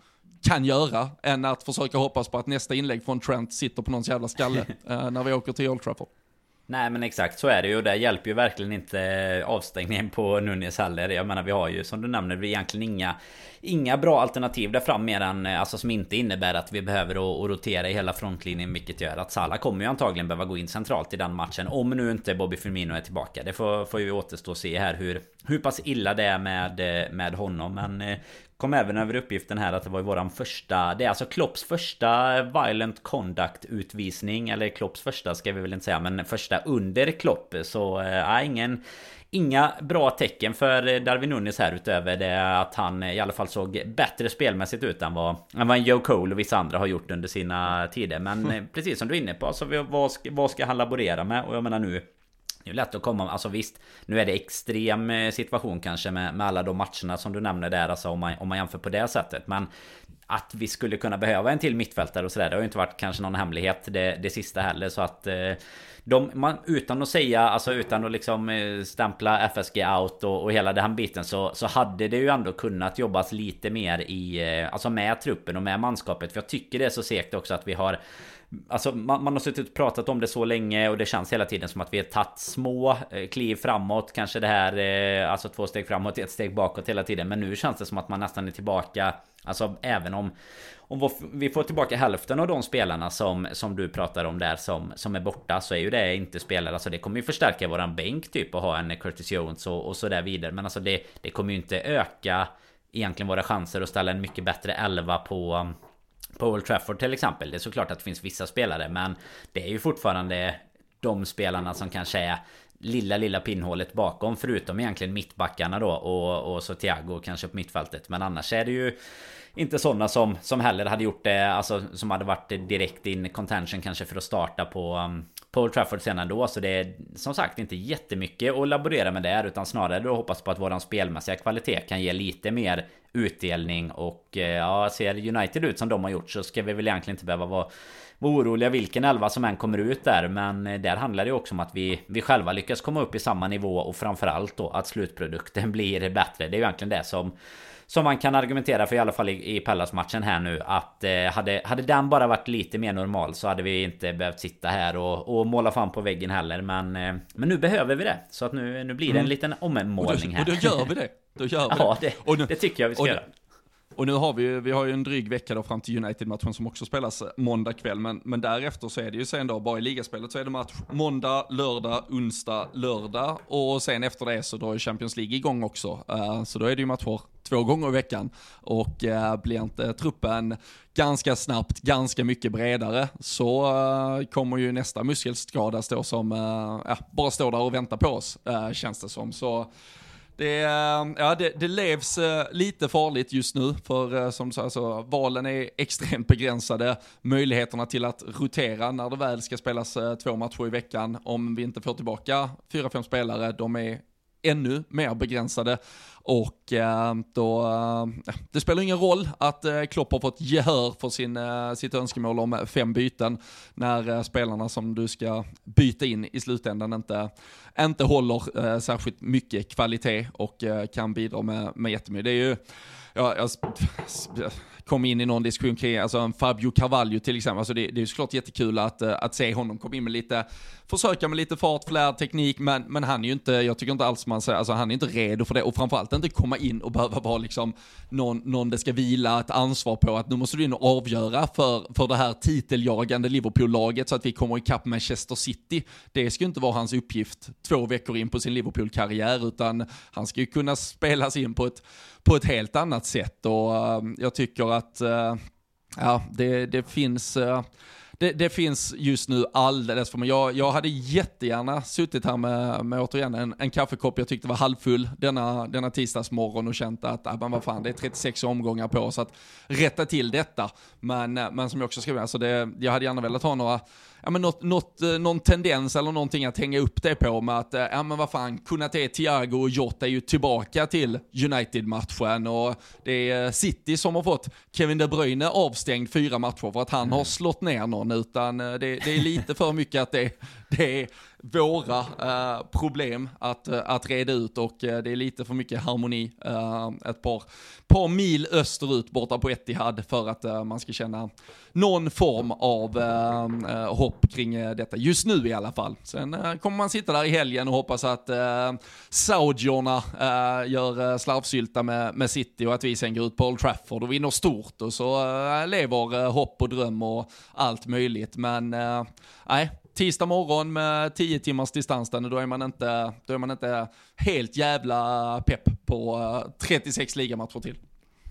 kan 0.43 0.65
göra 0.65 1.11
än 1.23 1.45
att 1.45 1.63
försöka 1.63 1.99
hoppas 1.99 2.29
på 2.29 2.39
att 2.39 2.47
nästa 2.47 2.75
inlägg 2.75 3.05
från 3.05 3.21
Trent 3.21 3.53
sitter 3.53 3.83
på 3.83 3.91
någons 3.91 4.09
jävla 4.09 4.29
skalle 4.29 4.59
eh, 4.89 5.11
när 5.11 5.25
vi 5.25 5.33
åker 5.33 5.53
till 5.53 5.69
Old 5.69 5.83
Trafford. 5.83 6.09
Nej 6.67 6.91
men 6.91 7.03
exakt 7.03 7.39
så 7.39 7.49
är 7.49 7.63
det 7.63 7.69
ju. 7.69 7.83
Det 7.83 7.95
hjälper 7.95 8.31
ju 8.31 8.35
verkligen 8.35 8.73
inte 8.73 9.43
avstängningen 9.47 10.11
på 10.11 10.41
Nunes 10.41 10.79
heller. 10.79 11.09
Jag 11.09 11.27
menar 11.27 11.43
vi 11.43 11.51
har 11.51 11.69
ju 11.69 11.85
som 11.85 12.03
du 12.03 12.09
nämner 12.09 12.37
vi 12.37 12.49
egentligen 12.49 12.83
inga 12.93 13.17
Inga 13.65 13.97
bra 13.97 14.21
alternativ 14.21 14.73
där 14.73 14.81
fram 14.81 15.05
mer 15.05 15.21
än 15.21 15.47
eh, 15.47 15.61
alltså 15.61 15.79
som 15.79 15.91
inte 15.91 16.17
innebär 16.17 16.55
att 16.55 16.73
vi 16.73 16.83
behöver 16.83 17.15
att 17.15 17.51
rotera 17.51 17.89
i 17.89 17.93
hela 17.93 18.13
frontlinjen 18.13 18.73
vilket 18.73 19.01
gör 19.01 19.17
att 19.17 19.33
Salah 19.33 19.59
kommer 19.59 19.85
ju 19.85 19.91
antagligen 19.91 20.29
behöva 20.29 20.45
gå 20.45 20.57
in 20.57 20.69
centralt 20.69 21.15
i 21.15 21.17
den 21.17 21.35
matchen 21.35 21.69
om 21.69 21.91
nu 21.91 22.11
inte 22.11 22.35
Bobby 22.35 22.57
Firmino 22.57 22.95
är 22.95 23.01
tillbaka. 23.01 23.43
Det 23.43 23.53
får, 23.53 23.85
får 23.85 24.01
ju 24.01 24.11
återstå 24.11 24.53
att 24.53 24.59
se 24.59 24.79
här 24.79 24.95
hur 24.95 25.23
hur 25.47 25.59
pass 25.59 25.81
illa 25.85 26.15
det 26.15 26.25
är 26.25 26.39
med, 26.39 26.81
eh, 26.81 27.13
med 27.13 27.35
honom 27.35 27.75
men 27.75 28.01
eh, 28.01 28.19
Kom 28.57 28.75
även 28.75 28.97
över 28.97 29.15
uppgiften 29.17 29.59
här 29.59 29.73
att 29.73 29.83
det 29.83 29.91
var 29.91 30.01
ju 30.01 30.05
våran 30.05 30.31
första 30.31 30.95
Det 30.95 31.05
är 31.05 31.09
alltså 31.09 31.25
Klopps 31.25 31.65
första 31.65 32.43
Violent 32.43 33.03
Conduct 33.03 33.65
utvisning 33.65 34.49
Eller 34.49 34.69
Klopps 34.69 35.01
första 35.01 35.35
ska 35.35 35.53
vi 35.53 35.61
väl 35.61 35.73
inte 35.73 35.85
säga 35.85 36.01
Men 36.01 36.25
första 36.25 36.59
under 36.59 37.11
Klopp 37.11 37.55
Så 37.63 38.01
äh, 38.01 38.47
ingen 38.47 38.85
Inga 39.35 39.73
bra 39.81 40.11
tecken 40.11 40.55
för 40.55 41.01
Darwin 41.01 41.31
Nunes 41.31 41.59
här 41.59 41.73
utöver 41.73 42.17
det 42.17 42.61
att 42.61 42.75
han 42.75 43.03
i 43.03 43.21
alla 43.21 43.33
fall 43.33 43.49
såg 43.49 43.83
bättre 43.87 44.29
spelmässigt 44.29 44.85
ut 44.85 45.03
än 45.03 45.15
vad, 45.15 45.37
än 45.57 45.69
vad 45.69 45.79
Joe 45.79 46.01
Cole 46.01 46.33
och 46.33 46.39
vissa 46.39 46.57
andra 46.57 46.79
har 46.79 46.87
gjort 46.87 47.11
under 47.11 47.29
sina 47.29 47.89
tider. 47.93 48.19
Men 48.19 48.45
mm. 48.45 48.67
precis 48.73 48.99
som 48.99 49.09
du 49.09 49.15
är 49.15 49.21
inne 49.21 49.35
på, 49.35 49.53
så 49.53 49.83
vad, 49.83 50.13
ska, 50.13 50.31
vad 50.33 50.51
ska 50.51 50.67
han 50.67 50.77
laborera 50.77 51.25
med? 51.25 51.45
Och 51.45 51.57
jag 51.57 51.63
menar 51.63 51.79
nu 51.79 52.03
det 52.65 52.71
är 52.71 52.75
lätt 52.75 52.95
att 52.95 53.03
komma, 53.03 53.31
alltså 53.31 53.49
visst 53.49 53.81
Nu 54.07 54.21
är 54.21 54.27
det 54.27 54.33
extrem 54.33 55.11
eh, 55.11 55.31
situation 55.31 55.81
kanske 55.81 56.11
med, 56.11 56.35
med 56.35 56.47
alla 56.47 56.63
de 56.63 56.77
matcherna 56.77 57.17
som 57.17 57.33
du 57.33 57.41
nämner 57.41 57.71
där 57.71 57.89
alltså 57.89 58.09
om 58.09 58.19
man, 58.21 58.35
om 58.39 58.49
man 58.49 58.59
jämför 58.59 58.79
på 58.79 58.89
det 58.89 59.09
sättet 59.09 59.47
Men 59.47 59.67
Att 60.27 60.55
vi 60.55 60.69
skulle 60.69 60.97
kunna 60.97 61.19
behöva 61.19 61.53
en 61.53 61.59
till 61.59 61.77
mittfältare 61.77 62.25
och 62.25 62.33
sådär 62.33 62.51
Det 62.51 62.57
har 62.57 62.61
ju 62.61 62.65
inte 62.65 62.79
varit 62.79 62.97
kanske 62.97 63.23
någon 63.23 63.35
hemlighet 63.35 63.83
det, 63.87 64.19
det 64.23 64.31
sista 64.31 64.61
heller 64.61 64.89
så 64.89 65.01
att 65.01 65.27
eh, 65.27 65.53
de, 66.05 66.31
man, 66.35 66.57
utan 66.67 67.03
att 67.03 67.09
säga, 67.09 67.41
alltså 67.41 67.73
utan 67.73 68.05
att 68.05 68.13
liksom 68.13 68.49
eh, 68.49 68.83
stämpla 68.83 69.49
FSG 69.49 69.85
out 70.01 70.25
och, 70.25 70.43
och 70.43 70.53
hela 70.53 70.73
den 70.73 70.97
biten 70.97 71.25
så, 71.25 71.51
så 71.55 71.67
hade 71.67 72.09
det 72.09 72.17
ju 72.17 72.29
ändå 72.29 72.53
kunnat 72.53 72.99
jobbas 72.99 73.33
lite 73.33 73.71
mer 73.71 73.99
i, 73.99 74.43
eh, 74.61 74.73
alltså 74.73 74.91
med 74.91 75.21
truppen 75.21 75.57
och 75.57 75.63
med 75.63 75.81
manskapet. 75.81 76.33
För 76.33 76.41
jag 76.41 76.49
tycker 76.49 76.79
det 76.79 76.85
är 76.85 76.91
så 76.91 77.03
segt 77.03 77.35
också 77.35 77.55
att 77.55 77.69
vi 77.69 77.75
har 77.75 77.99
Alltså 78.69 78.93
man, 78.93 79.25
man 79.25 79.33
har 79.33 79.41
suttit 79.41 79.69
och 79.69 79.75
pratat 79.75 80.09
om 80.09 80.21
det 80.21 80.27
så 80.27 80.45
länge 80.45 80.89
och 80.89 80.99
det 80.99 81.07
känns 81.07 81.33
hela 81.33 81.45
tiden 81.45 81.69
som 81.69 81.81
att 81.81 81.93
vi 81.93 81.99
har 81.99 82.05
tagit 82.05 82.39
små 82.39 82.97
eh, 83.11 83.29
kliv 83.29 83.57
framåt. 83.57 84.13
Kanske 84.13 84.41
det 84.41 84.47
här, 84.47 84.79
eh, 84.79 85.33
alltså 85.33 85.49
två 85.49 85.67
steg 85.67 85.89
framåt, 85.89 86.19
ett 86.19 86.31
steg 86.31 86.55
bakåt 86.55 86.89
hela 86.89 87.05
tiden. 87.05 87.29
Men 87.29 87.41
nu 87.41 87.57
känns 87.57 87.79
det 87.79 87.87
som 87.87 87.99
att 87.99 88.09
man 88.09 88.21
nästan 88.21 88.47
är 88.47 88.51
tillbaka. 88.51 89.15
Alltså 89.45 89.77
även 89.83 90.15
om 90.15 90.31
om 90.93 91.11
vi 91.33 91.51
får 91.51 91.63
tillbaka 91.63 91.97
hälften 91.97 92.41
av 92.41 92.47
de 92.47 92.63
spelarna 92.63 93.11
som, 93.11 93.49
som 93.53 93.77
du 93.77 93.89
pratar 93.89 94.25
om 94.25 94.39
där 94.39 94.57
som, 94.57 94.93
som 94.97 95.17
är 95.17 95.21
borta 95.21 95.61
så 95.61 95.75
är 95.75 95.79
ju 95.79 95.91
det 95.91 96.17
inte 96.17 96.41
spelare. 96.41 96.75
Alltså 96.75 96.91
det 96.91 96.99
kommer 96.99 97.17
ju 97.17 97.23
förstärka 97.23 97.69
våran 97.69 97.97
bänk 97.97 98.31
typ 98.31 98.55
och 98.55 98.61
ha 98.63 98.79
en 98.79 98.97
Curtis 98.97 99.33
Jones 99.33 99.67
och, 99.67 99.87
och 99.87 99.97
så 99.97 100.09
där 100.09 100.23
vidare. 100.23 100.53
Men 100.53 100.67
alltså 100.67 100.81
det, 100.81 101.03
det 101.21 101.31
kommer 101.31 101.53
ju 101.53 101.57
inte 101.57 101.81
öka 101.81 102.49
egentligen 102.93 103.29
våra 103.29 103.43
chanser 103.43 103.81
att 103.81 103.89
ställa 103.89 104.11
en 104.11 104.21
mycket 104.21 104.45
bättre 104.45 104.73
elva 104.73 105.19
på 105.19 105.73
på 106.39 106.47
Old 106.47 106.65
Trafford 106.65 106.99
till 106.99 107.13
exempel. 107.13 107.51
Det 107.51 107.57
är 107.57 107.59
såklart 107.59 107.91
att 107.91 107.99
det 107.99 108.05
finns 108.05 108.25
vissa 108.25 108.47
spelare 108.47 108.89
men 108.89 109.17
det 109.53 109.63
är 109.63 109.69
ju 109.69 109.79
fortfarande 109.79 110.55
de 111.01 111.27
spelarna 111.27 111.75
som 111.75 111.91
kanske 111.91 112.19
är 112.19 112.39
lilla 112.79 113.17
lilla 113.17 113.41
pinnhålet 113.41 113.93
bakom 113.93 114.37
förutom 114.37 114.81
egentligen 114.81 115.13
mittbackarna 115.13 115.79
då 115.79 115.91
och, 115.91 116.55
och 116.55 116.63
så 116.63 116.75
Thiago 116.75 117.21
kanske 117.25 117.49
på 117.49 117.57
mittfältet. 117.57 118.09
Men 118.09 118.23
annars 118.23 118.53
är 118.53 118.65
det 118.65 118.71
ju 118.71 118.99
inte 119.55 119.79
sådana 119.79 120.09
som, 120.09 120.39
som 120.43 120.61
heller 120.61 120.87
hade 120.87 121.05
gjort 121.05 121.25
det, 121.25 121.53
alltså 121.53 121.83
som 121.93 122.11
hade 122.11 122.25
varit 122.25 122.49
direkt 122.49 123.07
in 123.07 123.29
contention 123.29 123.81
kanske 123.81 124.05
för 124.05 124.17
att 124.17 124.23
starta 124.23 124.65
på, 124.65 124.97
um, 124.97 125.27
på 125.53 125.63
Old 125.63 125.73
Trafford 125.73 126.01
sen 126.01 126.19
ändå 126.19 126.49
Så 126.49 126.61
det 126.61 126.69
är 126.69 126.93
som 127.15 127.35
sagt 127.35 127.59
inte 127.59 127.77
jättemycket 127.77 128.55
att 128.55 128.69
laborera 128.69 129.11
med 129.11 129.23
där 129.23 129.45
utan 129.45 129.67
snarare 129.67 130.01
då 130.01 130.15
hoppas 130.15 130.43
på 130.43 130.51
att 130.51 130.59
våran 130.59 130.81
spelmässiga 130.81 131.37
kvalitet 131.37 131.81
kan 131.81 132.03
ge 132.03 132.13
lite 132.13 132.51
mer 132.51 132.87
utdelning 133.13 133.91
och 133.91 134.37
eh, 134.37 134.57
ja, 134.57 134.91
ser 134.93 135.37
United 135.37 135.65
ut 135.65 135.79
som 135.79 135.89
de 135.89 136.05
har 136.05 136.11
gjort 136.11 136.31
så 136.31 136.43
ska 136.43 136.63
vi 136.63 136.73
väl 136.73 136.89
egentligen 136.89 137.15
inte 137.15 137.25
behöva 137.25 137.47
vara 137.47 137.69
vara 138.23 138.35
oroliga 138.35 138.71
vilken 138.71 139.05
elva 139.05 139.29
som 139.29 139.45
än 139.45 139.57
kommer 139.57 139.79
ut 139.79 140.05
där 140.05 140.29
Men 140.29 140.67
eh, 140.67 140.81
där 140.81 140.97
handlar 140.97 141.25
det 141.25 141.33
också 141.33 141.55
om 141.55 141.61
att 141.61 141.75
vi, 141.75 142.01
vi 142.07 142.21
själva 142.21 142.53
lyckas 142.53 142.81
komma 142.81 143.01
upp 143.01 143.15
i 143.15 143.19
samma 143.19 143.49
nivå 143.49 143.79
och 143.79 143.97
framförallt 143.97 144.57
då 144.57 144.69
att 144.69 144.87
slutprodukten 144.87 145.73
blir 145.73 146.11
bättre. 146.11 146.49
Det 146.49 146.57
är 146.57 146.59
ju 146.59 146.65
egentligen 146.65 146.89
det 146.89 147.05
som 147.05 147.33
som 147.87 148.05
man 148.05 148.19
kan 148.19 148.35
argumentera 148.35 148.87
för 148.87 148.97
i 148.97 148.99
alla 148.99 149.13
fall 149.13 149.29
i, 149.29 149.57
i 149.57 149.61
Pallas-matchen 149.61 150.23
här 150.23 150.41
nu 150.41 150.61
att 150.65 151.05
eh, 151.05 151.11
hade, 151.33 151.61
hade 151.65 151.83
den 151.83 152.09
bara 152.09 152.27
varit 152.27 152.49
lite 152.49 152.79
mer 152.79 152.93
normal 152.93 153.35
så 153.35 153.49
hade 153.49 153.63
vi 153.63 153.83
inte 153.83 154.13
behövt 154.13 154.41
sitta 154.41 154.69
här 154.69 154.97
och, 154.97 155.39
och 155.39 155.47
måla 155.47 155.71
fan 155.71 155.93
på 155.93 156.01
väggen 156.01 156.31
heller. 156.31 156.63
Men 156.63 156.97
eh, 156.97 157.15
Men 157.35 157.49
nu 157.49 157.59
behöver 157.59 157.95
vi 157.95 158.05
det. 158.05 158.19
Så 158.31 158.45
att 158.45 158.53
nu, 158.53 158.85
nu 158.85 158.95
blir 158.95 159.07
det 159.07 159.13
en 159.13 159.17
mm. 159.17 159.29
liten 159.29 159.55
ommålning 159.61 160.35
här 160.35 160.41
Och 160.41 160.47
då, 160.47 160.53
och 160.53 160.59
då 160.63 160.69
gör 160.69 160.87
vi 160.89 160.95
det. 160.95 161.09
Då 161.35 161.47
gör 161.47 161.69
vi 161.69 161.75
ja, 161.79 161.97
det, 162.01 162.15
det, 162.37 162.47
det 162.47 162.55
tycker 162.55 162.83
jag 162.85 162.89
vi 162.89 162.95
ska 162.95 163.03
och, 163.03 163.09
göra 163.09 163.23
och 163.97 164.07
nu 164.07 164.13
har 164.13 164.33
vi, 164.33 164.61
vi 164.61 164.71
har 164.71 164.85
ju 164.85 164.93
en 164.93 165.03
dryg 165.03 165.29
vecka 165.29 165.55
då 165.55 165.63
fram 165.63 165.81
till 165.81 166.05
United-matchen 166.05 166.55
som 166.55 166.67
också 166.67 166.85
spelas 166.85 167.23
eh, 167.23 167.29
måndag 167.37 167.73
kväll, 167.73 167.99
men, 167.99 168.21
men 168.25 168.41
därefter 168.41 168.89
så 168.89 169.01
är 169.01 169.11
det 169.11 169.17
ju 169.17 169.25
sen 169.25 169.47
då, 169.47 169.61
bara 169.61 169.79
i 169.79 169.81
ligaspelet 169.81 170.33
så 170.33 170.39
är 170.39 170.45
det 170.45 170.51
match 170.51 170.73
måndag, 170.91 171.47
lördag, 171.51 172.05
onsdag, 172.11 172.69
lördag 172.73 173.39
och 173.47 173.83
sen 173.83 174.03
efter 174.03 174.27
det 174.27 174.43
så 174.43 174.57
drar 174.57 174.73
ju 174.73 174.79
Champions 174.79 175.17
League 175.17 175.37
igång 175.37 175.63
också. 175.63 176.05
Uh, 176.11 176.45
så 176.45 176.59
då 176.59 176.67
är 176.67 176.77
det 176.77 176.83
ju 176.83 176.87
matcher 176.87 177.21
två 177.43 177.65
gånger 177.65 177.89
i 177.89 177.91
veckan 177.91 178.31
och 178.61 179.05
uh, 179.05 179.37
blir 179.43 179.63
inte 179.63 179.93
truppen 179.93 180.57
ganska 180.95 181.37
snabbt, 181.37 181.81
ganska 181.81 182.25
mycket 182.25 182.53
bredare 182.53 183.09
så 183.21 183.73
uh, 184.19 184.25
kommer 184.25 184.57
ju 184.57 184.73
nästa 184.73 185.05
muskelskada 185.05 185.83
stå 185.83 186.03
som, 186.03 186.31
ja, 186.85 186.99
bara 187.13 187.31
står 187.31 187.51
där 187.51 187.61
och 187.61 187.75
väntar 187.75 187.97
på 187.97 188.09
oss, 188.09 188.39
känns 188.73 189.01
det 189.01 189.09
som. 189.09 189.33
Så 189.33 189.67
det, 190.37 190.63
eh, 190.63 191.07
ja, 191.17 191.35
det, 191.39 191.61
det 191.61 191.69
levs 191.69 192.19
eh, 192.19 192.47
lite 192.53 192.89
farligt 192.89 193.33
just 193.33 193.55
nu, 193.55 193.75
för 193.85 194.25
eh, 194.25 194.31
som 194.31 194.53
sagt, 194.53 194.65
alltså, 194.65 195.03
valen 195.03 195.47
är 195.47 195.71
extremt 195.77 196.27
begränsade. 196.29 196.97
Möjligheterna 197.23 197.87
till 197.87 198.05
att 198.05 198.23
rotera 198.27 198.93
när 198.93 199.11
det 199.11 199.17
väl 199.17 199.43
ska 199.43 199.57
spelas 199.57 199.99
två 200.23 200.37
matcher 200.37 200.67
i 200.67 200.71
veckan, 200.71 201.19
om 201.25 201.55
vi 201.55 201.63
inte 201.63 201.81
får 201.81 201.95
tillbaka 201.95 202.51
fyra, 202.73 202.91
fem 202.91 203.03
spelare, 203.03 203.53
de 203.53 203.77
är 203.77 204.01
ännu 204.43 204.85
mer 204.89 205.15
begränsade. 205.15 205.79
Och 206.25 206.73
eh, 206.73 207.15
då, 207.35 207.67
eh, 207.67 208.35
det 208.51 208.61
spelar 208.61 208.83
ingen 208.83 208.99
roll 208.99 209.29
att 209.39 209.65
eh, 209.65 209.83
Klopp 209.85 210.13
har 210.13 210.21
fått 210.21 210.41
gehör 210.41 210.95
för 211.01 211.09
sin, 211.09 211.39
sitt 211.77 211.95
önskemål 211.95 212.39
om 212.39 212.59
fem 212.67 212.93
byten 212.93 213.39
när 213.75 214.23
spelarna 214.23 214.69
som 214.69 214.95
du 214.95 215.09
ska 215.09 215.45
byta 215.65 216.07
in 216.07 216.29
i 216.33 216.41
slutändan 216.41 216.93
inte, 216.93 217.31
inte 217.81 218.05
håller 218.05 218.81
särskilt 218.81 219.21
mycket 219.21 219.75
kvalitet 219.75 220.27
och 220.33 220.65
kan 220.95 221.15
bidra 221.15 221.43
med, 221.43 221.73
med 221.77 221.93
jättemycket. 221.93 222.25
Det 222.25 222.31
är 222.31 222.49
ju, 222.49 222.57
ja, 223.15 223.37
jag, 223.37 223.51
kom 224.85 225.05
in 225.05 225.21
i 225.21 225.27
någon 225.27 225.43
diskussion 225.43 225.77
kring, 225.77 225.97
alltså 225.97 226.19
en 226.19 226.33
Fabio 226.33 226.71
Carvalho 226.71 227.19
till 227.19 227.37
exempel, 227.37 227.59
alltså 227.59 227.75
det, 227.75 227.87
det 227.87 227.99
är 227.99 228.01
ju 228.01 228.07
såklart 228.07 228.35
jättekul 228.35 228.79
att, 228.79 229.03
att 229.03 229.35
se 229.35 229.55
honom 229.55 229.79
komma 229.79 229.97
in 229.97 230.05
med 230.05 230.13
lite 230.13 230.47
försöka 230.99 231.29
med 231.29 231.37
lite 231.37 231.57
fart, 231.57 231.85
flärd, 231.89 232.19
teknik, 232.19 232.59
men, 232.59 232.83
men 232.89 233.05
han 233.05 233.25
är 233.25 233.27
ju 233.27 233.33
inte, 233.33 233.53
jag 233.53 233.79
tycker 233.79 233.93
inte 233.93 234.07
alls 234.07 234.27
man 234.27 234.41
säger, 234.41 234.59
alltså 234.59 234.73
han 234.73 234.91
är 234.91 234.93
inte 234.93 235.07
redo 235.07 235.45
för 235.45 235.55
det 235.55 235.63
och 235.63 235.75
framförallt 235.75 236.13
inte 236.13 236.29
komma 236.29 236.57
in 236.57 236.83
och 236.83 236.93
behöva 236.93 237.21
vara 237.21 237.39
liksom 237.39 237.73
någon, 238.09 238.43
någon 238.45 238.71
det 238.71 238.79
ska 238.79 238.93
vila 238.93 239.41
ett 239.41 239.51
ansvar 239.51 239.97
på 239.97 240.17
att 240.17 240.31
nu 240.31 240.37
måste 240.37 240.57
du 240.57 240.65
in 240.65 240.73
och 240.73 240.99
avgöra 240.99 241.47
för, 241.47 241.95
för 241.95 242.09
det 242.09 242.17
här 242.17 242.33
titeljagande 242.33 243.29
Liverpool-laget 243.29 244.09
så 244.09 244.15
att 244.15 244.27
vi 244.27 244.33
kommer 244.33 244.59
ikapp 244.59 244.85
Manchester 244.85 245.35
City. 245.35 245.85
Det 246.13 246.31
ska 246.31 246.45
ju 246.45 246.49
inte 246.49 246.61
vara 246.61 246.73
hans 246.73 246.93
uppgift 246.93 247.51
två 247.69 247.87
veckor 247.87 248.17
in 248.17 248.29
på 248.29 248.41
sin 248.41 248.55
Liverpool-karriär 248.55 249.49
utan 249.49 249.87
han 250.11 250.27
ska 250.27 250.41
ju 250.41 250.47
kunna 250.47 250.77
spelas 250.77 251.37
in 251.37 251.55
på 251.55 251.67
ett, 251.67 251.83
på 252.23 252.37
ett 252.37 252.45
helt 252.45 252.77
annat 252.77 253.07
sätt 253.07 253.47
och 253.47 253.71
uh, 253.71 254.13
jag 254.19 254.35
tycker 254.35 254.73
att 254.73 255.01
uh, 255.03 255.37
ja, 255.97 256.23
det, 256.33 256.67
det 256.67 256.91
finns 256.91 257.37
uh, 257.37 257.63
det, 258.23 258.33
det, 258.33 258.49
finns 258.49 258.95
just 258.99 259.29
nu 259.29 259.45
alldeles 259.55 260.11
för 260.11 260.19
mig. 260.19 260.29
Jag, 260.29 260.53
jag 260.53 260.73
hade 260.73 260.89
jättegärna 260.89 261.83
suttit 261.83 262.25
här 262.25 262.37
med, 262.37 262.85
med 262.85 263.01
återigen 263.01 263.35
en, 263.35 263.55
en 263.59 263.71
kaffekopp 263.71 264.19
jag 264.19 264.29
tyckte 264.29 264.49
var 264.49 264.57
halvfull 264.57 265.11
denna, 265.19 265.67
denna 265.67 265.91
tisdagsmorgon 265.91 266.69
och 266.69 266.75
känt 266.75 267.05
att, 267.05 267.27
äh, 267.27 267.39
men 267.41 267.51
vad 267.51 267.65
fan, 267.65 267.83
det 267.83 267.89
är 267.89 267.93
36 267.93 268.45
omgångar 268.45 268.89
på 268.89 269.01
oss 269.01 269.19
att 269.19 269.33
rätta 269.67 270.07
till 270.07 270.31
detta. 270.31 270.71
Men, 271.01 271.39
äh, 271.39 271.51
men 271.53 271.71
som 271.71 271.81
jag 271.81 271.87
också 271.87 272.01
skrev, 272.01 272.19
alltså 272.19 272.39
det, 272.39 272.69
jag 272.79 272.93
hade 272.93 273.05
gärna 273.05 273.21
velat 273.21 273.43
ha 273.43 273.55
några 273.55 273.81
ja, 274.23 274.31
men 274.31 274.43
något, 274.43 274.63
något, 274.63 275.03
eh, 275.03 275.09
någon 275.09 275.41
tendens 275.41 275.97
eller 275.97 276.13
någonting 276.13 276.45
att 276.45 276.59
hänga 276.59 276.79
upp 276.79 277.03
det 277.03 277.15
på 277.15 277.41
med 277.41 277.59
att, 277.59 277.75
eh, 277.75 277.81
ja 277.81 278.03
men 278.03 278.19
vad 278.19 278.31
fan, 278.31 278.59
Kunate, 278.59 279.09
Thiago 279.09 279.61
och 279.61 279.71
Jota 279.71 280.07
är 280.07 280.11
ju 280.11 280.21
tillbaka 280.21 280.87
till 280.87 281.19
United-matchen 281.45 282.47
och 282.47 282.75
det 283.05 283.31
är 283.31 283.51
City 283.51 283.97
som 283.97 284.15
har 284.15 284.23
fått 284.23 284.49
Kevin 284.73 284.99
De 284.99 285.07
Bruyne 285.07 285.49
avstängd 285.49 286.13
fyra 286.13 286.39
matcher 286.39 286.73
för 286.73 286.83
att 286.83 286.91
han 286.91 287.03
mm. 287.03 287.13
har 287.13 287.25
slått 287.25 287.61
ner 287.61 287.87
någon, 287.87 288.11
utan 288.11 288.61
eh, 288.61 288.73
det, 288.73 288.97
det 288.97 289.15
är 289.15 289.23
lite 289.23 289.55
för 289.55 289.73
mycket 289.73 290.03
att 290.03 290.13
det, 290.13 290.41
det 290.71 291.01
är 291.01 291.09
våra 291.43 292.01
uh, 292.01 292.67
problem 292.67 293.29
att, 293.39 293.69
uh, 293.69 293.81
att 293.85 294.11
reda 294.11 294.33
ut 294.33 294.59
och 294.59 294.85
uh, 294.85 294.99
det 294.99 295.11
är 295.11 295.17
lite 295.17 295.45
för 295.45 295.55
mycket 295.55 295.83
harmoni 295.83 296.33
ett 297.05 297.23
par, 297.23 297.43
par 297.87 298.09
mil 298.09 298.47
österut 298.53 299.11
borta 299.11 299.39
på 299.39 299.51
Etihad 299.51 300.05
för 300.09 300.29
att 300.29 300.67
man 300.67 300.81
ska 300.81 300.93
känna 300.93 301.31
någon 301.73 302.11
form 302.11 302.51
av 302.51 303.01
hopp 303.89 304.31
kring 304.31 304.77
detta. 304.77 304.97
Just 304.97 305.27
nu 305.27 305.49
i 305.49 305.53
alla 305.53 305.73
fall. 305.73 305.97
Sen 306.03 306.59
kommer 306.59 306.77
man 306.77 306.91
sitta 306.91 307.13
där 307.13 307.25
i 307.25 307.31
helgen 307.31 307.69
och 307.69 307.75
hoppas 307.75 308.05
att 308.05 308.31
uh, 308.31 308.81
saudierna 309.11 310.03
gör 310.67 311.19
slarvsylta 311.19 311.83
med, 311.83 312.15
med 312.15 312.31
City 312.31 312.67
och 312.67 312.75
att 312.75 312.85
vi 312.85 312.97
sen 312.97 313.15
går 313.15 313.27
ut 313.27 313.37
på 313.37 313.47
Old 313.47 313.59
Trafford 313.59 314.03
och 314.03 314.13
vinner 314.13 314.31
stort 314.31 314.83
och 314.83 314.95
så 314.95 315.25
lever 315.67 316.29
hopp 316.31 316.63
och 316.63 316.69
dröm 316.69 317.03
och 317.03 317.31
allt 317.55 317.87
möjligt. 317.87 318.37
Men 318.37 318.71
nej, 319.49 319.71
tisdag 319.95 320.27
morgon 320.27 320.73
med 320.73 321.15
10 321.15 321.39
timmars 321.39 321.71
distans 321.71 322.11
då 322.31 322.39
är 322.39 322.47
man 322.47 322.63
inte, 322.63 323.13
då 323.27 323.35
är 323.35 323.39
man 323.39 323.51
inte 323.51 323.89
helt 324.17 324.57
jävla 324.57 325.43
pepp 325.47 325.87
på 325.87 326.19
eh, 326.19 326.51
36 326.67 327.17
ligamatcher 327.17 327.61
till. 327.61 327.79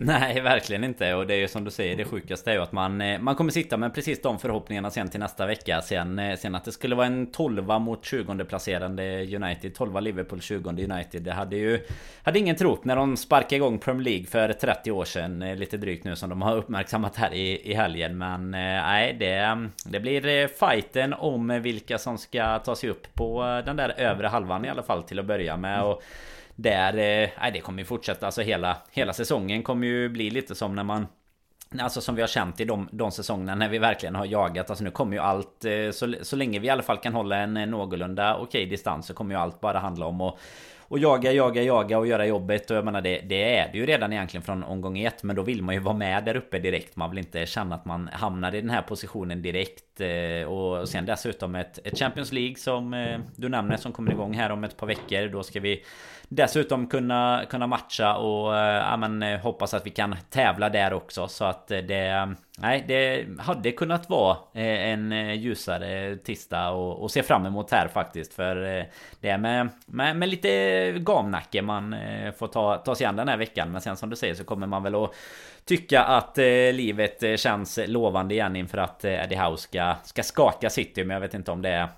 Nej, 0.06 0.40
verkligen 0.40 0.84
inte. 0.84 1.14
Och 1.14 1.26
det 1.26 1.34
är 1.34 1.38
ju 1.38 1.48
som 1.48 1.64
du 1.64 1.70
säger, 1.70 1.96
det 1.96 2.04
sjukaste 2.04 2.50
är 2.50 2.54
ju 2.54 2.62
att 2.62 2.72
man, 2.72 3.00
eh, 3.00 3.20
man 3.20 3.34
kommer 3.34 3.50
sitta 3.50 3.76
med 3.76 3.94
precis 3.94 4.22
de 4.22 4.38
förhoppningarna 4.38 4.90
sen 4.90 5.08
till 5.08 5.20
nästa 5.20 5.46
vecka. 5.46 5.82
Sen, 5.82 6.18
eh, 6.18 6.36
sen 6.36 6.54
att 6.54 6.64
det 6.64 6.72
skulle 6.72 6.94
vara 6.94 7.06
en 7.06 7.26
12 7.26 7.80
mot 7.80 8.04
20 8.04 8.44
placerande 8.44 9.36
United. 9.36 9.74
12 9.74 10.00
Liverpool, 10.00 10.40
20 10.40 10.70
United. 10.70 11.22
Det 11.22 11.32
hade 11.32 11.56
ju... 11.56 11.80
Hade 12.22 12.38
ingen 12.38 12.56
trott 12.56 12.84
när 12.84 12.96
de 12.96 13.16
sparkade 13.16 13.56
igång 13.56 13.78
Premier 13.78 14.04
League 14.04 14.26
för 14.26 14.52
30 14.52 14.92
år 14.92 15.04
sedan. 15.04 15.42
Eh, 15.42 15.56
lite 15.56 15.76
drygt 15.76 16.04
nu 16.04 16.16
som 16.16 16.30
de 16.30 16.42
har 16.42 16.56
uppmärksammat 16.62 17.16
här 17.16 17.34
i, 17.34 17.70
i 17.70 17.74
helgen. 17.74 18.18
Men 18.18 18.50
nej, 18.50 19.16
det, 19.18 19.68
det 19.84 20.00
blir 20.00 20.48
fighten 20.48 21.14
om 21.14 21.62
vilka 21.62 21.98
som 21.98 22.18
ska 22.18 22.58
ta 22.58 22.76
sig 22.76 22.90
upp 22.90 23.14
på 23.14 23.62
den 23.66 23.76
där 23.76 23.94
övre 23.96 24.26
halvan 24.26 24.64
i 24.64 24.68
alla 24.68 24.82
fall 24.82 25.02
till 25.02 25.18
att 25.18 25.26
börja 25.26 25.56
med. 25.56 25.82
Och, 25.82 26.02
där, 26.62 26.92
eh, 26.92 27.28
nej 27.40 27.52
det 27.52 27.60
kommer 27.60 27.78
ju 27.78 27.84
fortsätta, 27.84 28.26
alltså 28.26 28.42
hela, 28.42 28.76
hela 28.90 29.12
säsongen 29.12 29.62
kommer 29.62 29.86
ju 29.86 30.08
bli 30.08 30.30
lite 30.30 30.54
som 30.54 30.74
när 30.74 30.84
man 30.84 31.06
Alltså 31.78 32.00
som 32.00 32.14
vi 32.14 32.20
har 32.20 32.28
känt 32.28 32.60
i 32.60 32.64
de, 32.64 32.88
de 32.92 33.12
säsongerna 33.12 33.54
när 33.54 33.68
vi 33.68 33.78
verkligen 33.78 34.14
har 34.14 34.26
jagat. 34.26 34.70
Alltså 34.70 34.84
nu 34.84 34.90
kommer 34.90 35.16
ju 35.16 35.22
allt... 35.22 35.64
Eh, 35.64 35.90
så, 35.90 36.14
så 36.22 36.36
länge 36.36 36.58
vi 36.58 36.66
i 36.66 36.70
alla 36.70 36.82
fall 36.82 36.96
kan 36.98 37.14
hålla 37.14 37.36
en 37.36 37.56
eh, 37.56 37.66
någorlunda 37.66 38.36
okej 38.36 38.66
distans 38.66 39.06
så 39.06 39.14
kommer 39.14 39.34
ju 39.34 39.40
allt 39.40 39.60
bara 39.60 39.78
handla 39.78 40.06
om 40.06 40.20
att 40.20 40.38
och 40.92 40.98
jaga, 40.98 41.32
jaga, 41.32 41.62
jaga 41.62 41.98
och 41.98 42.06
göra 42.06 42.26
jobbet. 42.26 42.70
Och 42.70 42.76
jag 42.76 42.84
menar 42.84 43.00
det, 43.00 43.20
det 43.20 43.58
är 43.58 43.72
det 43.72 43.78
ju 43.78 43.86
redan 43.86 44.12
egentligen 44.12 44.42
från 44.44 44.64
omgång 44.64 44.98
ett. 44.98 45.22
Men 45.22 45.36
då 45.36 45.42
vill 45.42 45.62
man 45.62 45.74
ju 45.74 45.80
vara 45.80 45.96
med 45.96 46.24
där 46.24 46.36
uppe 46.36 46.58
direkt. 46.58 46.96
Man 46.96 47.10
vill 47.10 47.18
inte 47.18 47.46
känna 47.46 47.74
att 47.74 47.84
man 47.84 48.08
hamnar 48.12 48.54
i 48.54 48.60
den 48.60 48.70
här 48.70 48.82
positionen 48.82 49.42
direkt. 49.42 50.00
Eh, 50.00 50.48
och 50.48 50.88
sen 50.88 51.06
dessutom 51.06 51.54
ett, 51.54 51.78
ett 51.84 51.98
Champions 51.98 52.32
League 52.32 52.56
som 52.56 52.94
eh, 52.94 53.18
du 53.36 53.48
nämner 53.48 53.76
som 53.76 53.92
kommer 53.92 54.12
igång 54.12 54.34
här 54.34 54.50
om 54.50 54.64
ett 54.64 54.76
par 54.76 54.86
veckor. 54.86 55.28
Då 55.28 55.42
ska 55.42 55.60
vi 55.60 55.84
Dessutom 56.28 56.86
kunna, 56.86 57.42
kunna 57.50 57.66
matcha 57.66 58.16
och 58.16 58.56
eh, 58.56 58.86
ja, 58.90 58.96
men, 58.96 59.40
hoppas 59.40 59.74
att 59.74 59.86
vi 59.86 59.90
kan 59.90 60.16
tävla 60.30 60.68
där 60.68 60.92
också. 60.92 61.28
Så 61.28 61.44
att 61.44 61.68
det... 61.68 62.34
Nej, 62.62 62.84
det 62.88 63.26
hade 63.38 63.72
kunnat 63.72 64.10
vara 64.10 64.36
eh, 64.54 64.90
en 64.90 65.12
eh, 65.12 65.32
ljusare 65.32 66.16
tisdag 66.16 66.70
och, 66.70 67.02
och 67.02 67.10
se 67.10 67.22
fram 67.22 67.46
emot 67.46 67.70
här 67.70 67.88
faktiskt. 67.88 68.34
För 68.34 68.78
eh, 68.78 68.84
det 69.20 69.28
är 69.28 69.38
med, 69.38 69.68
med, 69.86 70.16
med 70.16 70.28
lite 70.28 70.92
gamnacke 70.92 71.62
man 71.62 71.96
får 72.38 72.46
ta, 72.46 72.76
ta 72.76 72.94
sig 72.94 73.06
an 73.06 73.16
den 73.16 73.28
här 73.28 73.36
veckan. 73.36 73.72
Men 73.72 73.80
sen 73.80 73.96
som 73.96 74.10
du 74.10 74.16
säger 74.16 74.34
så 74.34 74.44
kommer 74.44 74.66
man 74.66 74.82
väl 74.82 74.94
att 74.94 75.14
tycka 75.64 76.02
att 76.02 76.36
livet 76.72 77.40
känns 77.40 77.78
lovande 77.86 78.34
igen 78.34 78.56
inför 78.56 78.78
att 78.78 79.04
Eddie 79.04 79.36
House 79.36 79.62
ska, 79.62 79.94
ska 80.04 80.22
skaka 80.22 80.70
City. 80.70 81.04
Men 81.04 81.14
jag 81.14 81.20
vet 81.20 81.34
inte 81.34 81.50
om 81.50 81.62
det 81.62 81.68
är 81.68 81.88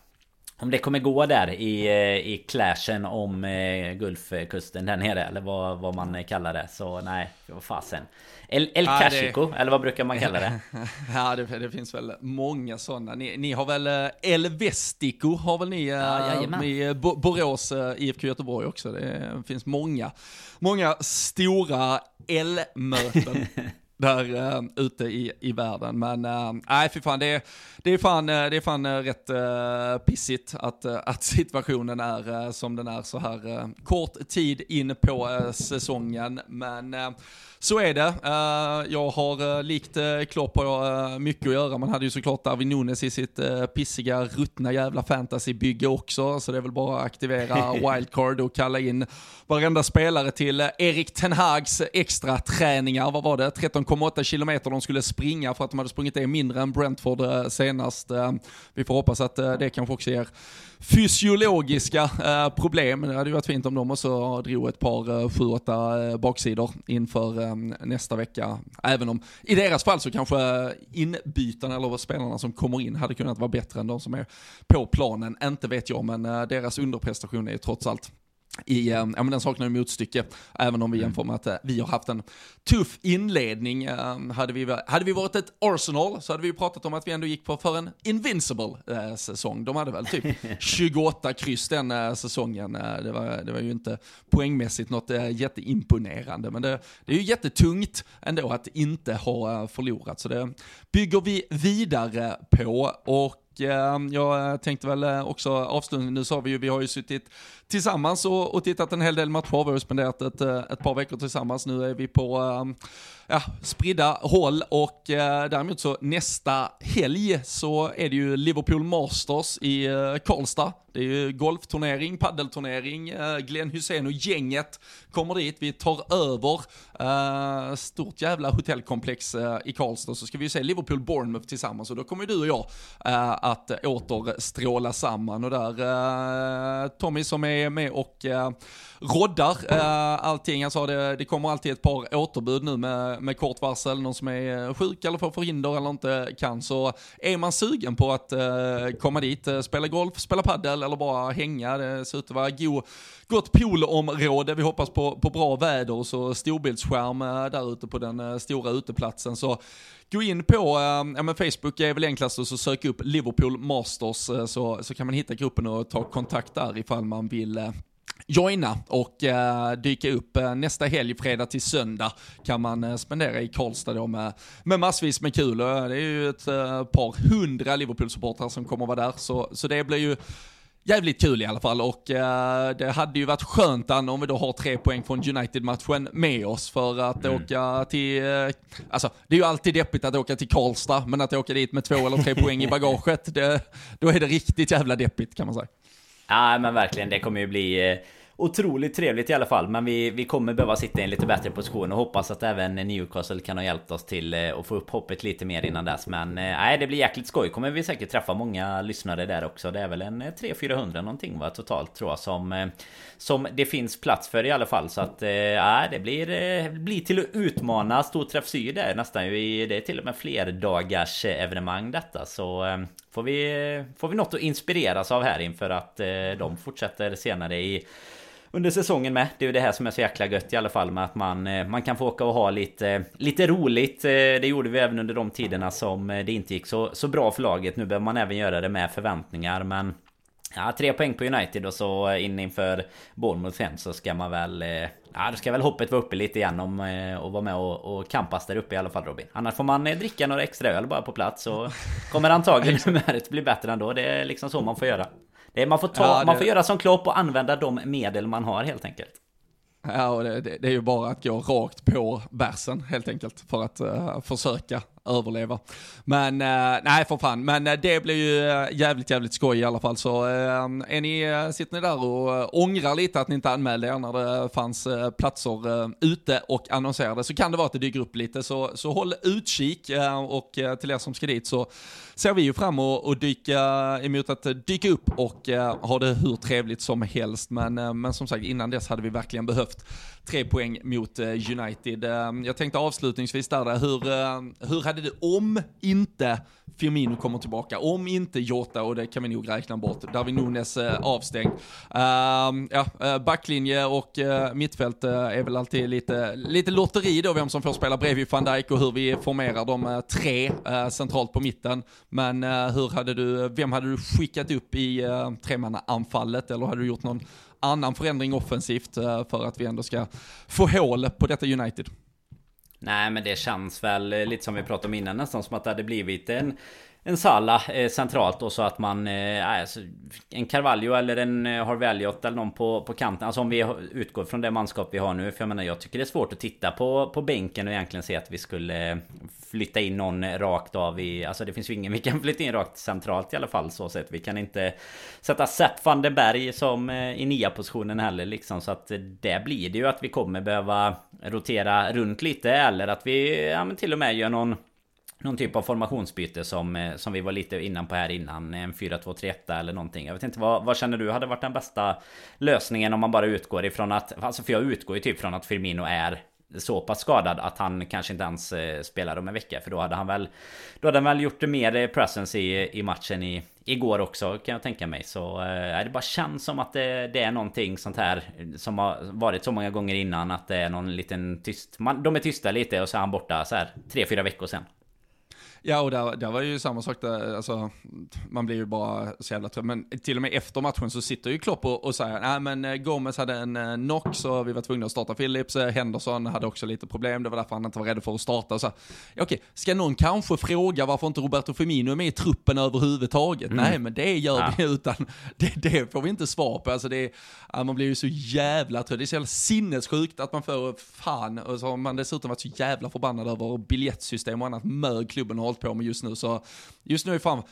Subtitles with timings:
[0.65, 5.41] om det kommer gå där i, eh, i clashen om eh, Gulfkusten där nere eller
[5.41, 6.69] vad, vad man kallar det.
[6.73, 8.03] Så nej, vad fasen.
[8.49, 9.57] El, El ja, Cashico, det...
[9.57, 10.61] eller vad brukar man kalla det?
[11.15, 13.15] ja, det, det, finns väl många sådana.
[13.15, 18.67] Ni, ni har väl eh, El Vestico, har väl ni ja, i Borås IFK Göteborg
[18.67, 18.93] också.
[18.93, 20.11] Det finns många,
[20.59, 23.47] många stora El-möten.
[23.97, 25.99] där äh, ute i, i världen.
[25.99, 27.43] Men nej, nej, fy fan, det är,
[27.79, 32.77] det är fan, eh, det är fan rätt äh, pissigt att, att situationen är som
[32.77, 36.41] den är så här kort tid in på säsongen.
[36.47, 36.97] Men
[37.65, 38.15] så är det.
[38.89, 39.97] Jag har likt
[40.31, 41.79] Klopp har mycket att göra.
[41.79, 43.39] Man hade ju såklart Darwin Nunes i sitt
[43.75, 48.79] pissiga, ruttna jävla fantasybygge också, så det är väl bara att aktivera wildcard och kalla
[48.79, 49.07] in
[49.47, 53.11] varenda spelare till Erik Ten Hags extra träningar.
[53.11, 53.51] Vad var det?
[53.51, 58.11] 13,8 kilometer de skulle springa för att de hade sprungit det mindre än Brentford senast.
[58.75, 60.29] Vi får hoppas att det kanske också ger
[60.85, 63.01] fysiologiska eh, problem.
[63.01, 66.17] Det hade ju varit fint om de också drog ett par eh, sju, åtta eh,
[66.17, 68.59] baksidor inför eh, nästa vecka.
[68.83, 70.37] Även om i deras fall så kanske
[70.93, 74.27] inbytarna eller spelarna som kommer in hade kunnat vara bättre än de som är
[74.67, 75.37] på planen.
[75.43, 78.13] Inte vet jag, men eh, deras underprestation är ju trots allt
[78.67, 80.25] i, eh, ja men den saknar ju motstycke,
[80.59, 81.09] även om vi mm.
[81.09, 82.23] jämför med att eh, vi har haft en
[82.65, 83.85] tuff inledning.
[83.85, 87.13] Eh, hade vi, hade vi varit ett Arsenal så hade vi pratat om att vi
[87.13, 88.77] ändå gick på för en invincible
[89.17, 89.65] säsong.
[89.65, 92.73] De hade väl typ 28 kryss den säsongen.
[92.73, 93.99] Det var, det var ju inte
[94.31, 100.21] poängmässigt något jätteimponerande, men det, det är ju jättetungt ändå att inte ha förlorat.
[100.21, 100.49] Så det
[100.93, 102.93] bygger vi vidare på.
[103.05, 106.89] och Eh, jag tänkte väl eh, också avsluta, nu sa vi ju, vi har ju
[106.89, 107.31] suttit
[107.69, 109.65] tillsammans och, och tittat en hel del matcher.
[109.65, 111.67] Vi har spenderat ett, eh, ett par veckor tillsammans.
[111.67, 112.75] Nu är vi på um,
[113.27, 119.59] ja, spridda håll och eh, däremot så nästa helg så är det ju Liverpool Masters
[119.61, 120.73] i eh, Karlstad.
[120.93, 125.57] Det är ju golfturnering, paddelturnering, eh, Glenn Hussein och gänget kommer dit.
[125.59, 126.61] Vi tar över
[127.01, 131.91] eh, stort jävla hotellkomplex eh, i Karlstad så ska vi ju se Liverpool Bournemouth tillsammans
[131.91, 132.67] och då kommer du och jag
[133.05, 138.51] eh, att åter stråla samman och där eh, Tommy som är med och eh,
[139.01, 140.63] roddar eh, allting.
[140.63, 144.15] Han sa det, det kommer alltid ett par återbud nu med, med kort varsel, någon
[144.15, 146.63] som är eh, sjuk eller får förhinder eller inte kan.
[146.63, 150.97] Så är man sugen på att eh, komma dit, eh, spela golf, spela paddel eller
[150.97, 152.83] bara hänga, det ser ut att vara go,
[153.29, 154.55] gott poolområde.
[154.55, 157.19] Vi hoppas på, på bra väder och så storbildsskärm
[157.53, 159.37] där ute på den stora uteplatsen.
[159.37, 159.59] Så
[160.13, 160.79] gå in på,
[161.17, 165.07] ja men Facebook är väl enklast och så sök upp Liverpool Masters så, så kan
[165.07, 167.73] man hitta gruppen och ta kontakt där ifall man vill
[168.27, 172.13] joina och eh, dyka upp eh, nästa helg, fredag till söndag,
[172.45, 174.33] kan man eh, spendera i Karlstad då med,
[174.65, 175.59] med massvis med kul.
[175.59, 179.85] det är ju ett eh, par hundra Liverpool-supportrar som kommer vara där, så, så det
[179.85, 180.17] blir ju
[180.85, 184.37] jävligt kul i alla fall och eh, det hade ju varit skönt om vi då
[184.37, 187.43] har tre poäng från United-matchen med oss för att mm.
[187.43, 188.49] åka till, eh,
[188.91, 191.85] alltså det är ju alltid deppigt att åka till Karlstad, men att åka dit med
[191.85, 193.61] två eller tre poäng i bagaget, det,
[193.99, 195.67] då är det riktigt jävla deppigt kan man säga.
[196.27, 197.99] Ja men verkligen, det kommer ju bli eh,
[198.37, 199.69] otroligt trevligt i alla fall.
[199.69, 202.75] Men vi, vi kommer behöva sitta i en lite bättre position och hoppas att även
[202.75, 206.07] Newcastle kan ha hjälpt oss till eh, att få upp hoppet lite mer innan dess.
[206.07, 207.49] Men eh, nej, det blir jäkligt skoj.
[207.49, 209.71] Kommer vi säkert träffa många lyssnare där också.
[209.71, 212.71] Det är väl en 300-400 någonting va, totalt tror jag som,
[213.17, 214.89] som det finns plats för i alla fall.
[214.89, 215.23] Så att
[215.57, 219.23] ja, det blir, blir till att utmana Storträff Syd där nästan.
[219.23, 222.27] Det är till och med fler dagars evenemang detta.
[222.27, 222.65] Så
[223.15, 226.07] Får vi, får vi något att inspireras av här inför att eh,
[226.39, 227.87] de fortsätter senare i
[228.51, 229.27] under säsongen med.
[229.39, 231.15] Det är ju det här som är så jäkla gött i alla fall med att
[231.15, 234.05] man, eh, man kan få åka och ha lite, lite roligt.
[234.05, 237.09] Eh, det gjorde vi även under de tiderna som eh, det inte gick så, så
[237.09, 237.77] bra för laget.
[237.77, 239.95] Nu behöver man även göra det med förväntningar men
[240.57, 244.63] Ja, tre poäng på United och så in inför Bournemouth sen så ska man väl...
[244.63, 244.69] Eh,
[245.15, 247.99] ja, då ska väl hoppet vara uppe lite igen om eh, och vara med och,
[247.99, 249.27] och kampas där uppe i alla fall Robin.
[249.33, 251.69] Annars får man eh, dricka några extra öl bara på plats så
[252.13, 253.93] kommer antagligen humöret bli bättre ändå.
[253.93, 255.07] Det är liksom så man får göra.
[255.53, 256.27] Det är, man, får ta, ja, det...
[256.27, 259.13] man får göra som Klopp och använda de medel man har helt enkelt.
[259.87, 263.41] Ja, och det, det, det, är ju bara att gå rakt på bärsen helt enkelt
[263.41, 265.59] för att uh, försöka överleva.
[266.05, 269.65] Men uh, nej för fan, men uh, det blir ju eh, jävligt jävligt skoj i
[269.65, 269.97] alla fall.
[269.97, 274.13] Så är ni, sitter ni där och ångrar lite att ni inte anmälde er när
[274.13, 274.89] det fanns
[275.19, 278.43] platser ute och annonserade så kan det vara att det dyker upp lite.
[278.43, 279.91] Så, så håll utkik
[280.29, 280.51] och
[280.81, 281.67] till er som ska dit så
[282.15, 283.61] ser vi ju fram och, dyka
[284.03, 285.49] emot att dyka upp och
[285.81, 287.51] ha det hur trevligt som helst.
[287.51, 289.85] Men, men som sagt innan dess hade vi verkligen behövt
[290.25, 292.05] tre poäng mot eh, United.
[292.05, 296.41] Ehm, jag tänkte avslutningsvis där, hur, eh, hur hade du, om inte
[296.77, 300.77] Firmino kommer tillbaka, om inte Jota, och det kan vi nog räkna bort, Darwin Nunes
[300.77, 301.53] eh, avstängd.
[301.95, 302.87] Ehm, ja,
[303.19, 304.19] backlinje och
[304.55, 308.71] mittfält är väl alltid lite, lite lotteri då, vem som får spela bredvid van Dijk
[308.71, 310.53] och hur vi formerar de tre
[310.91, 311.83] centralt på mitten.
[312.09, 315.07] Men hur hade du, vem hade du skickat upp i
[315.43, 317.21] tremannaanfallet eller hade du gjort någon
[317.65, 320.07] annan förändring offensivt eh, för att vi ändå ska
[320.49, 321.89] få hål på detta United?
[322.79, 325.71] Nej men det känns väl lite som vi pratade om innan nästan som att det
[325.71, 326.57] hade blivit en
[327.07, 329.07] en Salah eh, centralt och så att man...
[329.07, 329.81] Eh, alltså,
[330.31, 333.27] en Carvalho eller en eh, Harvey Elliot eller någon på, på kanten.
[333.27, 335.33] Alltså om vi utgår från det manskap vi har nu.
[335.33, 338.03] För jag menar jag tycker det är svårt att titta på, på bänken och egentligen
[338.03, 338.97] se att vi skulle eh,
[339.51, 341.25] flytta in någon rakt av i...
[341.25, 343.89] Alltså det finns ju ingen vi kan flytta in rakt centralt i alla fall så
[343.89, 344.07] sett.
[344.11, 344.75] Vi kan inte
[345.21, 348.61] sätta Sepp van den Berg som eh, i nia positionen heller liksom.
[348.61, 352.89] Så att eh, det blir det ju att vi kommer behöva rotera runt lite eller
[352.89, 354.57] att vi ja, men till och med gör någon
[355.25, 358.55] någon typ av formationsbyte som, eh, som vi var lite innan på här innan.
[358.55, 360.07] En 4-2-3-1 eller någonting.
[360.07, 361.97] Jag vet inte, vad, vad känner du hade varit den bästa
[362.39, 364.25] lösningen om man bara utgår ifrån att...
[364.25, 366.23] Alltså för jag utgår ju typ från att Firmino är
[366.59, 369.61] så pass skadad att han kanske inte ens eh, spelar om en vecka.
[369.61, 370.29] För då hade han väl...
[370.81, 374.53] Då hade han väl gjort mer eh, presence i, i matchen i, igår också kan
[374.53, 375.03] jag tänka mig.
[375.03, 378.23] Så eh, det bara känns som att det, det, är någonting sånt här
[378.57, 380.31] som har varit så många gånger innan.
[380.31, 381.79] Att det är någon liten tyst...
[381.79, 384.65] Man, de är tysta lite och så är han borta så här 3-4 veckor sen.
[385.67, 387.71] Ja, och där, där var ju samma sak där, alltså,
[388.31, 389.65] man blir ju bara så jävla trött.
[389.65, 392.65] Men till och med efter matchen så sitter ju Klopp och, och säger, nej men
[392.65, 395.57] eh, Gomez hade en eh, knock så vi var tvungna att starta Phillips.
[395.57, 398.21] Eh, Henderson hade också lite problem, det var därför han inte var rädd för att
[398.21, 398.59] starta.
[398.59, 398.73] Så,
[399.15, 403.51] ja, okej, ska någon kanske fråga varför inte Roberto Firmino är med i truppen överhuvudtaget?
[403.51, 403.65] Mm.
[403.65, 404.53] Nej, men det gör ja.
[404.59, 404.95] vi utan
[405.37, 406.71] det, det, får vi inte svar på.
[406.71, 407.13] Alltså det,
[407.65, 408.99] man blir ju så jävla trött.
[408.99, 412.41] Det är så jävla sinnessjukt att man får, fan, och så har man dessutom varit
[412.41, 416.17] så jävla förbannad över biljettsystem och annat mög klubben har hållit på med just nu.
[416.17, 416.41] Så
[416.83, 417.43] just nu är fan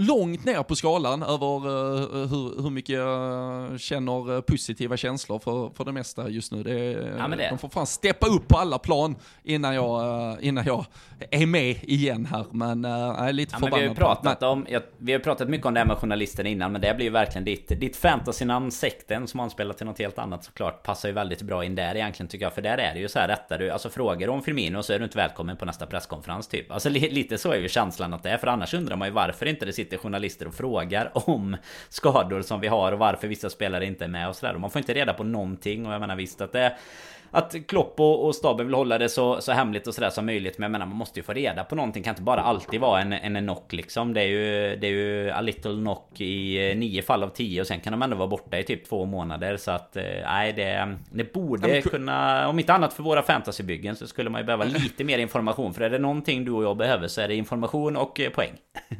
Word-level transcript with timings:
långt 0.00 0.44
ner 0.44 0.62
på 0.62 0.76
skalan 0.76 1.22
över 1.22 1.68
uh, 1.68 2.26
hur, 2.26 2.62
hur 2.62 2.70
mycket 2.70 2.94
jag 2.94 3.80
känner 3.80 4.40
positiva 4.40 4.96
känslor 4.96 5.38
för, 5.38 5.70
för 5.76 5.84
det 5.84 5.92
mesta 5.92 6.28
just 6.28 6.52
nu. 6.52 6.62
Det, 6.62 6.74
ja, 7.18 7.28
det. 7.28 7.48
De 7.50 7.58
får 7.58 7.68
fan 7.68 7.86
steppa 7.86 8.26
upp 8.26 8.48
på 8.48 8.58
alla 8.58 8.78
plan 8.78 9.16
innan 9.42 9.74
jag, 9.74 10.42
innan 10.42 10.64
jag 10.64 10.86
är 11.30 11.46
med 11.46 11.76
igen 11.82 12.26
här. 12.26 12.46
Men 12.50 12.84
jag 12.84 13.28
är 13.28 13.32
lite 13.32 13.54
ja, 13.54 13.58
förbannad. 13.58 13.80
vi, 13.80 13.88
har 13.88 13.94
pratat 13.94 14.42
om, 14.42 14.66
jag, 14.68 14.82
vi 14.98 15.12
har 15.12 15.20
pratat 15.20 15.48
mycket 15.48 15.66
om 15.66 15.74
det 15.74 15.80
här 15.80 15.86
med 15.86 15.96
journalister 15.96 16.46
innan, 16.46 16.72
men 16.72 16.80
det 16.80 16.94
blir 16.94 17.06
ju 17.06 17.12
verkligen 17.12 17.44
ditt, 17.44 17.68
ditt 17.68 17.96
fantasynamn 17.96 18.70
Sekten 18.70 19.26
som 19.26 19.40
anspelar 19.40 19.74
till 19.74 19.86
något 19.86 19.98
helt 19.98 20.18
annat 20.18 20.44
såklart 20.44 20.82
passar 20.82 21.08
ju 21.08 21.14
väldigt 21.14 21.42
bra 21.42 21.64
in 21.64 21.74
där 21.74 21.94
egentligen 21.94 22.28
tycker 22.28 22.46
jag. 22.46 22.52
För 22.52 22.62
där 22.62 22.78
är 22.78 22.94
det 22.94 23.00
ju 23.00 23.08
så 23.08 23.18
här 23.18 23.28
rättar 23.28 23.58
du, 23.58 23.70
alltså 23.70 23.88
frågar 23.88 24.26
du 24.26 24.32
om 24.32 24.42
Firmino 24.42 24.82
så 24.82 24.92
är 24.92 24.98
du 24.98 25.04
inte 25.04 25.16
välkommen 25.16 25.56
på 25.56 25.64
nästa 25.64 25.86
presskonferens 25.86 26.48
typ. 26.48 26.70
Alltså 26.70 26.88
li, 26.88 27.10
lite 27.10 27.38
så 27.38 27.52
är 27.52 27.56
ju 27.56 27.68
känslan 27.68 28.14
att 28.14 28.22
det 28.22 28.30
är, 28.30 28.38
för 28.38 28.46
annars 28.46 28.74
undrar 28.84 28.96
man 28.96 29.08
ju 29.08 29.14
varför 29.14 29.46
inte 29.46 29.66
det 29.66 29.72
sitter 29.72 29.96
journalister 29.96 30.48
och 30.48 30.54
frågar 30.54 31.10
om 31.28 31.56
skador 31.88 32.42
som 32.42 32.60
vi 32.60 32.68
har 32.68 32.92
och 32.92 32.98
varför 32.98 33.28
vissa 33.28 33.50
spelare 33.50 33.86
inte 33.86 34.04
är 34.04 34.08
med 34.08 34.28
och 34.28 34.36
sådär. 34.36 34.58
Man 34.58 34.70
får 34.70 34.78
inte 34.78 34.94
reda 34.94 35.14
på 35.14 35.24
någonting 35.24 35.86
och 35.86 35.92
jag 35.92 36.00
menar 36.00 36.16
visst 36.16 36.40
att 36.40 36.52
det 36.52 36.76
att 37.34 37.54
Klopp 37.68 38.00
och, 38.00 38.26
och 38.26 38.34
staben 38.34 38.66
vill 38.66 38.74
hålla 38.74 38.98
det 38.98 39.08
så, 39.08 39.40
så 39.40 39.52
hemligt 39.52 39.86
och 39.86 39.94
sådär 39.94 40.10
som 40.10 40.26
möjligt. 40.26 40.58
Men 40.58 40.64
jag 40.64 40.72
menar 40.72 40.86
man 40.86 40.96
måste 40.96 41.18
ju 41.18 41.24
få 41.24 41.32
reda 41.32 41.64
på 41.64 41.74
någonting. 41.74 42.02
Kan 42.02 42.12
inte 42.12 42.22
bara 42.22 42.40
alltid 42.40 42.80
vara 42.80 43.00
en, 43.00 43.12
en, 43.12 43.44
knock 43.44 43.72
liksom. 43.72 44.14
Det 44.14 44.20
är 44.20 44.26
ju, 44.26 44.76
det 44.76 44.86
är 44.86 44.90
ju 44.90 45.30
a 45.30 45.40
little 45.40 45.72
knock 45.72 46.20
i 46.20 46.70
eh, 46.70 46.76
nio 46.76 47.02
fall 47.02 47.22
av 47.22 47.28
tio. 47.28 47.60
Och 47.60 47.66
sen 47.66 47.80
kan 47.80 47.90
de 47.90 48.02
ändå 48.02 48.16
vara 48.16 48.28
borta 48.28 48.58
i 48.58 48.64
typ 48.64 48.88
två 48.88 49.04
månader. 49.04 49.56
Så 49.56 49.70
att 49.70 49.96
eh, 49.96 50.02
nej 50.24 50.52
det, 50.52 50.96
det 51.10 51.32
borde 51.32 51.82
kunna... 51.82 52.48
Om 52.48 52.58
inte 52.58 52.72
annat 52.72 52.92
för 52.92 53.02
våra 53.02 53.22
fantasybyggen 53.22 53.96
så 53.96 54.06
skulle 54.06 54.30
man 54.30 54.40
ju 54.40 54.44
behöva 54.44 54.64
lite 54.64 55.04
mer 55.04 55.18
information. 55.18 55.74
För 55.74 55.80
är 55.80 55.90
det 55.90 55.98
någonting 55.98 56.44
du 56.44 56.52
och 56.52 56.64
jag 56.64 56.76
behöver 56.76 57.08
så 57.08 57.20
är 57.20 57.28
det 57.28 57.34
information 57.34 57.96
och 57.96 58.20
eh, 58.20 58.30
poäng. 58.30 58.52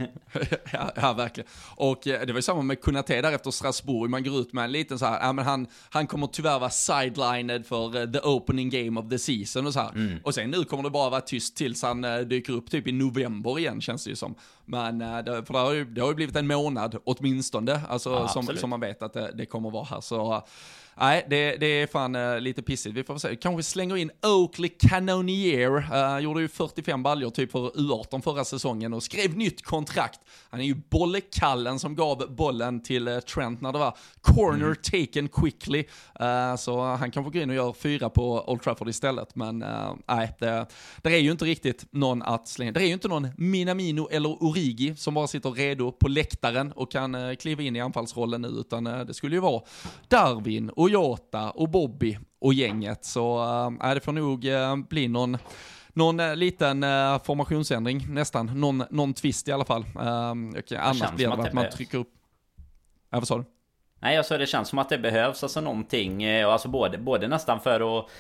ja, 0.73 0.93
ja, 0.97 1.13
verkligen. 1.13 1.49
Och 1.77 2.01
det 2.05 2.29
var 2.29 2.35
ju 2.35 2.43
samma 2.43 2.63
med 2.63 2.81
Kunate 2.81 3.21
där 3.21 3.33
efter 3.33 3.51
Strasbourg. 3.51 4.11
Man 4.11 4.25
går 4.25 4.41
ut 4.41 4.53
med 4.53 4.65
en 4.65 4.73
liten 4.73 4.99
så 4.99 5.07
här, 5.07 5.21
ja 5.21 5.33
men 5.33 5.45
han, 5.45 5.67
han 5.91 6.07
kommer 6.07 6.27
tyvärr 6.27 6.59
vara 6.59 6.71
sidelined 6.71 7.67
för 7.67 8.13
the 8.13 8.24
opening 8.25 8.71
game 8.71 9.01
of 9.01 9.11
the 9.11 9.19
season 9.19 9.67
och 9.67 9.73
så 9.73 9.81
här. 9.81 9.93
Mm. 9.95 10.19
Och 10.23 10.35
sen 10.35 10.51
nu 10.51 10.65
kommer 10.65 10.83
det 10.83 10.91
bara 10.91 11.11
vara 11.11 11.21
tyst 11.21 11.57
tills 11.57 11.83
han 11.83 12.05
uh, 12.05 12.21
dyker 12.21 12.53
upp 12.53 12.71
typ 12.71 12.87
i 12.87 12.93
november 12.93 13.59
igen 13.59 13.81
känns 13.81 14.05
det 14.05 14.11
ju 14.11 14.17
som. 14.17 14.35
Men 14.65 15.03
uh, 15.03 15.19
det, 15.19 15.45
för 15.45 15.53
det 15.53 15.61
har, 15.61 15.73
ju, 15.73 15.85
det 15.85 16.01
har 16.01 16.09
ju 16.09 16.15
blivit 16.15 16.37
en 16.37 16.47
månad 16.47 16.97
åtminstone, 17.05 17.81
alltså 17.89 18.11
ja, 18.11 18.29
som, 18.29 18.57
som 18.57 18.71
man 18.71 18.81
vet 18.81 19.03
att 19.03 19.13
det, 19.13 19.33
det 19.35 19.47
kommer 19.47 19.71
vara 19.71 19.85
här. 19.85 20.01
Så 20.01 20.45
Nej, 20.97 21.27
det, 21.31 21.57
det 21.57 21.67
är 21.67 21.87
fan 21.87 22.17
uh, 22.17 22.41
lite 22.41 22.63
pissigt. 22.63 22.97
Vi 22.97 23.05
får 23.05 23.19
se. 23.19 23.37
Kanske 23.37 23.63
slänger 23.63 23.97
in 23.97 24.11
Oakley 24.23 24.71
Cannonier. 24.79 25.71
Uh, 25.77 26.23
gjorde 26.23 26.41
ju 26.41 26.49
45 26.49 27.03
baljor 27.03 27.31
typ 27.31 27.53
för 27.53 27.71
U18 27.71 28.23
förra 28.23 28.45
säsongen 28.45 28.95
och 28.95 29.03
skrev 29.03 29.37
nytt 29.37 29.65
kontrakt. 29.65 30.21
Han 30.51 30.61
är 30.61 30.65
ju 30.65 30.75
bollekallen 30.75 31.79
som 31.79 31.95
gav 31.95 32.35
bollen 32.35 32.83
till 32.83 33.09
uh, 33.09 33.21
Trent 33.21 33.61
när 33.61 33.73
det 33.73 33.79
var 33.79 33.97
corner 34.21 34.65
mm. 34.65 34.77
taken 34.83 35.29
quickly. 35.29 35.85
Så 36.59 36.83
han 36.83 37.11
kan 37.11 37.25
få 37.25 37.31
gå 37.31 37.39
in 37.39 37.51
och 37.51 37.57
göra 37.57 37.73
fyra 37.73 38.11
på 38.11 38.51
Old 38.51 38.63
Trafford 38.63 38.89
istället. 38.89 39.35
Men 39.35 39.65
nej, 40.09 40.37
det, 40.39 40.67
det 41.03 41.09
är 41.09 41.19
ju 41.19 41.31
inte 41.31 41.45
riktigt 41.45 41.87
någon 41.91 42.23
att 42.23 42.49
slänga. 42.49 42.73
Det 42.73 42.81
är 42.81 42.87
ju 42.87 42.93
inte 42.93 43.09
någon 43.09 43.29
Minamino 43.37 44.09
eller 44.11 44.43
Origi 44.43 44.97
som 44.97 45.15
bara 45.15 45.27
sitter 45.27 45.51
redo 45.51 45.93
på 45.93 46.09
läktaren 46.09 46.73
och 46.73 46.93
kan 46.93 47.37
kliva 47.37 47.63
in 47.63 47.77
i 47.77 47.81
anfallsrollen 47.81 48.43
nu, 48.43 48.49
utan 48.49 48.85
det 48.85 49.15
skulle 49.15 49.37
ju 49.37 49.41
vara 49.41 49.63
Darwin 50.09 50.71
och 50.85 50.91
Jota 50.91 51.51
och 51.51 51.69
Bobby 51.69 52.19
och 52.41 52.55
gänget. 52.55 53.05
Så 53.05 53.43
äh, 53.83 53.95
det 53.95 54.01
får 54.01 54.13
nog 54.13 54.45
äh, 54.45 54.77
bli 54.77 55.09
någon 55.09 55.39
någon 55.93 56.21
äh, 56.21 56.37
liten 56.37 56.83
äh, 56.83 57.23
formationsändring 57.23 58.07
nästan, 58.09 58.61
någon, 58.61 58.85
någon 58.91 59.15
twist 59.15 59.49
i 59.49 59.53
alla 59.53 59.65
fall. 59.65 59.81
Äh, 59.83 60.59
okay, 60.59 60.79
annars 60.79 61.13
blir 61.17 61.27
det 61.29 61.33
att, 61.33 61.47
att 61.47 61.53
man 61.53 61.71
trycker 61.71 61.99
upp... 61.99 62.11
Ja, 63.11 63.19
vad 63.19 63.29
sa 63.29 63.39
du? 63.39 63.45
Nej, 64.01 64.19
alltså 64.19 64.39
det 64.39 64.47
känns 64.47 64.69
som 64.69 64.79
att 64.79 64.89
det 64.89 64.99
behövs 64.99 65.43
alltså 65.43 65.61
någonting, 65.61 66.27
alltså 66.27 66.69
både, 66.69 66.99
både 66.99 67.29
nästan 67.29 67.61
för 67.61 67.99
att 67.99 68.11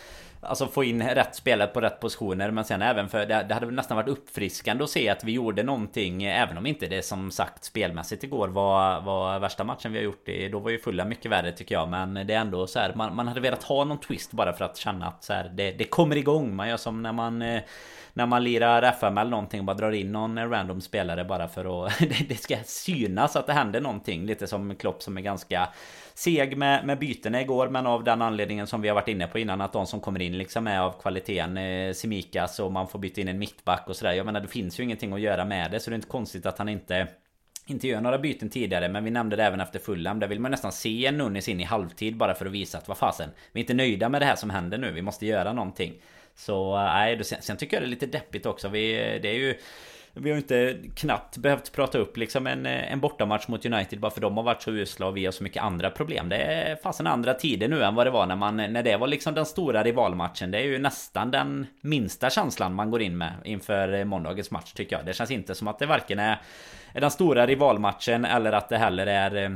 Alltså 0.45 0.66
få 0.66 0.84
in 0.84 1.03
rätt 1.03 1.34
spelare 1.34 1.68
på 1.68 1.80
rätt 1.80 2.01
positioner 2.01 2.51
Men 2.51 2.64
sen 2.64 2.82
även 2.82 3.09
för 3.09 3.26
det, 3.26 3.47
det 3.49 3.55
hade 3.55 3.70
nästan 3.70 3.97
varit 3.97 4.09
uppfriskande 4.09 4.84
att 4.84 4.90
se 4.90 5.09
att 5.09 5.24
vi 5.24 5.32
gjorde 5.32 5.62
någonting 5.62 6.24
Även 6.24 6.59
om 6.59 6.66
inte 6.66 6.86
det 6.86 7.03
som 7.03 7.30
sagt 7.30 7.64
spelmässigt 7.64 8.24
igår 8.24 8.49
var, 8.49 9.01
var 9.01 9.38
värsta 9.38 9.64
matchen 9.64 9.92
vi 9.92 9.99
har 9.99 10.05
gjort 10.05 10.28
Då 10.53 10.59
var 10.59 10.70
ju 10.70 10.78
fulla 10.78 11.05
mycket 11.05 11.30
värre 11.30 11.53
tycker 11.53 11.74
jag 11.74 11.88
Men 11.88 12.14
det 12.14 12.34
är 12.34 12.38
ändå 12.38 12.66
så 12.66 12.78
här, 12.78 12.92
man, 12.95 13.16
man 13.16 13.28
hade 13.28 13.40
velat 13.40 13.62
ha 13.62 13.84
någon 13.84 14.01
twist 14.01 14.32
bara 14.32 14.53
för 14.53 14.64
att 14.64 14.76
känna 14.76 15.07
att 15.07 15.24
så 15.24 15.32
här, 15.32 15.51
det, 15.55 15.72
det 15.72 15.84
kommer 15.84 16.16
igång 16.16 16.57
Man 16.57 16.68
gör 16.68 16.76
som 16.76 17.03
när 17.03 17.12
man 17.12 17.42
eh, 17.42 17.62
när 18.16 18.26
man 18.26 18.45
lirar 18.45 18.82
FM 18.82 19.18
eller 19.18 19.30
någonting 19.30 19.61
och 19.61 19.66
bara 19.66 19.76
drar 19.76 19.92
in 19.92 20.12
någon 20.12 20.51
random 20.51 20.80
spelare 20.80 21.24
bara 21.24 21.49
för 21.49 21.86
att 21.86 21.99
det 22.28 22.36
ska 22.36 22.57
synas 22.64 23.36
att 23.36 23.47
det 23.47 23.53
händer 23.53 23.80
någonting. 23.80 24.26
Lite 24.26 24.47
som 24.47 24.76
Klopp 24.76 25.03
som 25.03 25.16
är 25.16 25.20
ganska 25.20 25.68
seg 26.15 26.57
med, 26.57 26.87
med 26.87 26.99
bytena 26.99 27.41
igår 27.41 27.69
men 27.69 27.87
av 27.87 28.05
den 28.05 28.23
anledningen 28.23 28.67
som 28.67 28.83
vi 28.83 28.89
har 28.89 28.95
varit 28.95 29.09
inne 29.09 29.27
på 29.27 29.39
innan 29.39 29.61
att 29.61 29.73
de 29.73 29.87
som 29.87 30.01
kommer 30.01 30.23
in 30.23 30.39
liksom 30.39 30.67
är 30.67 30.81
av 30.81 31.01
kvaliteten 31.01 31.57
eh, 31.57 31.93
Simikas 31.93 32.61
och 32.61 32.73
man 32.73 32.89
får 32.89 32.99
byta 32.99 33.21
in 33.21 33.29
en 33.29 33.39
mittback 33.39 33.85
och 33.89 33.97
sådär. 33.97 34.12
Jag 34.12 34.27
menar 34.27 34.41
det 34.41 34.49
finns 34.49 34.81
ju 34.81 34.85
ingenting 34.85 35.12
att 35.12 35.21
göra 35.21 35.45
med 35.45 35.71
det 35.71 35.81
så 35.81 35.91
det 35.91 35.95
är 35.95 35.97
inte 35.97 36.09
konstigt 36.09 36.47
att 36.47 36.59
han 36.59 36.69
inte 36.69 37.09
inte 37.67 37.89
gör 37.89 38.01
några 38.01 38.19
byten 38.19 38.51
tidigare 38.51 38.89
men 38.89 39.05
vi 39.05 39.11
nämnde 39.11 39.37
det 39.37 39.45
även 39.45 39.61
efter 39.61 39.79
Fulham. 39.79 40.21
Där 40.21 40.29
vill 40.29 40.41
man 40.41 40.51
nästan 40.51 40.73
se 40.73 41.07
en 41.07 41.19
Nunes 41.19 41.49
in 41.49 41.61
i 41.61 41.65
halvtid 41.65 42.17
bara 42.17 42.35
för 42.35 42.47
att 42.47 42.53
visa 42.53 42.79
att 42.79 42.89
vad 42.89 42.99
fasen 42.99 43.31
Vi 43.53 43.61
är 43.61 43.62
inte 43.62 43.75
nöjda 43.75 44.09
med 44.09 44.23
det 44.23 44.27
här 44.27 44.37
som 44.37 44.51
händer 44.51 44.79
nu, 44.79 44.93
vi 44.93 45.03
måste 45.03 45.27
göra 45.27 45.53
någonting 45.53 45.95
Så 46.35 46.77
eh, 46.77 46.85
nej, 46.85 47.25
sen, 47.25 47.43
sen 47.43 47.57
tycker 47.57 47.77
jag 47.77 47.83
det 47.83 47.87
är 47.87 47.91
lite 47.91 48.07
deppigt 48.07 48.47
också. 48.47 48.69
Vi, 48.69 48.93
eh, 48.93 49.21
det 49.23 49.29
är 49.29 49.39
ju 49.39 49.55
vi 50.15 50.31
har 50.31 50.37
ju 50.37 50.43
inte 50.43 50.79
knappt 50.95 51.37
behövt 51.37 51.73
prata 51.73 51.99
upp 51.99 52.17
liksom 52.17 52.47
en, 52.47 52.67
en 52.67 53.01
bortamatch 53.01 53.49
mot 53.49 53.67
United 53.67 54.01
bara 54.01 54.11
för 54.11 54.21
de 54.21 54.37
har 54.37 54.45
varit 54.45 54.62
så 54.62 54.71
usla 54.71 55.07
och 55.07 55.17
vi 55.17 55.25
har 55.25 55.33
så 55.33 55.43
mycket 55.43 55.62
andra 55.62 55.91
problem. 55.91 56.29
Det 56.29 56.37
är 56.37 56.77
fasen 56.77 57.07
andra 57.07 57.35
tider 57.35 57.69
nu 57.69 57.83
än 57.83 57.95
vad 57.95 58.07
det 58.07 58.11
var 58.11 58.27
när 58.27 58.37
man 58.37 58.57
när 58.57 58.83
det 58.83 58.97
var 58.97 59.07
liksom 59.07 59.35
den 59.35 59.47
stora 59.47 59.83
rivalmatchen. 59.83 60.51
Det 60.51 60.59
är 60.59 60.65
ju 60.65 60.79
nästan 60.79 61.31
den 61.31 61.67
minsta 61.81 62.31
känslan 62.31 62.75
man 62.75 62.91
går 62.91 63.03
in 63.03 63.19
med 63.19 63.33
inför 63.45 64.05
måndagens 64.05 64.51
match 64.51 64.73
tycker 64.73 64.97
jag. 64.97 65.07
Det 65.07 65.12
känns 65.12 65.31
inte 65.31 65.55
som 65.55 65.69
att 65.69 65.79
det 65.79 65.87
varken 65.87 66.19
är 66.19 66.39
den 67.01 67.11
stora 67.11 67.47
rivalmatchen 67.47 68.24
eller 68.24 68.53
att 68.53 68.68
det 68.68 68.78
heller 68.78 69.07
är 69.07 69.45
eh, 69.45 69.51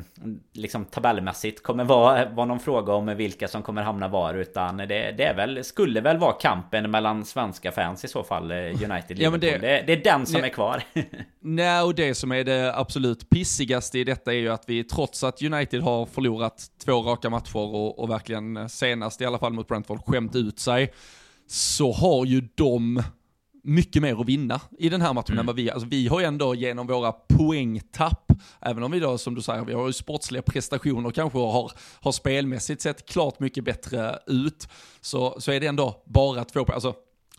liksom 0.52 0.84
tabellmässigt 0.84 1.62
kommer 1.62 1.84
vara, 1.84 2.28
vara 2.28 2.46
någon 2.46 2.60
fråga 2.60 2.92
om 2.92 3.06
vilka 3.06 3.48
som 3.48 3.62
kommer 3.62 3.82
hamna 3.82 4.08
var 4.08 4.34
utan 4.34 4.76
det, 4.76 4.86
det 4.86 5.24
är 5.24 5.34
väl, 5.34 5.64
skulle 5.64 6.00
väl 6.00 6.18
vara 6.18 6.32
kampen 6.32 6.90
mellan 6.90 7.24
svenska 7.24 7.72
fans 7.72 8.04
i 8.04 8.08
så 8.08 8.22
fall 8.22 8.50
eh, 8.50 8.56
United 8.56 9.18
ja, 9.18 9.30
men 9.30 9.40
det, 9.40 9.58
det, 9.58 9.84
det, 9.86 9.92
är 9.92 10.04
den 10.04 10.26
som 10.26 10.40
nej, 10.40 10.50
är 10.50 10.54
kvar. 10.54 10.82
Nej, 11.40 11.82
och 11.82 11.94
det 11.94 12.14
som 12.14 12.32
är 12.32 12.44
det 12.44 12.76
absolut 12.76 13.30
pissigaste 13.30 13.98
i 13.98 14.04
detta 14.04 14.32
är 14.32 14.38
ju 14.38 14.48
att 14.48 14.64
vi 14.66 14.84
trots 14.84 15.24
att 15.24 15.42
United 15.42 15.82
har 15.82 16.06
förlorat 16.06 16.66
två 16.84 17.02
raka 17.02 17.30
matcher 17.30 17.56
och, 17.56 17.98
och 17.98 18.10
verkligen 18.10 18.68
senast 18.68 19.20
i 19.20 19.24
alla 19.24 19.38
fall 19.38 19.52
mot 19.52 19.68
Brentford 19.68 20.00
skämt 20.06 20.36
ut 20.36 20.58
sig, 20.58 20.92
så 21.46 21.92
har 21.92 22.24
ju 22.24 22.48
de 22.54 23.02
mycket 23.64 24.02
mer 24.02 24.20
att 24.20 24.26
vinna 24.26 24.60
i 24.78 24.88
den 24.88 25.00
här 25.00 25.12
matchen 25.12 25.32
mm. 25.32 25.40
än 25.40 25.46
vad 25.46 25.56
vi 25.56 25.70
Alltså 25.70 25.88
vi 25.88 26.08
har 26.08 26.20
ju 26.20 26.26
ändå 26.26 26.54
genom 26.54 26.86
våra 26.86 27.12
poängtapp, 27.12 28.32
även 28.60 28.82
om 28.82 28.90
vi 28.90 29.00
då 29.00 29.18
som 29.18 29.34
du 29.34 29.42
säger, 29.42 29.64
vi 29.64 29.72
har 29.72 29.86
ju 29.86 29.92
sportsliga 29.92 30.42
prestationer 30.42 31.10
kanske 31.10 31.38
och 31.38 31.52
har, 31.52 31.72
har 32.00 32.12
spelmässigt 32.12 32.82
sett 32.82 33.08
klart 33.08 33.40
mycket 33.40 33.64
bättre 33.64 34.18
ut, 34.26 34.68
så, 35.00 35.40
så 35.40 35.52
är 35.52 35.60
det 35.60 35.66
ändå 35.66 36.02
bara 36.06 36.44
två 36.44 36.64
poäng. 36.64 36.74
Alltså 36.74 36.94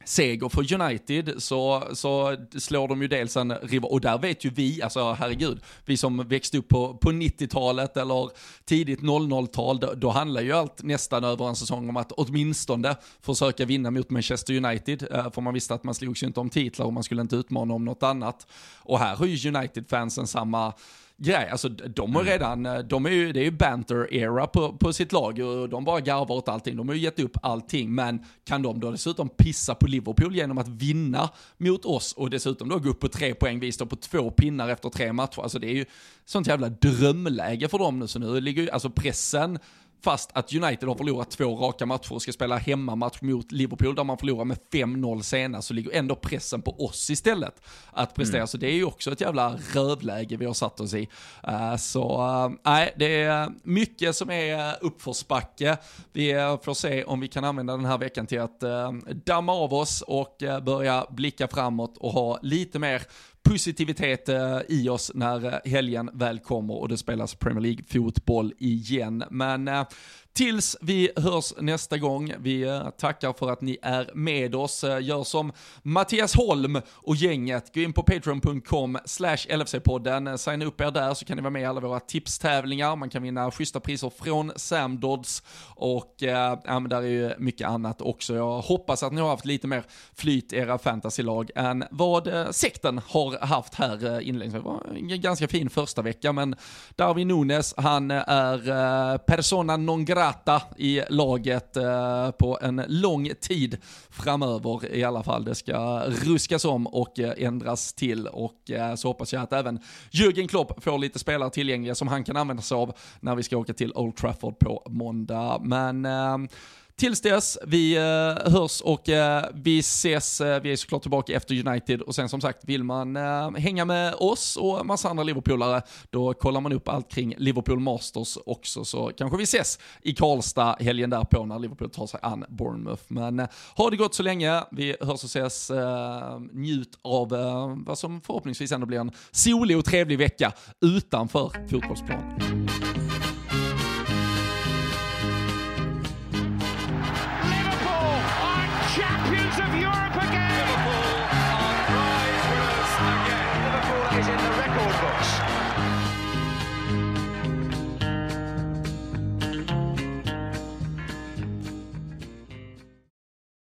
seger 0.10 0.50
för 0.50 0.82
United 0.82 1.34
så, 1.38 1.84
så 1.94 2.36
slår 2.58 2.88
de 2.88 3.02
ju 3.02 3.08
dels 3.08 3.38
en 3.38 3.56
rival, 3.56 3.92
och 3.92 4.02
där 4.02 4.18
vet 4.18 4.46
ju 4.46 4.50
vi, 4.50 4.82
alltså 4.82 5.12
herregud, 5.12 5.60
vi 5.86 5.98
som 5.98 6.28
växte 6.28 6.58
upp 6.58 6.68
på, 6.68 6.94
på 6.94 7.12
90-talet 7.12 7.98
eller 7.98 8.30
tidigt 8.66 9.00
00-tal, 9.00 9.80
då, 9.80 9.94
då 9.94 10.10
handlar 10.10 10.42
ju 10.42 10.52
allt 10.52 10.84
nästan 10.84 11.24
över 11.24 11.50
en 11.50 11.56
säsong 11.56 11.90
om 11.90 11.98
att 11.98 12.12
åtminstone 12.12 12.96
försöka 13.22 13.66
vinna 13.66 13.92
mot 13.92 14.10
Manchester 14.10 14.66
United, 14.66 15.08
eh, 15.12 15.32
för 15.32 15.42
man 15.42 15.54
visste 15.54 15.74
att 15.74 15.84
man 15.84 15.96
slogs 15.96 16.24
ju 16.24 16.28
inte 16.28 16.40
om 16.40 16.50
titlar 16.50 16.86
och 16.86 16.94
man 16.94 17.04
skulle 17.04 17.22
inte 17.22 17.36
utmana 17.36 17.74
om 17.74 17.86
något 17.86 18.04
annat. 18.04 18.48
Och 18.78 19.00
här 19.00 19.16
har 19.16 19.26
ju 19.26 19.50
United-fansen 19.50 20.28
samma 20.28 20.74
grej. 21.20 21.50
Alltså 21.50 21.70
de 21.70 22.16
har 22.16 22.22
mm. 22.22 22.34
redan, 22.34 22.66
eh, 22.66 22.80
de 22.80 23.06
är 23.06 23.10
ju, 23.10 23.32
det 23.32 23.40
är 23.40 23.44
ju 23.44 23.52
banter-era 23.52 24.48
på, 24.48 24.74
på 24.74 24.94
sitt 24.94 25.12
lag 25.12 25.40
och 25.40 25.70
de 25.70 25.84
bara 25.84 26.00
garvar 26.00 26.36
åt 26.36 26.50
allting. 26.50 26.76
De 26.78 26.88
har 26.88 26.96
ju 26.96 27.02
gett 27.02 27.20
upp 27.20 27.38
allting, 27.42 27.96
men 27.96 28.26
kan 28.46 28.62
de 28.62 28.80
då 28.80 28.92
dessutom 28.92 29.30
pissa 29.30 29.76
på 29.76 29.88
Liverpool 29.88 30.36
genom 30.36 30.58
att 30.58 30.68
vinna 30.68 31.30
mot 31.58 31.86
oss 31.86 32.14
och 32.14 32.30
dessutom 32.30 32.70
då 32.70 32.80
gå 32.80 32.90
upp 32.90 33.00
på 33.00 33.08
tre 33.08 33.34
poäng, 33.34 33.60
vi 33.60 33.72
står 33.72 33.86
på 33.86 33.96
två 33.96 34.32
pinnar 34.32 34.70
efter 34.70 34.90
tre 34.90 35.14
matcher. 35.14 35.42
Alltså 35.42 35.60
det 35.60 35.68
är 35.68 35.76
ju 35.76 35.86
sånt 36.26 36.48
jävla 36.48 36.70
drömläge 36.70 37.68
för 37.68 37.78
dem 37.78 38.00
nu, 38.00 38.08
så 38.08 38.20
nu 38.20 38.42
ligger 38.42 38.62
ju, 38.62 38.70
alltså 38.70 38.90
pressen 38.90 39.60
Fast 40.02 40.30
att 40.34 40.54
United 40.54 40.90
har 40.90 40.96
förlorat 40.96 41.32
två 41.32 41.56
raka 41.56 41.86
matcher 41.86 42.14
och 42.14 42.22
ska 42.22 42.32
spela 42.32 42.58
hemmamatch 42.58 43.22
mot 43.22 43.52
Liverpool 43.52 43.96
där 43.96 44.04
man 44.04 44.18
förlorar 44.18 44.46
med 44.46 44.58
5-0 44.72 45.22
senast 45.22 45.68
så 45.68 45.74
ligger 45.74 45.92
ändå 45.92 46.16
pressen 46.16 46.62
på 46.62 46.86
oss 46.86 47.10
istället 47.10 47.62
att 47.92 48.14
prestera. 48.14 48.38
Mm. 48.38 48.48
Så 48.48 48.58
det 48.58 48.68
är 48.68 48.74
ju 48.74 48.86
också 48.86 49.12
ett 49.12 49.22
jävla 49.22 49.60
rövläge 49.74 50.38
vi 50.38 50.46
har 50.46 50.54
satt 50.54 50.80
oss 50.80 50.94
i. 50.94 51.10
Uh, 51.48 51.76
så 51.76 52.22
uh, 52.22 52.56
nej, 52.66 52.94
det 52.98 53.22
är 53.22 53.52
mycket 53.64 54.16
som 54.16 54.30
är 54.30 54.76
uppförsbacke. 54.82 55.78
Vi 56.14 56.34
får 56.64 56.74
se 56.74 57.04
om 57.04 57.20
vi 57.20 57.28
kan 57.28 57.44
använda 57.44 57.78
den 57.78 57.86
här 57.86 57.98
veckan 57.98 58.28
till 58.28 58.42
att 58.42 58.64
uh, 58.64 58.92
damma 59.26 59.54
av 59.54 59.74
oss 59.74 60.02
och 60.02 60.36
börja 60.64 61.06
blicka 61.10 61.48
framåt 61.48 61.98
och 61.98 62.12
ha 62.12 62.40
lite 62.42 62.80
mer 62.80 63.02
positivitet 63.50 64.30
eh, 64.30 64.60
i 64.68 64.90
oss 64.90 65.12
när 65.14 65.46
eh, 65.46 65.72
helgen 65.72 66.10
väl 66.14 66.40
kommer 66.40 66.74
och 66.74 66.90
det 66.90 66.98
spelas 66.98 67.36
Premier 67.36 67.62
League-fotboll 67.62 68.54
igen. 68.58 69.24
Men 69.30 69.68
eh, 69.68 69.88
Tills 70.34 70.78
vi 70.82 71.12
hörs 71.16 71.54
nästa 71.58 71.98
gång, 71.98 72.34
vi 72.40 72.62
eh, 72.62 72.90
tackar 72.90 73.34
för 73.34 73.52
att 73.52 73.62
ni 73.62 73.78
är 73.82 74.12
med 74.14 74.56
oss. 74.56 74.84
Eh, 74.84 75.04
gör 75.04 75.24
som 75.24 75.52
Mattias 75.82 76.36
Holm 76.36 76.82
och 76.92 77.16
gänget, 77.16 77.76
gå 77.76 77.82
in 77.82 77.94
på 77.94 78.04
patreon.com 78.04 78.98
slash 79.06 79.38
LFC-podden, 79.38 80.30
eh, 80.30 80.36
signa 80.36 80.66
upp 80.66 80.82
er 80.82 80.92
där 80.92 81.14
så 81.14 81.26
kan 81.26 81.38
ni 81.38 81.42
vara 81.42 81.52
med 81.52 81.62
i 81.62 81.66
alla 81.66 81.82
våra 81.82 82.00
tipstävlingar, 82.00 82.96
man 82.96 83.10
kan 83.10 83.24
vinna 83.24 83.52
schyssta 83.52 83.80
priser 83.80 84.12
från 84.24 84.52
Samdods 84.56 85.44
och 85.76 86.16
ja, 86.18 86.62
men 86.66 86.90
där 86.90 87.02
är 87.02 87.08
ju 87.08 87.34
mycket 87.38 87.68
annat 87.68 88.02
också. 88.02 88.36
Jag 88.36 88.62
hoppas 88.62 89.04
att 89.04 89.14
ni 89.14 89.22
har 89.22 89.30
haft 89.30 89.46
lite 89.46 89.68
mer 89.68 89.84
flyt 90.16 90.54
i 90.54 90.56
era 90.56 90.78
fantasylag 90.78 91.52
än 91.56 91.84
vad 91.92 92.56
sekten 92.56 93.02
har 93.08 93.46
haft 93.46 93.76
här 93.76 94.22
inledningsvis. 94.22 94.64
Det 94.64 94.70
var 94.70 94.84
en 94.96 95.22
ganska 95.22 95.48
fin 95.48 95.70
första 95.70 96.02
vecka, 96.02 96.34
men 96.34 96.56
Darwin 96.96 97.28
Nunes, 97.28 97.74
han 97.78 98.12
är 98.12 99.18
persona 99.18 99.78
non 99.78 100.06
grata 100.06 100.19
Morata 100.20 100.62
i 100.78 101.02
laget 101.10 101.78
eh, 101.78 102.32
på 102.32 102.60
en 102.62 102.84
lång 102.88 103.30
tid 103.42 103.78
framöver 104.10 104.96
i 104.96 105.04
alla 105.04 105.24
fall. 105.24 105.46
Det 105.46 105.56
ska 105.56 106.04
ruskas 106.08 106.66
om 106.66 106.88
och 106.88 107.20
eh, 107.20 107.34
ändras 107.38 107.94
till 107.94 108.28
och 108.28 108.72
eh, 108.72 108.96
så 108.96 109.08
hoppas 109.08 109.34
jag 109.34 109.44
att 109.44 109.54
även 109.54 109.80
Jürgen 110.12 110.48
Klopp 110.48 110.84
får 110.84 110.98
lite 110.98 111.20
spelare 111.20 111.50
tillgängliga 111.50 111.96
som 111.96 112.08
han 112.08 112.24
kan 112.24 112.38
använda 112.38 112.64
sig 112.64 112.76
av 112.76 112.96
när 113.20 113.36
vi 113.36 113.44
ska 113.44 113.58
åka 113.58 113.74
till 113.74 113.94
Old 113.96 114.16
Trafford 114.16 114.60
på 114.60 114.84
måndag. 114.90 115.60
Men 115.64 116.06
eh, 116.06 116.38
Tills 117.00 117.22
dess, 117.22 117.58
vi 117.68 117.96
eh, 117.96 118.52
hörs 118.52 118.82
och 118.82 119.10
eh, 119.10 119.46
vi 119.54 119.80
ses. 119.80 120.42
Eh, 120.42 120.62
vi 120.62 120.72
är 120.72 120.76
såklart 120.76 121.02
tillbaka 121.02 121.34
efter 121.34 121.68
United 121.68 122.02
och 122.02 122.16
sen 122.16 122.30
som 122.30 122.42
sagt, 122.42 122.66
vill 122.66 122.84
man 122.84 123.16
hänga 123.56 123.86
med 123.86 124.14
oss 124.14 124.58
och 124.58 124.86
massa 124.86 125.10
andra 125.10 125.24
Liverpoolare, 125.24 125.82
då 126.10 126.34
kollar 126.34 126.62
man 126.62 126.74
upp 126.74 126.90
allt 126.90 127.12
kring 127.12 127.36
Liverpool 127.38 127.80
Masters 127.80 128.38
också, 128.46 128.86
så 128.86 129.12
kanske 129.18 129.38
vi 129.38 129.44
ses 129.44 129.80
i 130.02 130.14
Karlstad 130.14 130.76
helgen 130.80 131.10
därpå 131.10 131.46
när 131.46 131.60
Liverpool 131.60 131.90
tar 131.90 132.08
sig 132.08 132.20
an 132.24 132.46
Bournemouth. 132.50 133.04
Men 133.08 133.48
ha 133.76 133.90
det 133.90 133.98
gott 133.98 134.16
så 134.16 134.24
länge, 134.24 134.64
vi 134.72 134.96
hörs 135.02 135.24
och 135.24 135.30
ses. 135.30 135.72
njut 136.52 137.00
av 137.02 137.30
vad 137.86 137.98
som 137.98 138.22
förhoppningsvis 138.22 138.72
ändå 138.72 138.86
blir 138.86 139.00
en 139.00 139.12
solig 139.32 139.78
och 139.78 139.86
trevlig 139.86 140.18
vecka 140.18 140.52
utanför 140.82 141.68
fotbollsplanen. 141.70 142.89